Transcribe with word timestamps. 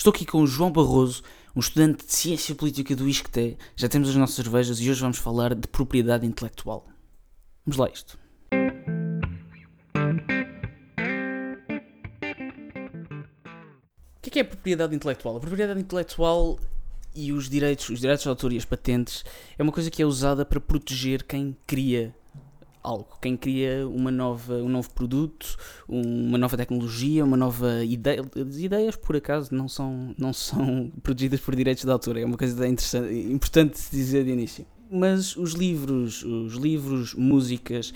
Estou 0.00 0.14
aqui 0.14 0.24
com 0.24 0.40
o 0.40 0.46
João 0.46 0.72
Barroso, 0.72 1.22
um 1.54 1.60
estudante 1.60 2.06
de 2.06 2.14
Ciência 2.14 2.54
Política 2.54 2.96
do 2.96 3.06
ISCTE. 3.06 3.58
Já 3.76 3.86
temos 3.86 4.08
as 4.08 4.16
nossas 4.16 4.34
cervejas 4.34 4.80
e 4.80 4.90
hoje 4.90 4.98
vamos 4.98 5.18
falar 5.18 5.54
de 5.54 5.68
propriedade 5.68 6.24
intelectual. 6.24 6.86
Vamos 7.66 7.76
lá 7.76 7.86
isto. 7.92 8.18
O 14.16 14.20
que 14.22 14.30
é, 14.30 14.30
que 14.30 14.38
é 14.38 14.42
a 14.42 14.44
propriedade 14.46 14.96
intelectual? 14.96 15.36
A 15.36 15.40
propriedade 15.40 15.78
intelectual 15.78 16.58
e 17.14 17.30
os 17.30 17.50
direitos, 17.50 17.90
os 17.90 18.00
direitos 18.00 18.22
de 18.22 18.28
autor 18.30 18.54
e 18.54 18.56
as 18.56 18.64
patentes 18.64 19.22
é 19.58 19.62
uma 19.62 19.70
coisa 19.70 19.90
que 19.90 20.00
é 20.00 20.06
usada 20.06 20.46
para 20.46 20.58
proteger 20.58 21.24
quem 21.24 21.54
cria 21.66 22.14
algo, 22.82 23.18
quem 23.20 23.36
cria 23.36 23.86
uma 23.86 24.10
nova, 24.10 24.54
um 24.54 24.68
novo 24.68 24.90
produto, 24.90 25.56
uma 25.88 26.38
nova 26.38 26.56
tecnologia, 26.56 27.24
uma 27.24 27.36
nova 27.36 27.84
ideia. 27.84 28.22
As 28.22 28.56
ideias, 28.56 28.96
por 28.96 29.16
acaso, 29.16 29.54
não 29.54 29.68
são, 29.68 30.14
não 30.18 30.32
são 30.32 30.90
protegidas 31.02 31.40
por 31.40 31.54
direitos 31.54 31.84
de 31.84 31.90
autor, 31.90 32.16
é 32.16 32.24
uma 32.24 32.36
coisa 32.36 32.66
interessante, 32.66 33.14
importante 33.14 33.80
dizer 33.90 34.24
de 34.24 34.30
início. 34.30 34.66
Mas 34.90 35.36
os 35.36 35.52
livros, 35.52 36.24
os 36.24 36.54
livros, 36.54 37.14
músicas, 37.14 37.92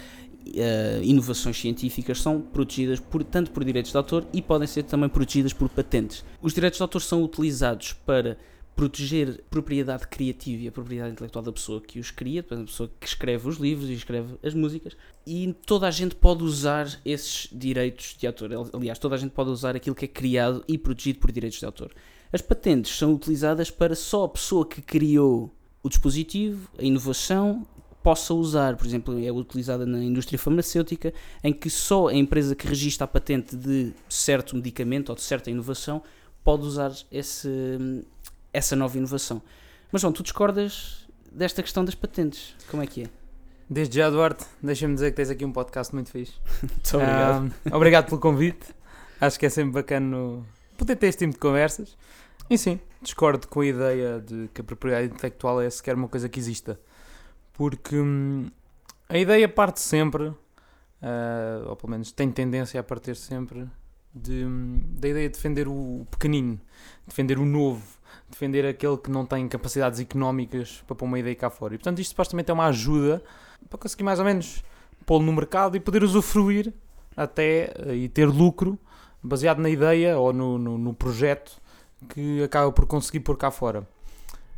uh, 0.46 1.02
inovações 1.02 1.60
científicas 1.60 2.20
são 2.20 2.40
protegidas 2.40 3.00
por, 3.00 3.24
tanto 3.24 3.50
por 3.50 3.64
direitos 3.64 3.90
de 3.90 3.96
autor 3.96 4.26
e 4.32 4.42
podem 4.42 4.68
ser 4.68 4.84
também 4.84 5.08
protegidas 5.08 5.52
por 5.52 5.68
patentes. 5.68 6.24
Os 6.40 6.52
direitos 6.52 6.78
de 6.78 6.82
autor 6.82 7.00
são 7.00 7.22
utilizados 7.22 7.92
para 7.92 8.38
proteger 8.74 9.40
a 9.40 9.50
propriedade 9.50 10.06
criativa 10.08 10.62
e 10.62 10.68
a 10.68 10.72
propriedade 10.72 11.12
intelectual 11.12 11.44
da 11.44 11.52
pessoa 11.52 11.80
que 11.80 11.98
os 11.98 12.10
cria, 12.10 12.42
da 12.42 12.56
pessoa 12.56 12.90
que 12.98 13.06
escreve 13.06 13.48
os 13.48 13.56
livros 13.56 13.88
e 13.88 13.92
escreve 13.92 14.34
as 14.42 14.52
músicas, 14.52 14.96
e 15.26 15.54
toda 15.64 15.86
a 15.86 15.90
gente 15.90 16.14
pode 16.16 16.42
usar 16.42 16.88
esses 17.04 17.48
direitos 17.52 18.16
de 18.18 18.26
autor. 18.26 18.50
Aliás, 18.72 18.98
toda 18.98 19.14
a 19.14 19.18
gente 19.18 19.30
pode 19.30 19.50
usar 19.50 19.76
aquilo 19.76 19.94
que 19.94 20.04
é 20.04 20.08
criado 20.08 20.64
e 20.66 20.76
protegido 20.76 21.20
por 21.20 21.30
direitos 21.30 21.58
de 21.58 21.64
autor. 21.64 21.94
As 22.32 22.42
patentes 22.42 22.96
são 22.96 23.14
utilizadas 23.14 23.70
para 23.70 23.94
só 23.94 24.24
a 24.24 24.28
pessoa 24.28 24.66
que 24.66 24.82
criou 24.82 25.54
o 25.82 25.88
dispositivo, 25.88 26.68
a 26.76 26.82
inovação, 26.82 27.64
possa 28.02 28.34
usar. 28.34 28.76
Por 28.76 28.86
exemplo, 28.86 29.24
é 29.24 29.32
utilizada 29.32 29.86
na 29.86 30.02
indústria 30.02 30.38
farmacêutica, 30.38 31.14
em 31.42 31.52
que 31.52 31.70
só 31.70 32.08
a 32.08 32.14
empresa 32.14 32.54
que 32.54 32.66
registra 32.66 33.04
a 33.04 33.08
patente 33.08 33.56
de 33.56 33.92
certo 34.08 34.56
medicamento 34.56 35.08
ou 35.08 35.14
de 35.14 35.22
certa 35.22 35.50
inovação 35.50 36.02
pode 36.44 36.64
usar 36.64 36.92
esse, 37.10 37.48
essa 38.54 38.74
nova 38.74 38.96
inovação. 38.96 39.42
Mas 39.92 40.00
João, 40.00 40.12
tu 40.12 40.22
discordas 40.22 41.06
desta 41.30 41.62
questão 41.62 41.84
das 41.84 41.94
patentes? 41.94 42.54
Como 42.70 42.82
é 42.82 42.86
que 42.86 43.02
é? 43.02 43.06
Desde 43.68 43.98
já, 43.98 44.08
Duarte, 44.08 44.44
deixa-me 44.62 44.94
dizer 44.94 45.10
que 45.10 45.16
tens 45.16 45.30
aqui 45.30 45.44
um 45.44 45.52
podcast 45.52 45.92
muito 45.94 46.10
fixe. 46.10 46.34
muito 46.62 46.96
obrigado. 46.96 47.42
Um, 47.44 47.76
obrigado 47.76 48.04
pelo 48.06 48.20
convite. 48.20 48.74
Acho 49.20 49.38
que 49.38 49.46
é 49.46 49.48
sempre 49.48 49.72
bacana 49.72 50.42
poder 50.78 50.96
ter 50.96 51.08
este 51.08 51.20
tipo 51.20 51.32
de 51.32 51.38
conversas. 51.38 51.96
E 52.48 52.56
sim, 52.58 52.78
discordo 53.02 53.48
com 53.48 53.60
a 53.60 53.66
ideia 53.66 54.20
de 54.20 54.48
que 54.52 54.60
a 54.60 54.64
propriedade 54.64 55.06
intelectual 55.06 55.60
é 55.60 55.68
sequer 55.70 55.94
uma 55.94 56.08
coisa 56.08 56.28
que 56.28 56.38
exista. 56.38 56.78
Porque 57.54 57.96
hum, 57.96 58.50
a 59.08 59.16
ideia 59.16 59.48
parte 59.48 59.80
sempre, 59.80 60.24
uh, 60.24 60.36
ou 61.66 61.76
pelo 61.76 61.90
menos 61.90 62.12
tem 62.12 62.30
tendência 62.30 62.78
a 62.78 62.82
partir 62.82 63.16
sempre, 63.16 63.66
de, 64.14 64.44
da 64.98 65.08
ideia 65.08 65.28
de 65.28 65.34
defender 65.34 65.66
o 65.66 66.06
pequenino, 66.10 66.60
defender 67.06 67.38
o 67.38 67.44
novo, 67.44 67.82
defender 68.30 68.64
aquele 68.66 68.96
que 68.96 69.10
não 69.10 69.26
tem 69.26 69.46
capacidades 69.48 69.98
económicas 70.00 70.82
para 70.86 70.94
pôr 70.94 71.06
uma 71.06 71.18
ideia 71.18 71.34
cá 71.34 71.50
fora. 71.50 71.74
E 71.74 71.78
portanto 71.78 72.00
isto 72.00 72.10
supostamente 72.10 72.50
é 72.50 72.54
uma 72.54 72.66
ajuda 72.66 73.22
para 73.68 73.78
conseguir 73.78 74.04
mais 74.04 74.18
ou 74.18 74.24
menos 74.24 74.62
pô-lo 75.04 75.24
no 75.24 75.32
mercado 75.32 75.76
e 75.76 75.80
poder 75.80 76.02
usufruir 76.02 76.72
até 77.16 77.72
eh, 77.76 77.94
e 77.94 78.08
ter 78.08 78.26
lucro 78.26 78.78
baseado 79.22 79.58
na 79.58 79.68
ideia 79.68 80.18
ou 80.18 80.32
no, 80.32 80.58
no, 80.58 80.78
no 80.78 80.94
projeto 80.94 81.60
que 82.08 82.42
acaba 82.42 82.70
por 82.70 82.86
conseguir 82.86 83.20
pôr 83.20 83.36
cá 83.36 83.50
fora. 83.50 83.86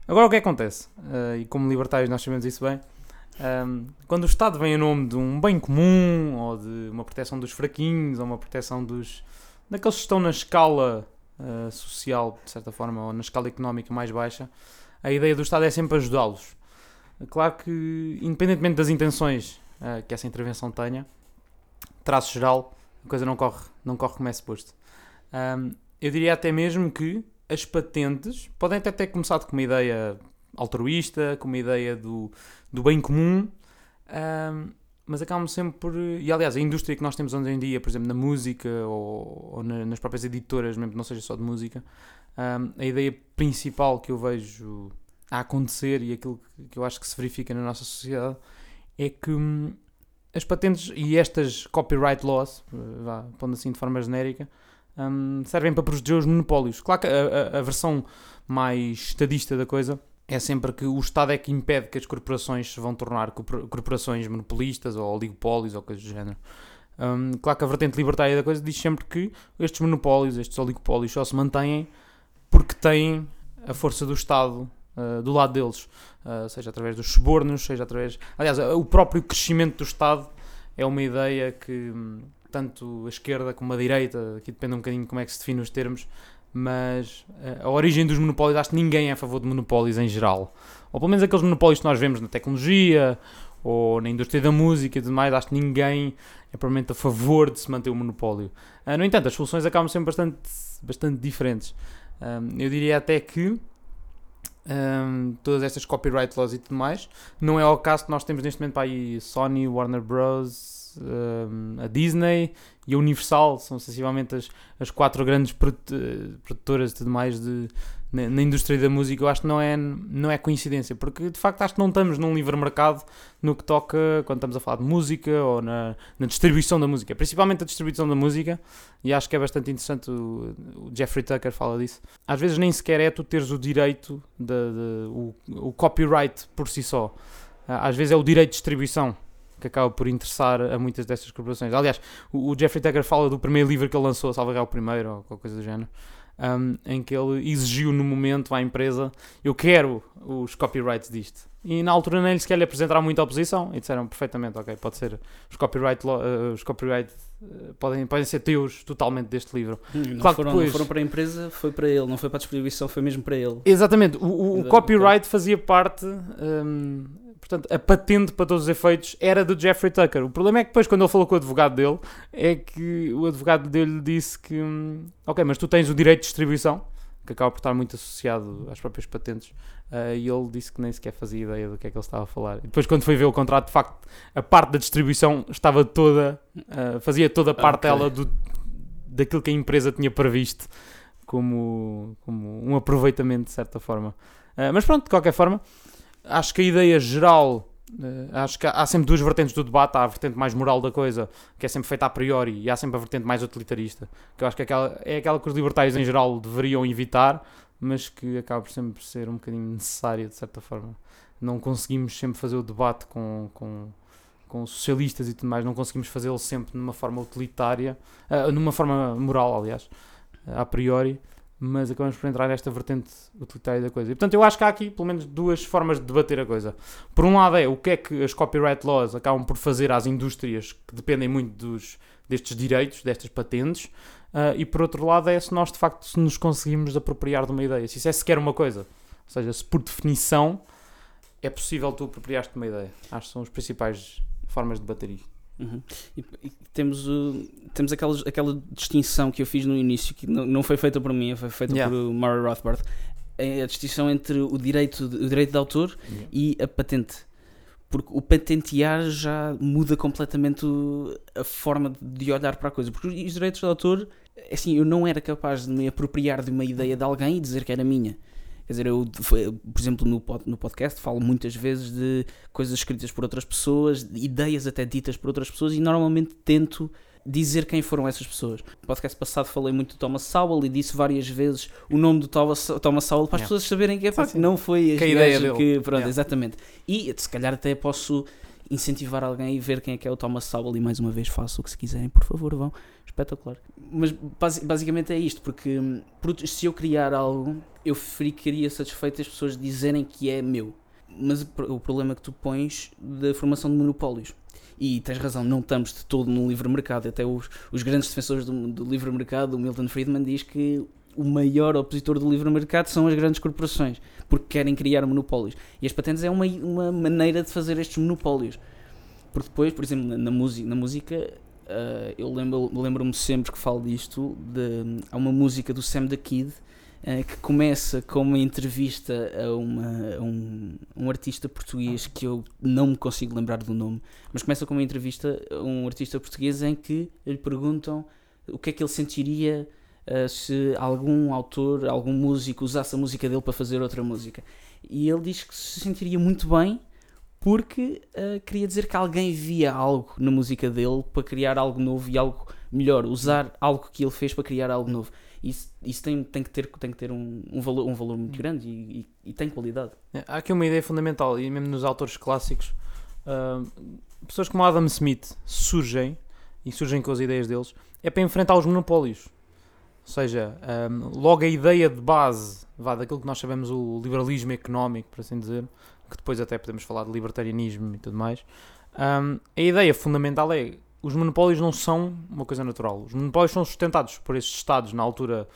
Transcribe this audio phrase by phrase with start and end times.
[0.09, 0.89] Agora o que acontece?
[0.98, 2.81] Uh, e como libertários nós sabemos isso bem,
[3.39, 7.05] um, ehm, quando o Estado vem em nome de um bem comum ou de uma
[7.05, 9.25] proteção dos fraquinhos ou uma proteção dos
[9.71, 11.07] daqueles que estão na escala
[11.39, 14.49] uh, social, de certa forma, ou na escala económica mais baixa,
[15.03, 16.57] a ideia do Estado é sempre ajudá-los.
[17.29, 21.07] Claro que, independentemente das intenções uh, que essa intervenção tenha,
[22.05, 24.75] traço geral, a coisa não corre, não corre como é suposto.
[25.33, 30.19] Um, eu diria até mesmo que as patentes podem até ter começado com uma ideia
[30.57, 32.31] altruísta, com uma ideia do,
[32.73, 33.48] do bem comum,
[34.09, 34.69] um,
[35.06, 35.94] mas acabam sempre por.
[35.94, 39.55] E aliás, a indústria que nós temos hoje em dia, por exemplo, na música ou,
[39.55, 41.83] ou na, nas próprias editoras, mesmo que não seja só de música,
[42.36, 44.90] um, a ideia principal que eu vejo
[45.30, 46.40] a acontecer e aquilo
[46.70, 48.36] que eu acho que se verifica na nossa sociedade
[48.98, 49.72] é que hum,
[50.34, 52.64] as patentes e estas copyright laws,
[53.05, 54.48] vá, pondo assim de forma genérica,
[54.98, 56.80] um, servem para proteger os monopólios.
[56.80, 58.05] Claro que a, a, a versão
[58.46, 62.73] mais estadista da coisa é sempre que o Estado é que impede que as corporações
[62.73, 66.37] se vão tornar corporações monopolistas ou oligopólios ou coisas do género.
[66.98, 71.13] Um, claro que a vertente libertária da coisa diz sempre que estes monopólios, estes oligopólios
[71.13, 71.86] só se mantêm
[72.51, 73.29] porque têm
[73.67, 75.89] a força do Estado uh, do lado deles,
[76.25, 78.19] uh, seja através dos subornos, seja através.
[78.39, 80.29] Aliás, o próprio crescimento do Estado
[80.77, 85.03] é uma ideia que hum, tanto a esquerda como a direita, aqui depende um bocadinho
[85.03, 86.09] de como é que se define os termos,
[86.56, 90.08] mas eh, a origem dos monopólios, acho que ninguém é a favor de monopólios em
[90.08, 90.55] geral.
[90.90, 93.18] Ou pelo menos aqueles monopólios que nós vemos na tecnologia
[93.62, 96.14] ou na indústria da música e tudo mais, acho que ninguém
[96.50, 98.50] é provavelmente a favor de se manter o monopólio.
[98.86, 100.39] Uh, no entanto, as soluções acabam sendo bastante,
[100.83, 101.74] bastante diferentes.
[102.22, 103.61] Um, eu diria até que
[104.67, 107.06] um, todas estas copyright laws e tudo mais,
[107.38, 110.76] não é o caso que nós temos neste momento para aí Sony, Warner Bros
[111.79, 112.52] a Disney
[112.86, 114.48] e a Universal, são sensivelmente as,
[114.79, 117.68] as quatro grandes produtoras e tudo mais de,
[118.12, 119.24] na, na, indústria da música.
[119.24, 122.17] Eu acho que não é, não é coincidência, porque de facto acho que não estamos
[122.18, 123.05] num livre mercado
[123.42, 127.14] no que toca quando estamos a falar de música ou na, na distribuição da música,
[127.14, 128.61] principalmente a distribuição da música.
[129.02, 130.11] E acho que é bastante interessante.
[130.11, 132.00] O, o Jeffrey Tucker fala disso.
[132.26, 135.35] Às vezes nem sequer é tu teres o direito, de, de o,
[135.69, 137.15] o copyright por si só.
[137.67, 139.17] Às vezes é o direito de distribuição
[139.67, 141.75] que acaba por interessar a muitas destas corporações.
[141.75, 142.01] Aliás,
[142.33, 145.23] o, o Jeffrey Tucker fala do primeiro livro que ele lançou, salvo o primeiro, ou
[145.25, 145.89] qualquer coisa do género,
[146.39, 149.11] um, em que ele exigiu no momento à empresa:
[149.43, 151.49] Eu quero os copyrights disto.
[151.65, 155.19] E na altura nem sequer lhe apresentaram muita oposição e disseram perfeitamente: Ok, pode ser,
[155.51, 157.11] os copyright, uh, os copyright
[157.43, 159.81] uh, podem, podem ser teus totalmente deste livro.
[159.95, 160.67] Hum, não, claro foram, depois...
[160.67, 163.23] não foram para a empresa, foi para ele, não foi para a distribuição, foi mesmo
[163.23, 163.61] para ele.
[163.65, 166.07] Exatamente, o, o, o copyright fazia parte.
[166.07, 167.05] Um,
[167.49, 170.25] Portanto, a patente para todos os efeitos era do Jeffrey Tucker.
[170.25, 171.99] O problema é que depois, quando ele falou com o advogado dele,
[172.33, 176.27] é que o advogado dele disse que, hum, ok, mas tu tens o direito de
[176.27, 176.83] distribuição,
[177.25, 179.51] que acaba por estar muito associado às próprias patentes.
[179.93, 182.25] Uh, e ele disse que nem sequer fazia ideia do que é que ele estava
[182.25, 182.59] a falar.
[182.59, 186.41] E depois, quando foi ver o contrato, de facto, a parte da distribuição estava toda,
[186.57, 187.91] uh, fazia toda a parte Ok.
[187.91, 188.29] dela do,
[189.07, 190.67] daquilo que a empresa tinha previsto
[191.25, 194.09] como, como um aproveitamento, de certa forma.
[194.57, 195.61] Uh, mas pronto, de qualquer forma,
[196.26, 197.69] acho que a ideia geral.
[197.99, 199.96] uh, acho que há, sempre duas vertentes do debate.
[199.96, 201.28] Há a vertente mais moral da coisa,
[201.58, 204.49] que é sempre feita a priori, e há sempre a vertente mais utilitarista, que eu
[204.49, 207.46] acho que é aquela, é aquela que os libertários em geral deveriam evitar,
[207.81, 210.96] mas que acaba por sempre ser um bocadinho necessária, de certa forma.
[211.40, 213.88] Não conseguimos sempre fazer o debate com, com,
[214.49, 217.99] com socialistas e tudo mais, não conseguimos fazê-lo sempre numa forma utilitária,
[218.31, 219.90] ah, numa forma moral, aliás,
[220.46, 221.20] a priori,
[221.58, 223.11] mas acabamos por entrar nesta vertente
[223.41, 224.12] utilitária da coisa.
[224.12, 226.76] E portanto, eu acho que há aqui pelo menos duas formas de debater a coisa.
[227.14, 230.06] Por um lado, é o que é que as copyright laws acabam por fazer às
[230.06, 231.99] indústrias que dependem muito dos,
[232.29, 233.91] destes direitos, destas patentes,
[234.35, 237.53] ah, e por outro lado, é se nós de facto se nos conseguimos apropriar de
[237.53, 238.81] uma ideia, se isso é sequer uma coisa.
[238.81, 238.87] Ou
[239.29, 240.61] seja, se por definição
[241.43, 242.93] é possível tu apropriar-te de uma ideia.
[243.11, 245.36] Acho que são as principais formas de debater isto.
[245.58, 245.82] Uhum.
[246.17, 250.44] E, e temos, uh, temos aquela, aquela distinção que eu fiz no início, que não,
[250.47, 251.94] não foi feita por mim, foi feita Yeah.
[251.94, 252.82] por Murray Rothbard.
[253.38, 255.97] É a distinção entre o direito de, o direito de autor
[256.32, 257.17] e a patente.
[257.88, 260.67] Porque o patentear já muda completamente
[261.35, 262.91] a forma de olhar para a coisa.
[262.91, 264.09] Porque os direitos de autor,
[264.50, 267.64] assim, eu não era capaz de me apropriar de uma ideia de alguém e dizer
[267.64, 268.19] que era minha.
[268.67, 273.23] Quer dizer, eu, por exemplo, no, no podcast falo muitas vezes de coisas escritas por
[273.25, 276.91] outras pessoas, de ideias até ditas por outras pessoas e normalmente tento
[277.25, 278.61] dizer quem foram essas pessoas.
[278.63, 282.29] No podcast passado falei muito do Thomas Sowell e disse várias vezes o nome do
[282.29, 283.49] Thomas, Thomas Sowell para as Yeah.
[283.55, 284.43] pessoas saberem que, é, pá, Sim, que sim.
[284.43, 285.75] não foi Que a ideia gajo dele.
[285.75, 285.81] que...
[285.81, 286.09] Pronto, Yeah.
[286.09, 286.57] exatamente.
[286.87, 288.25] E se calhar até posso
[288.71, 291.29] incentivar alguém e ver quem é que é o Thomas Sowell e mais uma vez
[291.29, 292.73] faço o que se quiserem, por favor, vão.
[293.05, 293.57] Espetacular.
[293.91, 296.03] Mas basi- basicamente é isto, porque hum,
[296.45, 300.75] se eu criar algo, eu ficaria satisfeito as pessoas dizerem que é meu.
[301.09, 304.35] Mas o problema que tu pões da formação de monopólios.
[304.79, 307.09] E tens razão, não estamos de todo no livre mercado.
[307.09, 310.85] Até os, os grandes defensores do, do livre mercado, o Milton Friedman, diz que
[311.17, 315.57] o maior opositor do livre mercado são as grandes corporações, porque querem criar monopólios.
[315.81, 318.59] E as patentes é uma, uma maneira de fazer estes monopólios.
[319.33, 321.35] Porque depois, por exemplo, na, na, música, na música
[321.69, 326.17] ah, eu lembro- lembro-me sempre que falo disto, de, há uma música do Sam the
[326.17, 326.53] Kid
[327.05, 332.45] ah, que começa com uma entrevista a, uma, a um, um artista português que eu
[332.61, 334.01] não me consigo lembrar do nome,
[334.33, 338.05] mas começa com uma entrevista a um artista português em que lhe perguntam
[338.49, 339.69] o que é que ele sentiria
[340.06, 344.43] ah, se algum autor, algum músico usasse a música dele para fazer outra música.
[344.88, 346.81] E ele diz que se sentiria muito bem
[347.41, 352.08] porque ah, queria dizer que alguém via algo na música dele para criar algo novo
[352.11, 355.11] e algo melhor, usar algo que ele fez para criar algo novo.
[355.43, 358.37] Isso, isso tem, tem que ter, tem que ter um, um, valor, um valor muito
[358.37, 359.93] grande e, e- e tem qualidade.
[360.12, 362.75] É, Há aqui uma ideia fundamental, e mesmo nos autores clássicos,
[363.25, 363.62] ah,
[364.26, 366.19] pessoas como Adam Smith surgem,
[366.64, 369.29] e surgem com as ideias deles, é para enfrentar os monopólios.
[370.06, 374.53] Ou seja, ah, logo a ideia de base, vá, daquilo que nós sabemos o liberalismo
[374.53, 375.64] económico, por assim dizer,
[376.08, 378.44] que depois até podemos falar de libertarianismo e tudo mais,
[378.94, 379.20] ah,
[379.56, 383.03] a ideia fundamental é os monopólios não são uma coisa natural.
[383.03, 385.47] Os monopólios são sustentados por esses estados na altura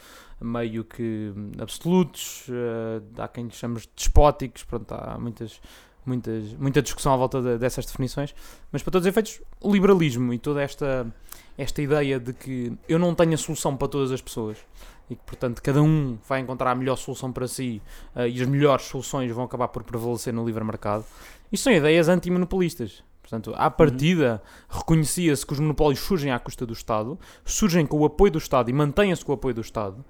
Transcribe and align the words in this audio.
meio 0.40 0.84
que 0.84 1.32
absolutos, 1.58 2.46
eh, 2.48 3.02
há 3.18 3.26
quem 3.28 3.44
lhes 3.44 3.54
chame 3.56 3.78
de 3.80 3.88
despóticos, 3.96 4.62
pronto, 4.62 4.92
há 4.92 5.18
muitas, 5.18 5.60
muitas, 6.06 6.54
muita 6.54 6.80
discussão 6.80 7.12
à 7.12 7.16
volta 7.16 7.42
de- 7.42 7.58
dessas 7.58 7.84
definições, 7.84 8.34
mas 8.70 8.82
para 8.82 8.92
todos 8.92 9.06
os 9.06 9.08
efeitos, 9.10 9.40
o 9.60 9.72
liberalismo 9.72 10.32
e 10.32 10.38
toda 10.38 10.62
esta, 10.62 11.06
esta 11.60 11.82
ideia 11.82 12.18
de 12.18 12.32
que 12.32 12.72
eu 12.88 12.98
não 12.98 13.14
tenho 13.14 13.34
a 13.34 13.36
solução 13.36 13.76
para 13.76 13.88
todas 13.88 14.10
as 14.10 14.20
pessoas 14.20 14.56
e 15.10 15.14
que, 15.14 15.22
portanto, 15.24 15.60
cada 15.62 15.82
um 15.82 16.18
vai 16.26 16.40
encontrar 16.40 16.70
a 16.70 16.74
melhor 16.74 16.96
solução 16.96 17.30
para 17.32 17.46
si 17.46 17.82
eh, 18.14 18.28
e 18.28 18.40
as 18.40 18.48
melhores 18.48 18.86
soluções 18.86 19.30
vão 19.32 19.44
acabar 19.44 19.68
por 19.68 19.82
prevalecer 19.82 20.32
no 20.32 20.44
livre 20.46 20.64
mercado, 20.64 21.04
isto 21.52 21.64
são 21.64 21.72
ideias 21.72 22.08
antimonopolistas. 22.08 23.02
Portanto, 23.20 23.52
à 23.56 23.70
partida, 23.70 24.42
reconhecia-se 24.68 25.46
que 25.46 25.52
os 25.52 25.60
monopólios 25.60 26.00
surgem 26.00 26.32
à 26.32 26.38
custa 26.38 26.64
do 26.64 26.72
Estado, 26.72 27.18
surgem 27.44 27.86
com 27.86 27.98
o 27.98 28.04
apoio 28.04 28.32
do 28.32 28.38
Estado 28.38 28.70
e 28.70 28.72
mantêm-se 28.72 29.24
com 29.24 29.32
o 29.32 29.34
apoio 29.34 29.54
do 29.54 29.60
Estado. 29.60 30.04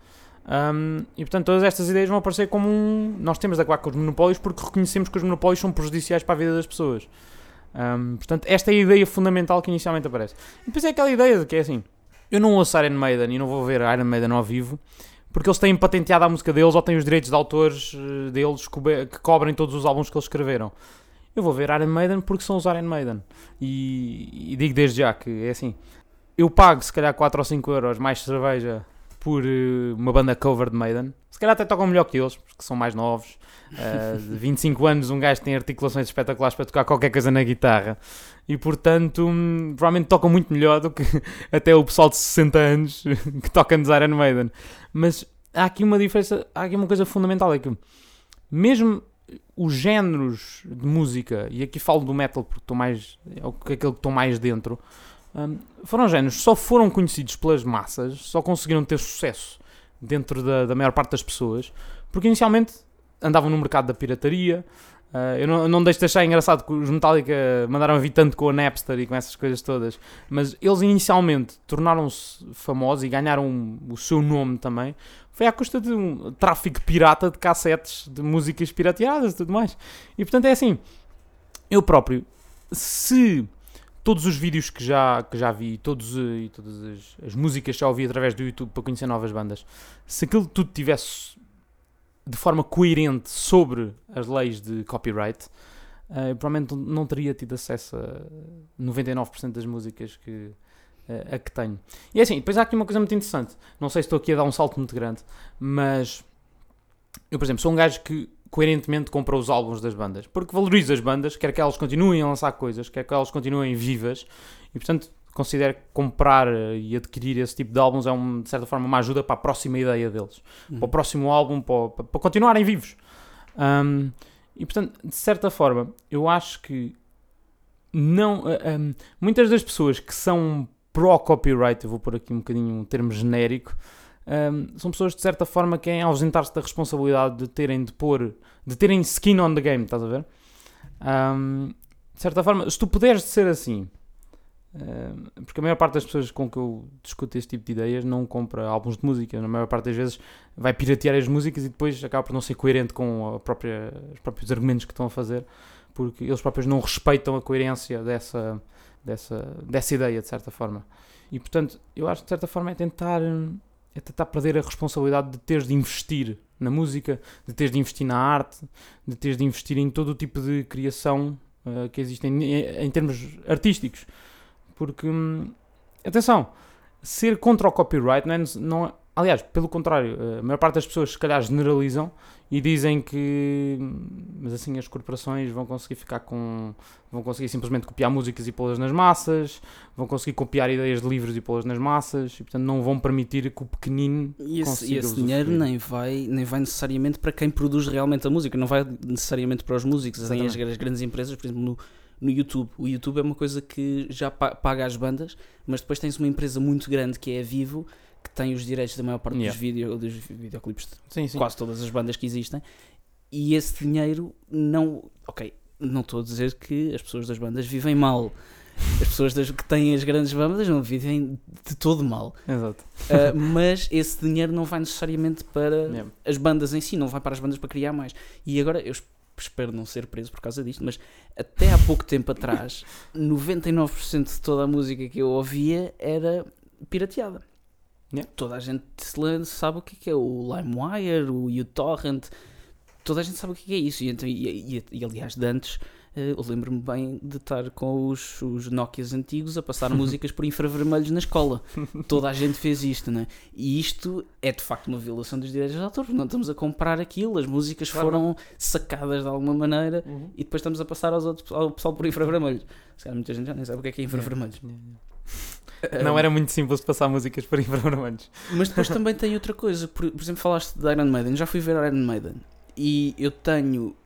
Um, 0.47 1.04
e 1.16 1.25
portanto, 1.25 1.47
todas 1.47 1.62
estas 1.62 1.90
ideias 1.90 2.09
vão 2.09 2.19
aparecer 2.19 2.49
como 2.49 2.69
um. 2.69 3.16
Nós 3.19 3.38
temos 3.38 3.59
de 3.59 3.62
acabar 3.62 3.78
com 3.78 3.90
os 3.90 3.97
monopólios 3.97 4.38
porque 4.38 4.64
reconhecemos 4.64 5.09
que 5.09 5.19
os 5.19 5.23
monopólios 5.23 5.61
são 5.61 5.71
prejudiciais 5.71 6.23
para 6.23 6.35
a 6.35 6.38
vida 6.38 6.54
das 6.54 6.66
pessoas. 6.66 7.09
Um, 7.75 8.17
portanto, 8.17 8.47
esta 8.47 8.73
é 8.73 8.75
a 8.75 8.79
ideia 8.79 9.07
fundamental 9.07 9.62
que 9.62 9.71
inicialmente 9.71 10.07
aparece. 10.07 10.35
E 10.62 10.67
depois 10.67 10.85
é 10.85 10.89
aquela 10.89 11.11
ideia 11.11 11.39
de 11.39 11.47
que 11.47 11.57
é 11.57 11.61
assim: 11.61 11.83
eu 12.31 12.41
não 12.41 12.55
ouço 12.55 12.79
Iron 12.79 12.97
Maiden 12.97 13.35
e 13.35 13.39
não 13.39 13.47
vou 13.47 13.65
ver 13.65 13.81
Iron 13.81 14.05
Maiden 14.05 14.33
ao 14.33 14.43
vivo 14.43 14.79
porque 15.33 15.49
eles 15.49 15.59
têm 15.59 15.77
patenteado 15.77 16.25
a 16.25 16.29
música 16.29 16.53
deles 16.53 16.75
ou 16.75 16.83
têm 16.83 16.97
os 16.97 17.05
direitos 17.05 17.31
de 17.31 17.37
autores 17.37 17.95
eh, 17.95 18.31
deles 18.31 18.67
que 18.67 19.19
cobrem 19.23 19.55
todos 19.55 19.75
os 19.75 19.87
álbuns 19.87 20.11
que 20.11 20.17
eles 20.17 20.25
escreveram. 20.25 20.73
Eu 21.35 21.43
vou 21.43 21.53
ver 21.53 21.71
Iron 21.71 21.87
Maiden 21.87 22.21
porque 22.21 22.43
são 22.43 22.57
os 22.57 22.65
Iron 22.65 22.83
Maiden. 22.83 23.23
E, 23.61 24.53
e 24.53 24.57
digo 24.57 24.75
desde 24.75 24.99
já 24.99 25.15
que 25.15 25.45
é 25.45 25.50
assim: 25.50 25.75
eu 26.37 26.50
pago 26.50 26.83
se 26.83 26.93
calhar 26.93 27.15
4 27.15 27.41
ou 27.41 27.45
5 27.45 27.71
euros 27.71 27.99
mais 27.99 28.21
cerveja 28.23 28.85
por 29.21 29.45
eh, 29.45 29.93
uma 29.97 30.12
banda 30.12 30.35
cover 30.35 30.71
de 30.71 30.77
Maiden. 30.77 31.15
Se 31.31 31.39
calhar 31.39 31.53
até 31.53 31.65
tocam 31.65 31.87
melhor 31.87 32.05
que 32.05 32.19
eles, 32.19 32.37
porque 32.37 32.62
são 32.62 32.75
mais 32.75 32.95
novos. 32.95 33.39
Eh, 33.77 34.17
de 34.17 34.35
25 34.37 34.87
anos, 34.87 35.11
um 35.11 35.21
gajo 35.21 35.43
tem 35.43 35.55
articulações 35.55 36.09
espetaculares 36.09 36.57
para 36.57 36.65
tocar 36.65 36.85
qualquer 36.85 37.11
coisa 37.11 37.31
na 37.31 37.43
guitarra. 37.43 37.99
E 38.49 38.57
portanto, 38.57 39.29
hum, 39.29 39.75
provavelmente 39.77 40.09
tocam 40.09 40.29
muito 40.29 40.53
melhor 40.53 40.81
do 40.81 40.91
que 40.91 41.05
até 41.53 41.75
o 41.75 41.85
pessoal 41.85 42.09
de 42.09 42.17
60 42.17 42.59
anos 42.59 43.05
que 43.43 43.50
toca 43.50 43.77
nos 43.77 43.89
Iron 43.89 44.17
Maiden. 44.17 44.50
Mas 44.93 45.25
há 45.55 45.67
aqui 45.67 45.85
uma 45.85 45.99
diferença, 45.99 46.47
há 46.55 46.62
aqui 46.62 46.75
uma 46.75 46.87
coisa 46.87 47.05
fundamental: 47.05 47.53
é 47.53 47.59
que 47.59 47.71
mesmo 48.50 49.03
os 49.57 49.75
géneros 49.75 50.62
de 50.65 50.87
música, 50.87 51.47
e 51.50 51.62
aqui 51.62 51.79
falo 51.79 52.00
do 52.00 52.15
metal 52.15 52.43
porque 52.43 52.61
estou 52.62 52.77
mais, 52.77 53.19
é 53.37 53.47
aquele 53.47 53.77
que 53.77 53.87
estou 53.87 54.11
mais 54.11 54.39
dentro, 54.39 54.79
hum, 55.35 55.59
foram 55.85 56.09
géneros 56.09 56.43
só 56.43 56.55
foram 56.55 56.91
conhecidos 56.91 57.37
pelas 57.37 57.65
massas, 57.65 58.19
só 58.19 58.43
conseguiram 58.43 58.85
ter 58.85 58.99
sucesso 58.99 59.59
dentro 60.01 60.43
da, 60.43 60.67
da 60.67 60.75
maior 60.75 60.93
parte 60.93 61.13
das 61.13 61.23
pessoas, 61.23 61.73
porque 62.11 62.27
inicialmente 62.27 62.75
andavam 63.21 63.51
no 63.51 63.59
mercado 63.59 63.87
da 63.87 63.95
pirataria. 63.95 64.65
Uh, 65.13 65.39
eu 65.41 65.49
não, 65.49 65.69
não 65.69 65.83
deixo 65.83 65.99
de 65.99 66.05
achar 66.05 66.25
engraçado 66.25 66.65
que 66.65 66.73
os 66.73 66.89
Metallica 66.89 67.35
mandaram 67.69 67.97
a 67.97 67.99
vir 67.99 68.11
tanto 68.11 68.37
com 68.37 68.49
a 68.49 68.53
Napster 68.53 68.97
e 69.01 69.07
com 69.09 69.15
essas 69.17 69.35
coisas 69.35 69.61
todas, 69.61 69.99
mas 70.29 70.57
eles 70.63 70.83
inicialmente 70.83 71.59
tornaram-se 71.67 72.47
famosos 72.53 73.03
e 73.03 73.09
ganharam 73.09 73.77
o 73.89 73.97
seu 73.97 74.23
nome 74.23 74.57
também. 74.57 74.95
Foi 75.33 75.49
à 75.49 75.53
custa 75.53 75.81
de 75.81 75.93
um 75.93 76.33
tráfico 76.33 76.81
pirata 76.83 77.29
de 77.29 77.39
cassetes, 77.39 78.07
de 78.09 78.23
músicas 78.23 78.71
pirateadas 78.71 79.33
e 79.33 79.37
tudo 79.39 79.53
mais. 79.53 79.77
E 80.17 80.25
portanto 80.25 80.45
é 80.45 80.53
assim, 80.53 80.79
eu 81.69 81.83
próprio, 81.83 82.25
se 82.71 83.49
todos 84.11 84.26
os 84.26 84.37
vídeos 84.37 84.71
que 84.71 84.83
já, 84.83 85.23
que 85.23 85.38
já 85.38 85.52
vi 85.52 85.79
todos, 85.79 86.17
e 86.17 86.50
todas 86.52 86.83
as, 86.83 87.17
as 87.29 87.35
músicas 87.37 87.76
que 87.76 87.81
já 87.81 87.87
ouvi 87.87 88.05
através 88.05 88.35
do 88.35 88.43
YouTube 88.43 88.71
para 88.71 88.83
conhecer 88.83 89.07
novas 89.07 89.31
bandas, 89.31 89.64
se 90.05 90.25
aquilo 90.25 90.47
tudo 90.47 90.69
tivesse 90.73 91.38
de 92.26 92.37
forma 92.37 92.64
coerente 92.64 93.31
sobre 93.31 93.93
as 94.12 94.26
leis 94.26 94.61
de 94.61 94.83
copyright, 94.83 95.47
uh, 96.09 96.35
provavelmente 96.35 96.75
não 96.75 97.07
teria 97.07 97.33
tido 97.33 97.55
acesso 97.55 97.97
a 97.99 98.83
99% 98.83 99.52
das 99.52 99.64
músicas 99.64 100.17
que, 100.17 100.50
uh, 101.09 101.35
a 101.37 101.38
que 101.38 101.52
tenho. 101.52 101.79
E 102.12 102.19
é 102.19 102.25
assim, 102.25 102.35
depois 102.35 102.59
há 102.59 102.62
aqui 102.62 102.75
uma 102.75 102.85
coisa 102.85 102.99
muito 102.99 103.14
interessante. 103.14 103.57
Não 103.79 103.88
sei 103.88 104.02
se 104.02 104.07
estou 104.07 104.17
aqui 104.17 104.33
a 104.33 104.37
dar 104.37 104.43
um 104.43 104.50
salto 104.50 104.76
muito 104.76 104.93
grande, 104.93 105.23
mas 105.61 106.25
eu, 107.31 107.38
por 107.38 107.45
exemplo, 107.45 107.62
sou 107.62 107.71
um 107.71 107.76
gajo 107.76 108.00
que 108.00 108.29
coerentemente 108.50 109.11
compra 109.11 109.37
os 109.37 109.49
álbuns 109.49 109.80
das 109.80 109.95
bandas, 109.95 110.26
porque 110.26 110.54
valorizo 110.54 110.92
as 110.92 111.00
bandas, 111.00 111.37
quer 111.37 111.52
que 111.52 111.61
elas 111.61 111.76
continuem 111.76 112.21
a 112.21 112.26
lançar 112.26 112.52
coisas, 112.52 112.88
quer 112.88 113.04
que 113.04 113.14
elas 113.14 113.30
continuem 113.30 113.75
vivas, 113.75 114.26
e 114.75 114.78
portanto 114.78 115.11
considero 115.33 115.75
que 115.75 115.80
comprar 115.92 116.49
eh, 116.49 116.78
e 116.78 116.97
adquirir 116.97 117.38
esse 117.38 117.54
tipo 117.54 117.73
de 117.73 117.78
álbuns 117.78 118.07
é, 118.07 118.12
um, 118.12 118.42
de 118.42 118.49
certa 118.50 118.66
forma, 118.66 118.87
uma 118.87 118.99
ajuda 118.99 119.23
para 119.23 119.35
a 119.35 119.38
próxima 119.38 119.78
ideia 119.78 120.11
deles, 120.11 120.42
uhum. 120.69 120.78
para 120.78 120.87
o 120.87 120.88
próximo 120.88 121.30
álbum, 121.30 121.61
para, 121.61 121.88
para, 121.90 122.04
para 122.04 122.21
continuarem 122.21 122.64
vivos. 122.64 122.97
Um, 123.57 124.11
e 124.57 124.66
portanto, 124.66 124.99
de 125.04 125.14
certa 125.14 125.50
forma, 125.50 125.92
eu 126.11 126.28
acho 126.28 126.61
que 126.62 126.95
não. 127.92 128.42
Uh, 128.42 128.49
eh, 128.50 128.78
um, 128.78 128.95
muitas 129.21 129.49
das 129.49 129.62
pessoas 129.62 130.00
que 130.00 130.14
são 130.14 130.69
pró-copyright, 130.92 131.85
eu 131.85 131.90
vou 131.90 132.00
pôr 132.00 132.16
aqui 132.16 132.33
um 132.33 132.38
bocadinho 132.38 132.75
um 132.75 132.85
termo 132.85 133.12
genérico, 133.12 133.76
um, 134.53 134.79
são 134.79 134.91
pessoas 134.91 135.13
que 135.13 135.17
de 135.17 135.23
certa 135.23 135.45
forma 135.45 135.77
querem 135.77 136.03
ausentar-se 136.03 136.55
da 136.55 136.61
responsabilidade 136.61 137.37
de 137.37 137.49
terem 137.49 137.85
de 137.85 137.93
pôr, 137.93 138.35
de 138.65 138.77
terem 138.77 139.01
skin 139.01 139.41
on 139.41 139.55
the 139.55 139.61
game, 139.61 139.85
estás 139.85 140.03
a 140.03 140.07
ver? 140.07 140.27
Um, 141.01 141.75
de 142.15 142.21
certa 142.21 142.43
forma, 142.43 142.69
se 142.71 142.79
tu 142.79 142.87
puderes 142.87 143.25
ser 143.25 143.47
assim, 143.47 143.89
porque 145.45 145.59
a 145.59 145.63
maior 145.63 145.75
parte 145.75 145.95
das 145.95 146.05
pessoas 146.05 146.31
com 146.31 146.49
que 146.49 146.57
eu 146.57 146.89
discuto 147.03 147.37
este 147.37 147.51
tipo 147.51 147.65
de 147.65 147.73
ideias 147.73 148.05
não 148.05 148.25
compra 148.25 148.69
álbuns 148.69 148.97
de 148.97 149.05
música, 149.05 149.41
na 149.41 149.49
maior 149.49 149.67
parte 149.67 149.87
das 149.87 149.97
vezes 149.97 150.21
vai 150.57 150.73
piratear 150.73 151.17
as 151.17 151.27
músicas 151.27 151.65
e 151.65 151.69
depois 151.69 152.03
acaba 152.05 152.23
por 152.23 152.33
não 152.33 152.41
ser 152.41 152.55
coerente 152.55 152.95
com 152.95 153.35
a 153.35 153.41
própria, 153.41 153.93
os 154.13 154.21
próprios 154.21 154.53
argumentos 154.53 154.85
que 154.85 154.93
estão 154.93 155.07
a 155.07 155.11
fazer, 155.11 155.45
porque 155.93 156.23
eles 156.23 156.41
próprios 156.41 156.67
não 156.67 156.79
respeitam 156.79 157.35
a 157.35 157.43
coerência 157.43 158.01
dessa, 158.05 158.63
dessa, 159.05 159.57
dessa 159.65 159.95
ideia, 159.95 160.21
de 160.21 160.29
certa 160.29 160.53
forma. 160.53 160.87
E 161.33 161.41
portanto, 161.41 161.81
eu 161.97 162.07
acho 162.07 162.23
que 162.23 162.27
de 162.27 162.31
certa 162.31 162.47
forma 162.47 162.71
é 162.71 162.75
tentar, 162.75 163.21
é 163.95 164.01
tentar 164.01 164.27
perder 164.27 164.59
a 164.59 164.63
responsabilidade 164.63 165.31
de 165.31 165.39
teres 165.39 165.67
de 165.67 165.75
investir 165.75 166.39
na 166.59 166.71
música, 166.71 167.21
de 167.47 167.55
teres 167.55 167.73
de 167.73 167.79
investir 167.79 168.07
na 168.07 168.17
arte, 168.17 168.69
de 169.07 169.17
teres 169.17 169.37
de 169.37 169.45
investir 169.45 169.79
em 169.79 169.91
todo 169.91 170.09
o 170.11 170.15
tipo 170.15 170.41
de 170.41 170.65
criação 170.65 171.39
uh, 171.65 171.89
que 171.89 172.01
existe 172.01 172.27
em, 172.27 172.43
em 172.43 172.91
termos 172.91 173.39
artísticos. 173.49 174.07
Porque, 174.77 175.09
hum, 175.09 175.53
atenção, 176.05 176.51
ser 177.03 177.39
contra 177.39 177.69
o 177.69 177.73
copyright 177.73 178.27
não 178.27 178.35
é, 178.35 178.39
não, 178.59 178.95
aliás, 179.21 179.43
pelo 179.43 179.69
contrário, 179.69 180.19
a 180.39 180.43
maior 180.43 180.59
parte 180.59 180.75
das 180.75 180.87
pessoas 180.87 181.12
se 181.12 181.19
calhar 181.19 181.41
generalizam 181.43 182.11
e 182.50 182.61
dizem 182.61 183.00
que 183.00 183.79
mas 184.41 184.53
assim 184.53 184.77
as 184.77 184.89
corporações 184.89 185.53
vão 185.53 185.65
conseguir 185.65 185.95
ficar 185.95 186.21
com 186.21 186.75
vão 187.12 187.23
conseguir 187.23 187.49
simplesmente 187.49 187.87
copiar 187.87 188.11
músicas 188.11 188.49
e 188.49 188.53
pô-las 188.53 188.79
nas 188.79 188.91
massas, 188.91 189.62
vão 189.97 190.07
conseguir 190.07 190.33
copiar 190.33 190.69
ideias 190.69 191.00
de 191.00 191.09
livros 191.09 191.37
e 191.37 191.41
pô-las 191.41 191.65
nas 191.65 191.79
massas 191.79 192.33
e 192.35 192.43
portanto 192.43 192.62
não 192.62 192.83
vão 192.83 192.99
permitir 192.99 193.50
que 193.50 193.62
o 193.62 193.67
pequenino 193.67 194.35
e 194.41 194.61
esse, 194.61 194.93
e 194.93 194.97
esse 194.97 195.15
dinheiro 195.15 195.50
nem 195.50 195.79
vai, 195.79 196.27
nem 196.29 196.45
vai 196.45 196.61
necessariamente 196.61 197.19
para 197.19 197.31
quem 197.31 197.49
produz 197.49 197.87
realmente 197.87 198.27
a 198.27 198.31
música, 198.31 198.59
não 198.59 198.67
vai 198.67 198.85
necessariamente 199.07 199.62
para 199.62 199.77
os 199.77 199.85
músicos, 199.85 200.29
tem 200.29 200.45
as, 200.45 200.57
as 200.57 200.77
grandes 200.77 201.03
empresas, 201.03 201.37
por 201.37 201.47
exemplo, 201.47 201.62
no 201.62 201.79
no 202.21 202.31
YouTube. 202.31 202.69
O 202.77 202.87
YouTube 202.87 203.19
é 203.19 203.23
uma 203.23 203.35
coisa 203.35 203.62
que 203.62 204.07
já 204.11 204.31
paga 204.31 204.85
as 204.85 204.95
bandas, 204.95 205.37
mas 205.67 205.81
depois 205.81 205.99
tens 205.99 206.19
uma 206.19 206.29
empresa 206.29 206.61
muito 206.61 206.91
grande 206.91 207.19
que 207.19 207.31
é 207.31 207.41
a 207.41 207.43
Vivo, 207.43 207.87
que 208.31 208.37
tem 208.37 208.55
os 208.55 208.65
direitos 208.65 208.97
da 208.97 209.03
maior 209.03 209.19
parte 209.19 209.37
yeah. 209.37 209.53
dos, 209.53 209.61
video, 209.61 209.99
dos 209.99 210.13
videoclipes 210.13 210.87
de 210.87 210.93
sim, 211.13 211.27
sim. 211.27 211.37
quase 211.37 211.57
todas 211.57 211.83
as 211.83 211.91
bandas 211.91 212.17
que 212.17 212.27
existem. 212.27 212.63
E 213.31 213.55
esse 213.55 213.85
dinheiro 213.85 214.35
não. 214.51 215.05
Ok, 215.27 215.53
não 215.79 216.01
estou 216.01 216.21
a 216.21 216.23
dizer 216.23 216.55
que 216.55 216.95
as 216.95 217.03
pessoas 217.03 217.27
das 217.27 217.39
bandas 217.39 217.67
vivem 217.67 217.95
mal. 217.95 218.33
As 219.01 219.09
pessoas 219.09 219.35
das, 219.35 219.51
que 219.51 219.63
têm 219.65 219.95
as 219.95 220.05
grandes 220.05 220.33
bandas 220.33 220.67
não 220.67 220.83
vivem 220.83 221.39
de 221.69 221.77
todo 221.77 222.03
mal. 222.03 222.35
Exato. 222.49 222.83
Uh, 223.11 223.37
mas 223.37 223.89
esse 223.91 224.19
dinheiro 224.25 224.53
não 224.53 224.65
vai 224.65 224.81
necessariamente 224.81 225.45
para 225.45 225.77
yeah. 225.77 226.11
as 226.25 226.39
bandas 226.39 226.73
em 226.73 226.81
si, 226.81 226.97
não 226.97 227.09
vai 227.09 227.21
para 227.21 227.35
as 227.35 227.41
bandas 227.41 227.59
para 227.59 227.69
criar 227.69 227.93
mais. 227.93 228.15
E 228.47 228.59
agora 228.59 228.81
eu 228.81 228.95
espero 229.37 229.71
não 229.71 229.85
ser 229.85 230.07
preso 230.07 230.31
por 230.31 230.41
causa 230.41 230.65
disto, 230.65 230.83
mas 230.83 230.99
até 231.37 231.73
há 231.73 231.79
pouco 231.79 232.05
tempo 232.05 232.33
atrás, 232.33 232.85
99% 233.15 234.35
de 234.35 234.41
toda 234.41 234.65
a 234.65 234.67
música 234.67 235.09
que 235.09 235.19
eu 235.19 235.29
ouvia 235.29 235.95
era 235.99 236.47
pirateada. 236.89 237.50
Yeah. 238.12 238.31
Toda 238.35 238.57
a 238.57 238.61
gente 238.61 238.85
sabe 239.45 239.79
o 239.79 239.83
que 239.83 240.11
é 240.11 240.14
o 240.14 240.55
LimeWire, 240.55 241.31
o 241.31 241.47
uTorrent, 241.47 242.29
toda 243.05 243.21
a 243.21 243.23
gente 243.23 243.37
sabe 243.38 243.52
o 243.52 243.57
que 243.57 243.73
é 243.73 243.76
isso. 243.76 244.02
E, 244.02 244.11
então, 244.11 244.29
e, 244.29 244.76
e, 244.76 244.85
e 244.90 245.05
aliás, 245.05 245.37
de 245.37 245.47
antes 245.47 245.79
eh, 246.14 246.35
eu 246.37 246.45
lembro-me 246.49 246.81
bem 246.81 247.21
de 247.23 247.37
estar 247.37 247.71
com 247.71 248.09
os, 248.09 248.43
os 248.43 248.69
Nokias 248.69 249.12
antigos 249.12 249.57
a 249.57 249.62
passar 249.62 249.90
músicas 249.95 250.33
por 250.33 250.45
infravermelhos 250.45 251.11
na 251.11 251.21
escola. 251.21 251.62
Toda 252.09 252.29
a 252.29 252.33
gente 252.33 252.55
fez 252.55 252.83
isto, 252.83 253.11
né? 253.11 253.26
E 253.55 253.79
isto 253.79 254.25
é 254.43 254.50
de 254.50 254.62
facto 254.62 254.88
uma 254.88 254.99
violação 254.99 255.38
dos 255.38 255.52
direitos 255.52 255.76
de 255.76 255.83
autor, 255.83 256.09
não 256.09 256.25
estamos 256.25 256.50
a 256.50 256.55
comprar 256.55 257.00
aquilo, 257.00 257.38
as 257.38 257.47
músicas 257.47 257.90
claro. 257.90 258.09
foram 258.09 258.37
sacadas 258.59 259.23
de 259.23 259.29
alguma 259.29 259.55
maneira 259.55 260.02
uhum. 260.07 260.31
e 260.35 260.45
depois 260.45 260.61
estamos 260.61 260.81
a 260.81 260.85
passar 260.85 261.12
aos 261.12 261.25
outros, 261.25 261.50
ao 261.52 261.71
pessoal 261.71 261.95
por 261.95 262.07
infravermelhos. 262.07 262.67
Se 262.97 263.05
calhar 263.05 263.14
muita 263.14 263.33
gente 263.33 263.47
já 263.47 263.55
nem 263.55 263.64
sabe 263.64 263.79
o 263.79 263.83
que 263.83 263.88
é 263.88 263.93
que 263.93 264.00
é 264.02 264.05
infravermelhos. 264.05 264.61
Não 266.05 266.19
era 266.19 266.29
muito 266.29 266.53
simples 266.53 266.81
passar 266.81 267.09
músicas 267.09 267.47
por 267.47 267.59
infravermelhos. 267.59 268.31
Mas 268.53 268.69
depois 268.69 268.89
também 268.89 269.15
tem 269.15 269.35
outra 269.35 269.55
coisa. 269.55 269.89
Por, 269.89 270.11
por 270.11 270.21
exemplo, 270.21 270.41
falaste 270.41 270.79
de 270.79 270.91
Iron 270.91 271.07
Maiden. 271.07 271.37
Já 271.37 271.47
fui 271.47 271.61
ver 271.61 271.77
Iron 271.77 272.05
Maiden. 272.05 272.35
E 272.77 273.15
eu 273.19 273.31
tenho 273.31 273.97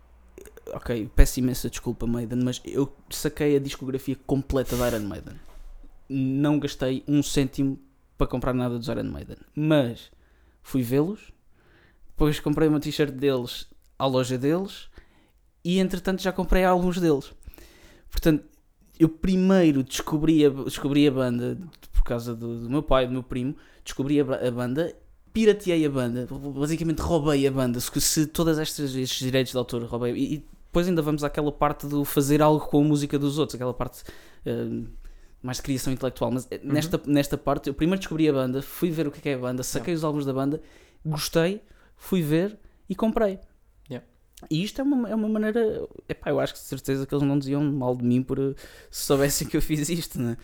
ok, 0.72 1.10
peço 1.14 1.40
imensa 1.40 1.68
desculpa, 1.68 2.06
Maiden, 2.06 2.40
mas 2.42 2.60
eu 2.64 2.94
saquei 3.10 3.56
a 3.56 3.60
discografia 3.60 4.16
completa 4.26 4.76
da 4.76 4.88
Iron 4.88 5.06
Maiden. 5.06 5.34
Não 6.08 6.58
gastei 6.58 7.02
um 7.06 7.22
cêntimo 7.22 7.78
para 8.16 8.26
comprar 8.26 8.54
nada 8.54 8.78
dos 8.78 8.88
Iron 8.88 9.04
Maiden, 9.04 9.36
mas 9.54 10.10
fui 10.62 10.82
vê-los, 10.82 11.32
depois 12.08 12.40
comprei 12.40 12.68
uma 12.68 12.80
t-shirt 12.80 13.12
deles 13.12 13.66
à 13.98 14.06
loja 14.06 14.38
deles 14.38 14.88
e 15.64 15.78
entretanto 15.78 16.22
já 16.22 16.32
comprei 16.32 16.64
álbuns 16.64 17.00
deles. 17.00 17.32
Portanto, 18.10 18.44
eu 18.98 19.08
primeiro 19.08 19.82
descobri 19.82 20.44
a, 20.44 20.50
descobri 20.50 21.06
a 21.06 21.10
banda 21.10 21.58
por 21.92 22.04
causa 22.04 22.34
do, 22.34 22.60
do 22.60 22.70
meu 22.70 22.82
pai, 22.82 23.06
do 23.06 23.12
meu 23.12 23.22
primo, 23.22 23.56
descobri 23.84 24.20
a, 24.20 24.24
a 24.24 24.50
banda 24.50 24.94
pirateei 25.32 25.84
a 25.84 25.90
banda, 25.90 26.28
basicamente 26.54 27.00
roubei 27.00 27.44
a 27.44 27.50
banda, 27.50 27.80
se, 27.80 28.00
se 28.00 28.26
todas 28.26 28.56
estas 28.56 28.94
estes 28.94 29.18
direitos 29.18 29.50
de 29.50 29.58
autor 29.58 29.82
roubei 29.82 30.14
e, 30.14 30.34
e, 30.34 30.48
depois 30.66 30.88
ainda 30.88 31.02
vamos 31.02 31.22
àquela 31.24 31.50
parte 31.52 31.86
do 31.86 32.04
fazer 32.04 32.40
algo 32.40 32.66
com 32.66 32.80
a 32.80 32.84
música 32.84 33.18
dos 33.18 33.38
outros, 33.38 33.54
aquela 33.54 33.74
parte 33.74 34.02
uh, 34.46 34.88
mais 35.42 35.58
de 35.58 35.62
criação 35.62 35.92
intelectual. 35.92 36.32
Mas 36.32 36.48
eh, 36.50 36.60
uhum. 36.64 36.72
nesta, 36.72 37.00
nesta 37.06 37.38
parte, 37.38 37.68
eu 37.68 37.74
primeiro 37.74 38.00
descobri 38.00 38.28
a 38.28 38.32
banda, 38.32 38.62
fui 38.62 38.90
ver 38.90 39.06
o 39.06 39.10
que 39.10 39.28
é, 39.28 39.32
é 39.32 39.34
a 39.36 39.38
banda, 39.38 39.62
saquei 39.62 39.92
yeah. 39.92 39.98
os 39.98 40.04
álbuns 40.04 40.24
da 40.24 40.32
banda, 40.32 40.60
gostei, 41.04 41.60
fui 41.96 42.22
ver 42.22 42.58
e 42.88 42.94
comprei. 42.94 43.38
E 44.50 44.62
isto 44.62 44.80
é 44.80 44.84
uma, 44.84 45.08
é 45.08 45.14
uma 45.14 45.28
maneira. 45.28 45.86
Epá, 46.08 46.30
eu 46.30 46.40
acho 46.40 46.54
que 46.54 46.60
de 46.60 46.66
certeza 46.66 47.06
que 47.06 47.14
eles 47.14 47.26
não 47.26 47.38
diziam 47.38 47.62
mal 47.72 47.96
de 47.96 48.04
mim 48.04 48.22
por 48.22 48.38
eh, 48.38 48.54
se 48.90 49.04
soubessem 49.04 49.48
que 49.48 49.56
eu 49.56 49.62
fiz 49.62 49.88
isto, 49.88 50.20
né? 50.20 50.36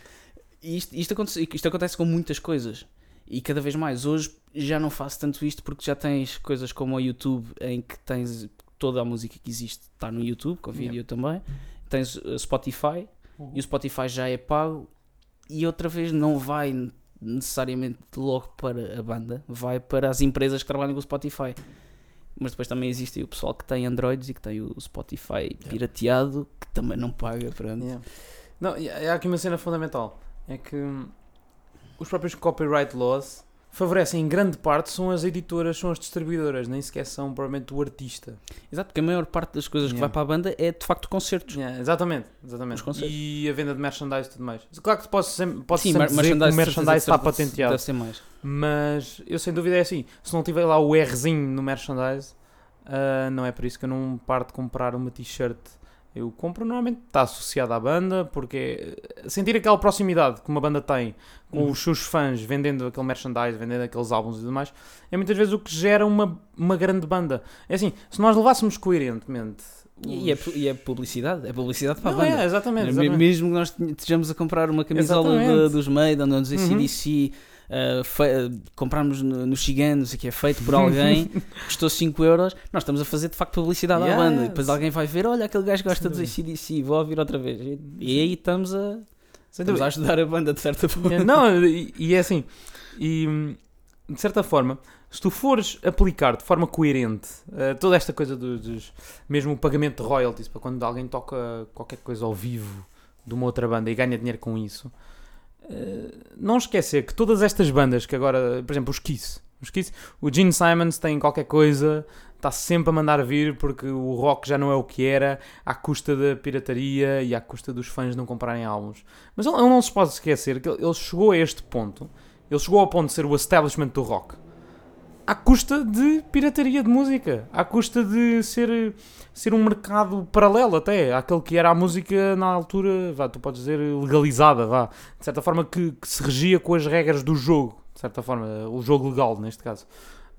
E 0.62 0.76
isto, 0.76 0.94
isto, 0.94 1.12
acontece, 1.12 1.48
isto 1.52 1.68
acontece 1.68 1.96
com 1.96 2.04
muitas 2.04 2.38
coisas. 2.38 2.86
E 3.26 3.40
cada 3.40 3.60
vez 3.60 3.74
mais. 3.74 4.06
Hoje 4.06 4.30
já 4.54 4.80
não 4.80 4.90
faço 4.90 5.20
tanto 5.20 5.44
isto 5.44 5.62
porque 5.62 5.84
já 5.84 5.94
tens 5.94 6.38
coisas 6.38 6.72
como 6.72 6.96
o 6.96 7.00
YouTube 7.00 7.48
em 7.60 7.80
que 7.80 7.98
tens 8.00 8.48
toda 8.78 9.00
a 9.00 9.04
música 9.04 9.38
que 9.42 9.50
existe 9.50 9.84
está 9.92 10.10
no 10.10 10.24
YouTube, 10.24 10.58
com 10.58 10.72
vídeo 10.72 10.94
yeah. 10.94 11.06
também. 11.06 11.42
Tens 11.88 12.16
uh, 12.16 12.38
Spotify 12.38 13.06
uhum. 13.38 13.52
e 13.54 13.60
o 13.60 13.62
Spotify 13.62 14.08
já 14.08 14.28
é 14.28 14.36
pago 14.36 14.88
e 15.48 15.66
outra 15.66 15.88
vez 15.88 16.12
não 16.12 16.38
vai 16.38 16.90
necessariamente 17.20 17.98
logo 18.16 18.48
para 18.56 18.98
a 18.98 19.02
banda, 19.02 19.44
vai 19.46 19.78
para 19.78 20.08
as 20.08 20.20
empresas 20.20 20.62
que 20.62 20.66
trabalham 20.66 20.94
com 20.94 20.98
o 20.98 21.02
Spotify. 21.02 21.54
Mas 22.40 22.52
depois 22.52 22.66
também 22.66 22.88
existe 22.88 23.22
o 23.22 23.28
pessoal 23.28 23.54
que 23.54 23.64
tem 23.66 23.84
Androids 23.84 24.30
e 24.30 24.34
que 24.34 24.40
tem 24.40 24.62
o 24.62 24.74
Spotify 24.80 25.54
pirateado 25.68 26.48
que 26.58 26.66
também 26.68 26.96
não 26.96 27.12
paga. 27.12 27.50
Pronto. 27.50 27.84
Yeah. 27.84 28.02
Não, 28.58 28.74
há 29.10 29.14
aqui 29.14 29.28
uma 29.28 29.36
cena 29.36 29.58
fundamental: 29.58 30.18
é 30.48 30.56
que 30.56 30.74
os 31.98 32.08
próprios 32.08 32.34
copyright 32.34 32.96
laws 32.96 33.44
favorecem 33.72 34.20
em 34.20 34.28
grande 34.28 34.58
parte 34.58 34.90
são 34.90 35.10
as 35.10 35.24
editoras, 35.24 35.78
são 35.78 35.90
as 35.90 35.98
distribuidoras, 35.98 36.66
nem 36.68 36.82
sequer 36.82 37.06
são 37.06 37.32
provavelmente 37.32 37.72
o 37.72 37.80
artista. 37.80 38.34
Exato, 38.72 38.88
porque 38.88 39.00
a 39.00 39.02
maior 39.02 39.24
parte 39.26 39.54
das 39.54 39.68
coisas 39.68 39.90
que 39.90 39.96
Yeah. 39.96 40.06
vai 40.08 40.12
para 40.12 40.22
a 40.22 40.24
banda 40.24 40.54
é 40.58 40.72
de 40.72 40.84
facto 40.84 41.08
concertos. 41.08 41.54
Yeah, 41.56 41.78
exatamente, 41.80 42.26
exatamente. 42.44 42.82
concertos. 42.82 43.10
E 43.12 43.48
a 43.48 43.52
venda 43.52 43.74
de 43.74 43.80
merchandise 43.80 44.28
e 44.28 44.32
tudo 44.32 44.44
mais. 44.44 44.62
Claro 44.82 45.00
que 45.00 45.08
pode 45.08 45.26
sempre, 45.28 45.64
pode 45.64 45.80
Sim, 45.82 45.92
sempre 45.92 46.12
mar- 46.14 46.22
dizer 46.22 46.36
que 46.36 46.44
o 46.44 46.54
merchandise 46.54 46.96
está 46.98 47.18
patenteado. 47.18 47.72
Deve 47.72 47.82
ser 47.82 47.92
mais. 47.92 48.22
Mas 48.42 49.22
eu 49.26 49.38
sem 49.38 49.52
dúvida 49.52 49.76
é 49.76 49.80
assim. 49.80 50.04
Se 50.22 50.32
não 50.34 50.42
tiver 50.42 50.64
lá 50.64 50.78
o 50.78 50.92
Rzinho 50.92 51.48
no 51.48 51.62
merchandise, 51.62 52.34
ah, 52.86 53.30
não 53.30 53.44
é 53.46 53.52
por 53.52 53.64
isso 53.64 53.78
que 53.78 53.84
eu 53.84 53.88
não 53.88 54.18
paro 54.26 54.44
de 54.46 54.52
comprar 54.52 54.94
uma 54.94 55.10
t-shirt. 55.10 55.56
Eu 56.14 56.30
compro 56.32 56.64
normalmente, 56.64 56.98
está 57.06 57.22
associado 57.22 57.72
à 57.72 57.78
banda, 57.78 58.24
porque 58.24 58.96
eh, 59.16 59.28
sentir 59.28 59.54
aquela 59.54 59.78
proximidade 59.78 60.40
que 60.42 60.48
uma 60.48 60.60
banda 60.60 60.80
tem 60.80 61.14
com 61.50 61.58
Uhum. 61.64 61.70
os 61.70 61.78
seus 61.78 62.00
fãs 62.00 62.40
vendendo 62.42 62.86
aquele 62.86 63.06
merchandise, 63.06 63.56
vendendo 63.56 63.82
aqueles 63.82 64.10
álbuns 64.10 64.36
e 64.38 64.40
tudo 64.40 64.50
mais, 64.52 64.72
é 65.10 65.16
muitas 65.16 65.36
vezes 65.36 65.52
o 65.52 65.58
que 65.58 65.72
gera 65.72 66.04
uma, 66.04 66.36
uma 66.56 66.76
grande 66.76 67.06
banda. 67.06 67.42
É 67.68 67.74
assim, 67.76 67.92
se 68.10 68.20
nós 68.20 68.36
levássemos 68.36 68.76
coerentemente. 68.76 69.62
E, 70.06 70.30
é, 70.30 70.34
os- 70.34 70.46
e 70.56 70.66
é 70.66 70.74
publicidade, 70.74 71.46
é 71.46 71.52
publicidade 71.52 72.00
para 72.00 72.10
Não, 72.12 72.20
a 72.20 72.24
banda. 72.24 72.42
é, 72.42 72.44
exatamente, 72.46 72.84
Me- 72.84 72.90
exatamente. 72.90 73.16
Mesmo 73.18 73.48
que 73.48 73.54
nós 73.54 73.74
estejamos 73.78 74.30
a 74.30 74.34
comprar 74.34 74.70
uma 74.70 74.84
camisola 74.84 75.38
de- 75.38 75.68
dos 75.72 75.86
Maiden 75.88 76.32
ou 76.32 76.40
dos 76.40 76.50
Uhum. 76.50 76.64
ACDC, 76.64 77.32
uh, 77.32 77.32
fe- 77.32 77.34
uh, 77.70 78.60
comprarmos 78.74 79.22
no, 79.22 79.46
no 79.46 79.56
Chiganos, 79.56 80.14
que 80.14 80.28
é 80.28 80.30
feito 80.30 80.62
por 80.64 80.74
alguém, 80.74 81.30
custou 81.66 81.88
5 81.88 82.24
euros, 82.24 82.56
nós 82.72 82.82
estamos 82.82 83.00
a 83.00 83.04
fazer 83.04 83.28
de 83.28 83.36
facto 83.36 83.54
publicidade 83.54 84.02
à 84.02 84.06
Yes. 84.08 84.16
banda. 84.16 84.44
E 84.44 84.48
depois 84.48 84.68
alguém 84.68 84.90
vai 84.90 85.06
ver, 85.06 85.26
olha, 85.26 85.44
aquele 85.46 85.64
gajo 85.64 85.84
gosta 85.84 86.08
dos. 86.08 86.18
ACDC, 86.20 86.82
vou 86.82 86.98
ouvir 86.98 87.18
outra 87.18 87.38
vez. 87.38 87.60
E, 87.60 87.78
e 87.98 88.20
aí 88.20 88.32
estamos 88.34 88.74
a, 88.74 88.98
estamos 89.50 89.80
a 89.80 89.86
ajudar 89.86 90.18
a 90.18 90.26
banda 90.26 90.52
de 90.52 90.60
certa 90.60 90.88
forma. 90.88 91.14
É, 91.14 91.24
Não, 91.24 91.64
e, 91.64 91.94
e 91.98 92.14
é 92.14 92.18
assim. 92.18 92.44
E 92.98 93.56
de 94.08 94.20
certa 94.20 94.42
forma, 94.42 94.78
se 95.10 95.20
tu 95.20 95.30
fores 95.30 95.78
aplicar 95.84 96.36
de 96.36 96.42
forma 96.44 96.66
coerente 96.66 97.28
eh, 97.56 97.74
toda 97.74 97.96
esta 97.96 98.12
coisa 98.12 98.36
dos, 98.36 98.60
dos- 98.60 98.92
mesmo 99.28 99.52
o 99.52 99.56
pagamento 99.56 100.02
de 100.02 100.08
royalties 100.08 100.48
para 100.48 100.60
quando 100.60 100.82
alguém 100.82 101.06
toca 101.06 101.66
qualquer 101.74 101.98
coisa 101.98 102.24
ao 102.24 102.34
vivo 102.34 102.84
de 103.26 103.34
uma 103.34 103.46
outra 103.46 103.66
banda 103.68 103.90
e 103.90 103.94
ganha 103.94 104.16
dinheiro 104.18 104.38
com 104.38 104.56
isso, 104.58 104.90
não 106.36 106.56
esquecer 106.56 107.04
que 107.04 107.14
todas 107.14 107.42
estas 107.42 107.70
bandas 107.70 108.06
que 108.06 108.16
agora, 108.16 108.62
por 108.66 108.72
exemplo, 108.72 108.90
os 108.90 108.98
Kiss, 108.98 109.40
os 109.60 109.70
Kiss, 109.70 109.92
o 110.20 110.32
Gene 110.32 110.52
Simons 110.52 110.98
tem 110.98 111.18
qualquer 111.18 111.44
coisa, 111.44 112.06
está 112.36 112.50
sempre 112.50 112.88
a 112.88 112.92
mandar 112.92 113.22
vir 113.24 113.56
porque 113.56 113.86
o 113.86 114.14
rock 114.14 114.48
já 114.48 114.56
não 114.56 114.70
é 114.70 114.74
o 114.74 114.82
que 114.82 115.04
era, 115.04 115.38
à 115.64 115.74
custa 115.74 116.16
da 116.16 116.34
pirataria 116.34 117.22
e 117.22 117.34
à 117.34 117.40
custa 117.40 117.72
dos 117.72 117.86
fãs 117.86 118.16
não 118.16 118.24
comprarem 118.24 118.64
álbuns. 118.64 119.04
Mas 119.36 119.46
ele, 119.46 119.56
não 119.56 119.80
se 119.82 119.92
pode 119.92 120.10
esquecer 120.10 120.60
que 120.60 120.68
ele 120.68 120.94
chegou 120.94 121.32
a 121.32 121.36
este 121.36 121.62
ponto, 121.62 122.10
ele 122.50 122.60
chegou 122.60 122.80
ao 122.80 122.88
ponto 122.88 123.08
de 123.08 123.12
ser 123.12 123.26
o 123.26 123.34
establishment 123.34 123.88
do 123.88 124.02
rock, 124.02 124.34
à 125.26 125.34
custa 125.34 125.84
de 125.84 126.22
pirataria 126.32 126.82
de 126.82 126.88
música, 126.88 127.48
à 127.52 127.64
custa 127.64 128.02
de 128.04 128.42
ser, 128.42 128.94
ser 129.32 129.54
um 129.54 129.62
mercado 129.62 130.26
paralelo 130.32 130.76
até, 130.76 131.12
àquele 131.14 131.40
que 131.40 131.56
era 131.56 131.70
a 131.70 131.74
música 131.74 132.34
na 132.36 132.46
altura, 132.46 133.12
vá, 133.12 133.28
tu 133.28 133.38
podes 133.38 133.60
dizer 133.60 133.78
legalizada, 133.78 134.66
vá, 134.66 134.86
de 135.18 135.24
certa 135.24 135.40
forma 135.40 135.64
que, 135.64 135.92
que 135.92 136.08
se 136.08 136.22
regia 136.22 136.58
com 136.58 136.74
as 136.74 136.86
regras 136.86 137.22
do 137.22 137.34
jogo, 137.34 137.80
de 137.94 138.00
certa 138.00 138.22
forma, 138.22 138.46
o 138.68 138.82
jogo 138.82 139.08
legal 139.08 139.38
neste 139.38 139.62
caso. 139.62 139.86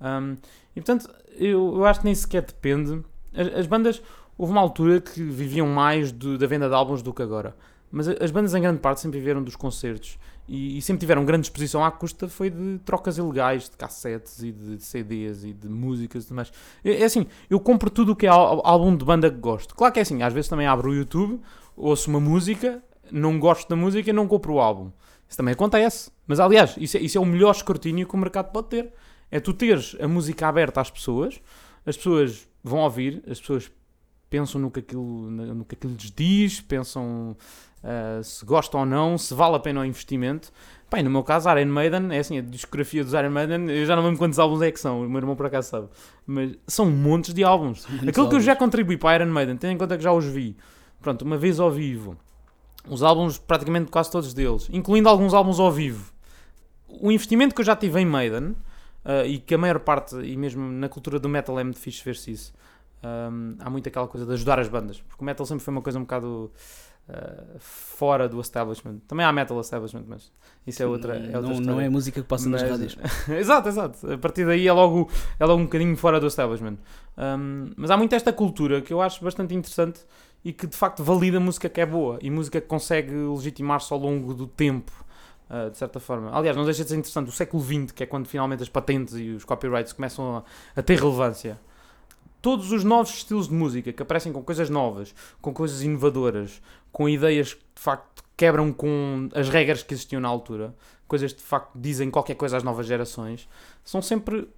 Um, 0.00 0.36
e 0.74 0.80
portanto, 0.80 1.08
eu, 1.36 1.76
eu 1.76 1.84
acho 1.86 2.00
que 2.00 2.06
nem 2.06 2.14
sequer 2.14 2.42
depende. 2.42 3.02
As, 3.34 3.60
as 3.60 3.66
bandas, 3.66 4.02
houve 4.36 4.52
uma 4.52 4.60
altura 4.60 5.00
que 5.00 5.22
viviam 5.22 5.66
mais 5.66 6.10
do- 6.12 6.36
da 6.36 6.46
venda 6.46 6.68
de 6.68 6.74
álbuns 6.74 7.02
do 7.02 7.12
que 7.14 7.22
agora. 7.22 7.54
Mas 7.90 8.08
as 8.08 8.30
bandas, 8.30 8.54
em 8.54 8.60
grande 8.62 8.80
parte, 8.80 9.00
sempre 9.00 9.18
viveram 9.20 9.42
dos 9.42 9.54
concertos 9.54 10.18
e, 10.48 10.78
e 10.78 10.82
sempre 10.82 11.00
tiveram 11.00 11.24
grande 11.24 11.46
exposição 11.46 11.84
à 11.84 11.90
custa 11.90 12.28
foi 12.28 12.50
de 12.50 12.78
trocas 12.84 13.18
ilegais 13.18 13.68
de 13.68 13.76
cassetes 13.76 14.42
e 14.42 14.52
de 14.52 14.82
CDs 14.82 15.44
e 15.44 15.52
de 15.52 15.68
músicas 15.68 16.24
e. 16.30 16.52
É, 16.84 17.02
é 17.02 17.04
assim, 17.04 17.26
eu 17.48 17.60
compro 17.60 17.88
tudo 17.90 18.12
o 18.12 18.16
que 18.16 18.26
é 18.26 18.30
ál- 18.30 18.60
álbum 18.64 18.96
de 18.96 19.04
banda 19.04 19.30
que 19.30 19.38
gosto. 19.38 19.74
Claro 19.74 19.92
que 19.92 20.00
é 20.00 20.02
assim, 20.02 20.22
às 20.22 20.32
vezes 20.32 20.48
também 20.48 20.66
abro 20.66 20.90
o 20.90 20.94
YouTube, 20.94 21.40
ouço 21.76 22.10
uma 22.10 22.20
música, 22.20 22.82
não 23.10 23.38
gosto 23.38 23.68
da 23.68 23.76
música 23.76 24.10
e 24.10 24.12
não 24.12 24.26
compro 24.26 24.54
o 24.54 24.60
álbum. 24.60 24.90
Isso 25.28 25.36
também 25.36 25.52
acontece. 25.54 26.10
Mas 26.26 26.40
aliás, 26.40 26.74
isso 26.76 26.96
é, 26.96 27.00
isso 27.00 27.16
é 27.16 27.20
o 27.20 27.26
melhor 27.26 27.52
escrutínio 27.52 28.06
que 28.06 28.14
o 28.14 28.18
mercado 28.18 28.52
pode 28.52 28.68
ter. 28.68 28.92
É 29.30 29.40
tu 29.40 29.54
teres 29.54 29.96
a 30.00 30.06
música 30.06 30.46
aberta 30.46 30.80
às 30.80 30.90
pessoas, 30.90 31.40
as 31.86 31.96
pessoas 31.96 32.46
vão 32.62 32.80
ouvir, 32.80 33.22
as 33.26 33.40
pessoas 33.40 33.70
pensam 34.32 34.58
no 34.58 34.70
que 34.70 34.80
aquilo, 34.80 35.30
no 35.30 35.62
que 35.62 35.74
aquilo 35.74 35.92
lhes 35.92 36.10
diz, 36.10 36.58
pensam 36.62 37.36
ah, 37.84 38.22
se 38.22 38.44
gostam 38.46 38.80
ou 38.80 38.86
não, 38.86 39.18
se 39.18 39.34
vale 39.34 39.56
a 39.56 39.58
pena 39.58 39.82
o 39.82 39.84
investimento. 39.84 40.50
Bem, 40.90 41.02
no 41.02 41.10
meu 41.10 41.22
caso, 41.22 41.50
Iron 41.50 41.70
Maiden, 41.70 42.14
é 42.14 42.18
assim, 42.18 42.38
a 42.38 42.40
discografia 42.40 43.04
dos 43.04 43.12
Iron 43.12 43.30
Maiden, 43.30 43.70
eu 43.70 43.84
já 43.84 43.94
não 43.94 44.02
lembro 44.02 44.18
quantos 44.18 44.38
álbuns 44.38 44.62
é 44.62 44.70
que 44.70 44.80
são, 44.80 45.02
o 45.02 45.08
meu 45.08 45.18
irmão 45.18 45.36
por 45.36 45.46
acaso 45.46 45.68
sabe, 45.68 45.88
mas 46.26 46.56
são 46.66 46.90
montes 46.90 47.34
de 47.34 47.44
álbuns. 47.44 47.84
Aquilo 47.86 48.12
que 48.12 48.18
eu 48.18 48.24
álbuns. 48.24 48.44
já 48.44 48.56
contribuí 48.56 48.96
para 48.96 49.22
Iron 49.22 49.32
Maiden, 49.32 49.56
tendo 49.58 49.72
em 49.72 49.78
conta 49.78 49.98
que 49.98 50.02
já 50.02 50.12
os 50.12 50.24
vi, 50.24 50.56
pronto, 51.00 51.22
uma 51.22 51.36
vez 51.36 51.60
ao 51.60 51.70
vivo, 51.70 52.16
os 52.88 53.02
álbuns, 53.02 53.36
praticamente 53.36 53.90
quase 53.90 54.10
todos 54.10 54.32
deles, 54.32 54.68
incluindo 54.72 55.08
alguns 55.08 55.34
álbuns 55.34 55.60
ao 55.60 55.70
vivo, 55.70 56.10
o 56.88 57.12
investimento 57.12 57.54
que 57.54 57.60
eu 57.60 57.66
já 57.66 57.76
tive 57.76 58.00
em 58.00 58.06
Maiden, 58.06 58.54
ah, 59.04 59.24
e 59.24 59.38
que 59.38 59.54
a 59.54 59.58
maior 59.58 59.80
parte, 59.80 60.16
e 60.16 60.36
mesmo 60.36 60.62
na 60.70 60.88
cultura 60.88 61.18
do 61.18 61.28
metal 61.28 61.58
é 61.58 61.64
muito 61.64 61.78
fixe 61.78 62.04
ver-se 62.04 62.30
isso, 62.30 62.52
Ahm, 63.02 63.56
há 63.58 63.68
muito 63.68 63.88
aquela 63.88 64.06
coisa 64.06 64.24
de 64.26 64.32
ajudar 64.32 64.58
as 64.60 64.68
bandas, 64.68 65.00
porque 65.00 65.22
o 65.22 65.24
metal 65.24 65.44
sempre 65.44 65.64
foi 65.64 65.72
uma 65.72 65.82
coisa 65.82 65.98
um 65.98 66.02
bocado 66.02 66.52
ah, 67.08 67.42
fora 67.58 68.28
do 68.28 68.40
establishment. 68.40 68.98
Também 69.08 69.26
há 69.26 69.32
metal 69.32 69.60
establishment, 69.60 70.04
mas 70.06 70.30
isso 70.66 70.82
é 70.82 70.86
outra, 70.86 71.16
é 71.16 71.36
outra 71.36 71.52
não, 71.54 71.60
não 71.60 71.80
é 71.80 71.88
música 71.88 72.20
que 72.22 72.28
passa 72.28 72.48
nas 72.48 72.62
Mas- 72.62 72.70
rádios. 72.70 72.96
exato, 73.28 73.68
exato. 73.68 74.12
A 74.12 74.18
partir 74.18 74.46
daí 74.46 74.68
é 74.68 74.72
logo, 74.72 75.10
é 75.38 75.44
logo 75.44 75.60
um 75.60 75.64
bocadinho 75.64 75.96
fora 75.96 76.20
do 76.20 76.26
establishment. 76.28 76.76
Um, 77.18 77.72
mas 77.76 77.90
há 77.90 77.96
muito 77.96 78.14
esta 78.14 78.32
cultura 78.32 78.80
que 78.80 78.92
eu 78.92 79.02
acho 79.02 79.22
bastante 79.24 79.52
interessante 79.54 80.00
e 80.44 80.52
que 80.52 80.66
de 80.66 80.76
facto 80.76 81.02
valida 81.02 81.38
música 81.40 81.68
que 81.68 81.80
é 81.80 81.86
boa 81.86 82.18
e 82.22 82.30
música 82.30 82.60
que 82.60 82.66
consegue 82.66 83.12
legitimar-se 83.12 83.92
ao 83.92 83.98
longo 83.98 84.32
do 84.32 84.46
tempo. 84.46 84.92
uh, 85.50 85.70
de 85.70 85.76
certa 85.76 85.98
forma. 86.00 86.30
Aliás, 86.32 86.56
não 86.56 86.64
deixa 86.64 86.82
de 86.84 86.88
ser 86.90 86.96
interessante 86.96 87.28
o 87.28 87.32
século 87.32 87.62
XX, 87.62 87.90
que 87.92 88.04
é 88.04 88.06
quando 88.06 88.26
finalmente 88.26 88.62
as 88.62 88.68
patentes 88.68 89.14
e 89.16 89.30
os 89.30 89.44
copyrights 89.44 89.92
começam 89.92 90.36
a, 90.36 90.44
a 90.76 90.82
ter 90.82 90.98
relevância. 91.00 91.58
Todos 92.42 92.72
os 92.72 92.82
novos 92.82 93.14
estilos 93.14 93.48
de 93.48 93.54
música 93.54 93.92
que 93.92 94.02
aparecem 94.02 94.32
com 94.32 94.42
coisas 94.42 94.68
novas, 94.68 95.14
com 95.40 95.54
coisas 95.54 95.80
inovadoras, 95.82 96.60
com 96.90 97.08
ideias 97.08 97.54
que 97.54 97.60
de 97.60 97.80
facto 97.80 98.24
quebram 98.36 98.72
com 98.72 99.28
as 99.32 99.48
regras 99.48 99.84
que 99.84 99.94
existiam 99.94 100.20
na 100.20 100.28
altura, 100.28 100.74
coisas 101.06 101.32
que 101.32 101.38
de 101.38 101.44
facto 101.44 101.70
dizem 101.76 102.10
qualquer 102.10 102.34
coisa 102.34 102.56
às 102.56 102.64
novas 102.64 102.86
gerações, 102.86 103.48
são 103.84 104.02
sempre 104.02 104.48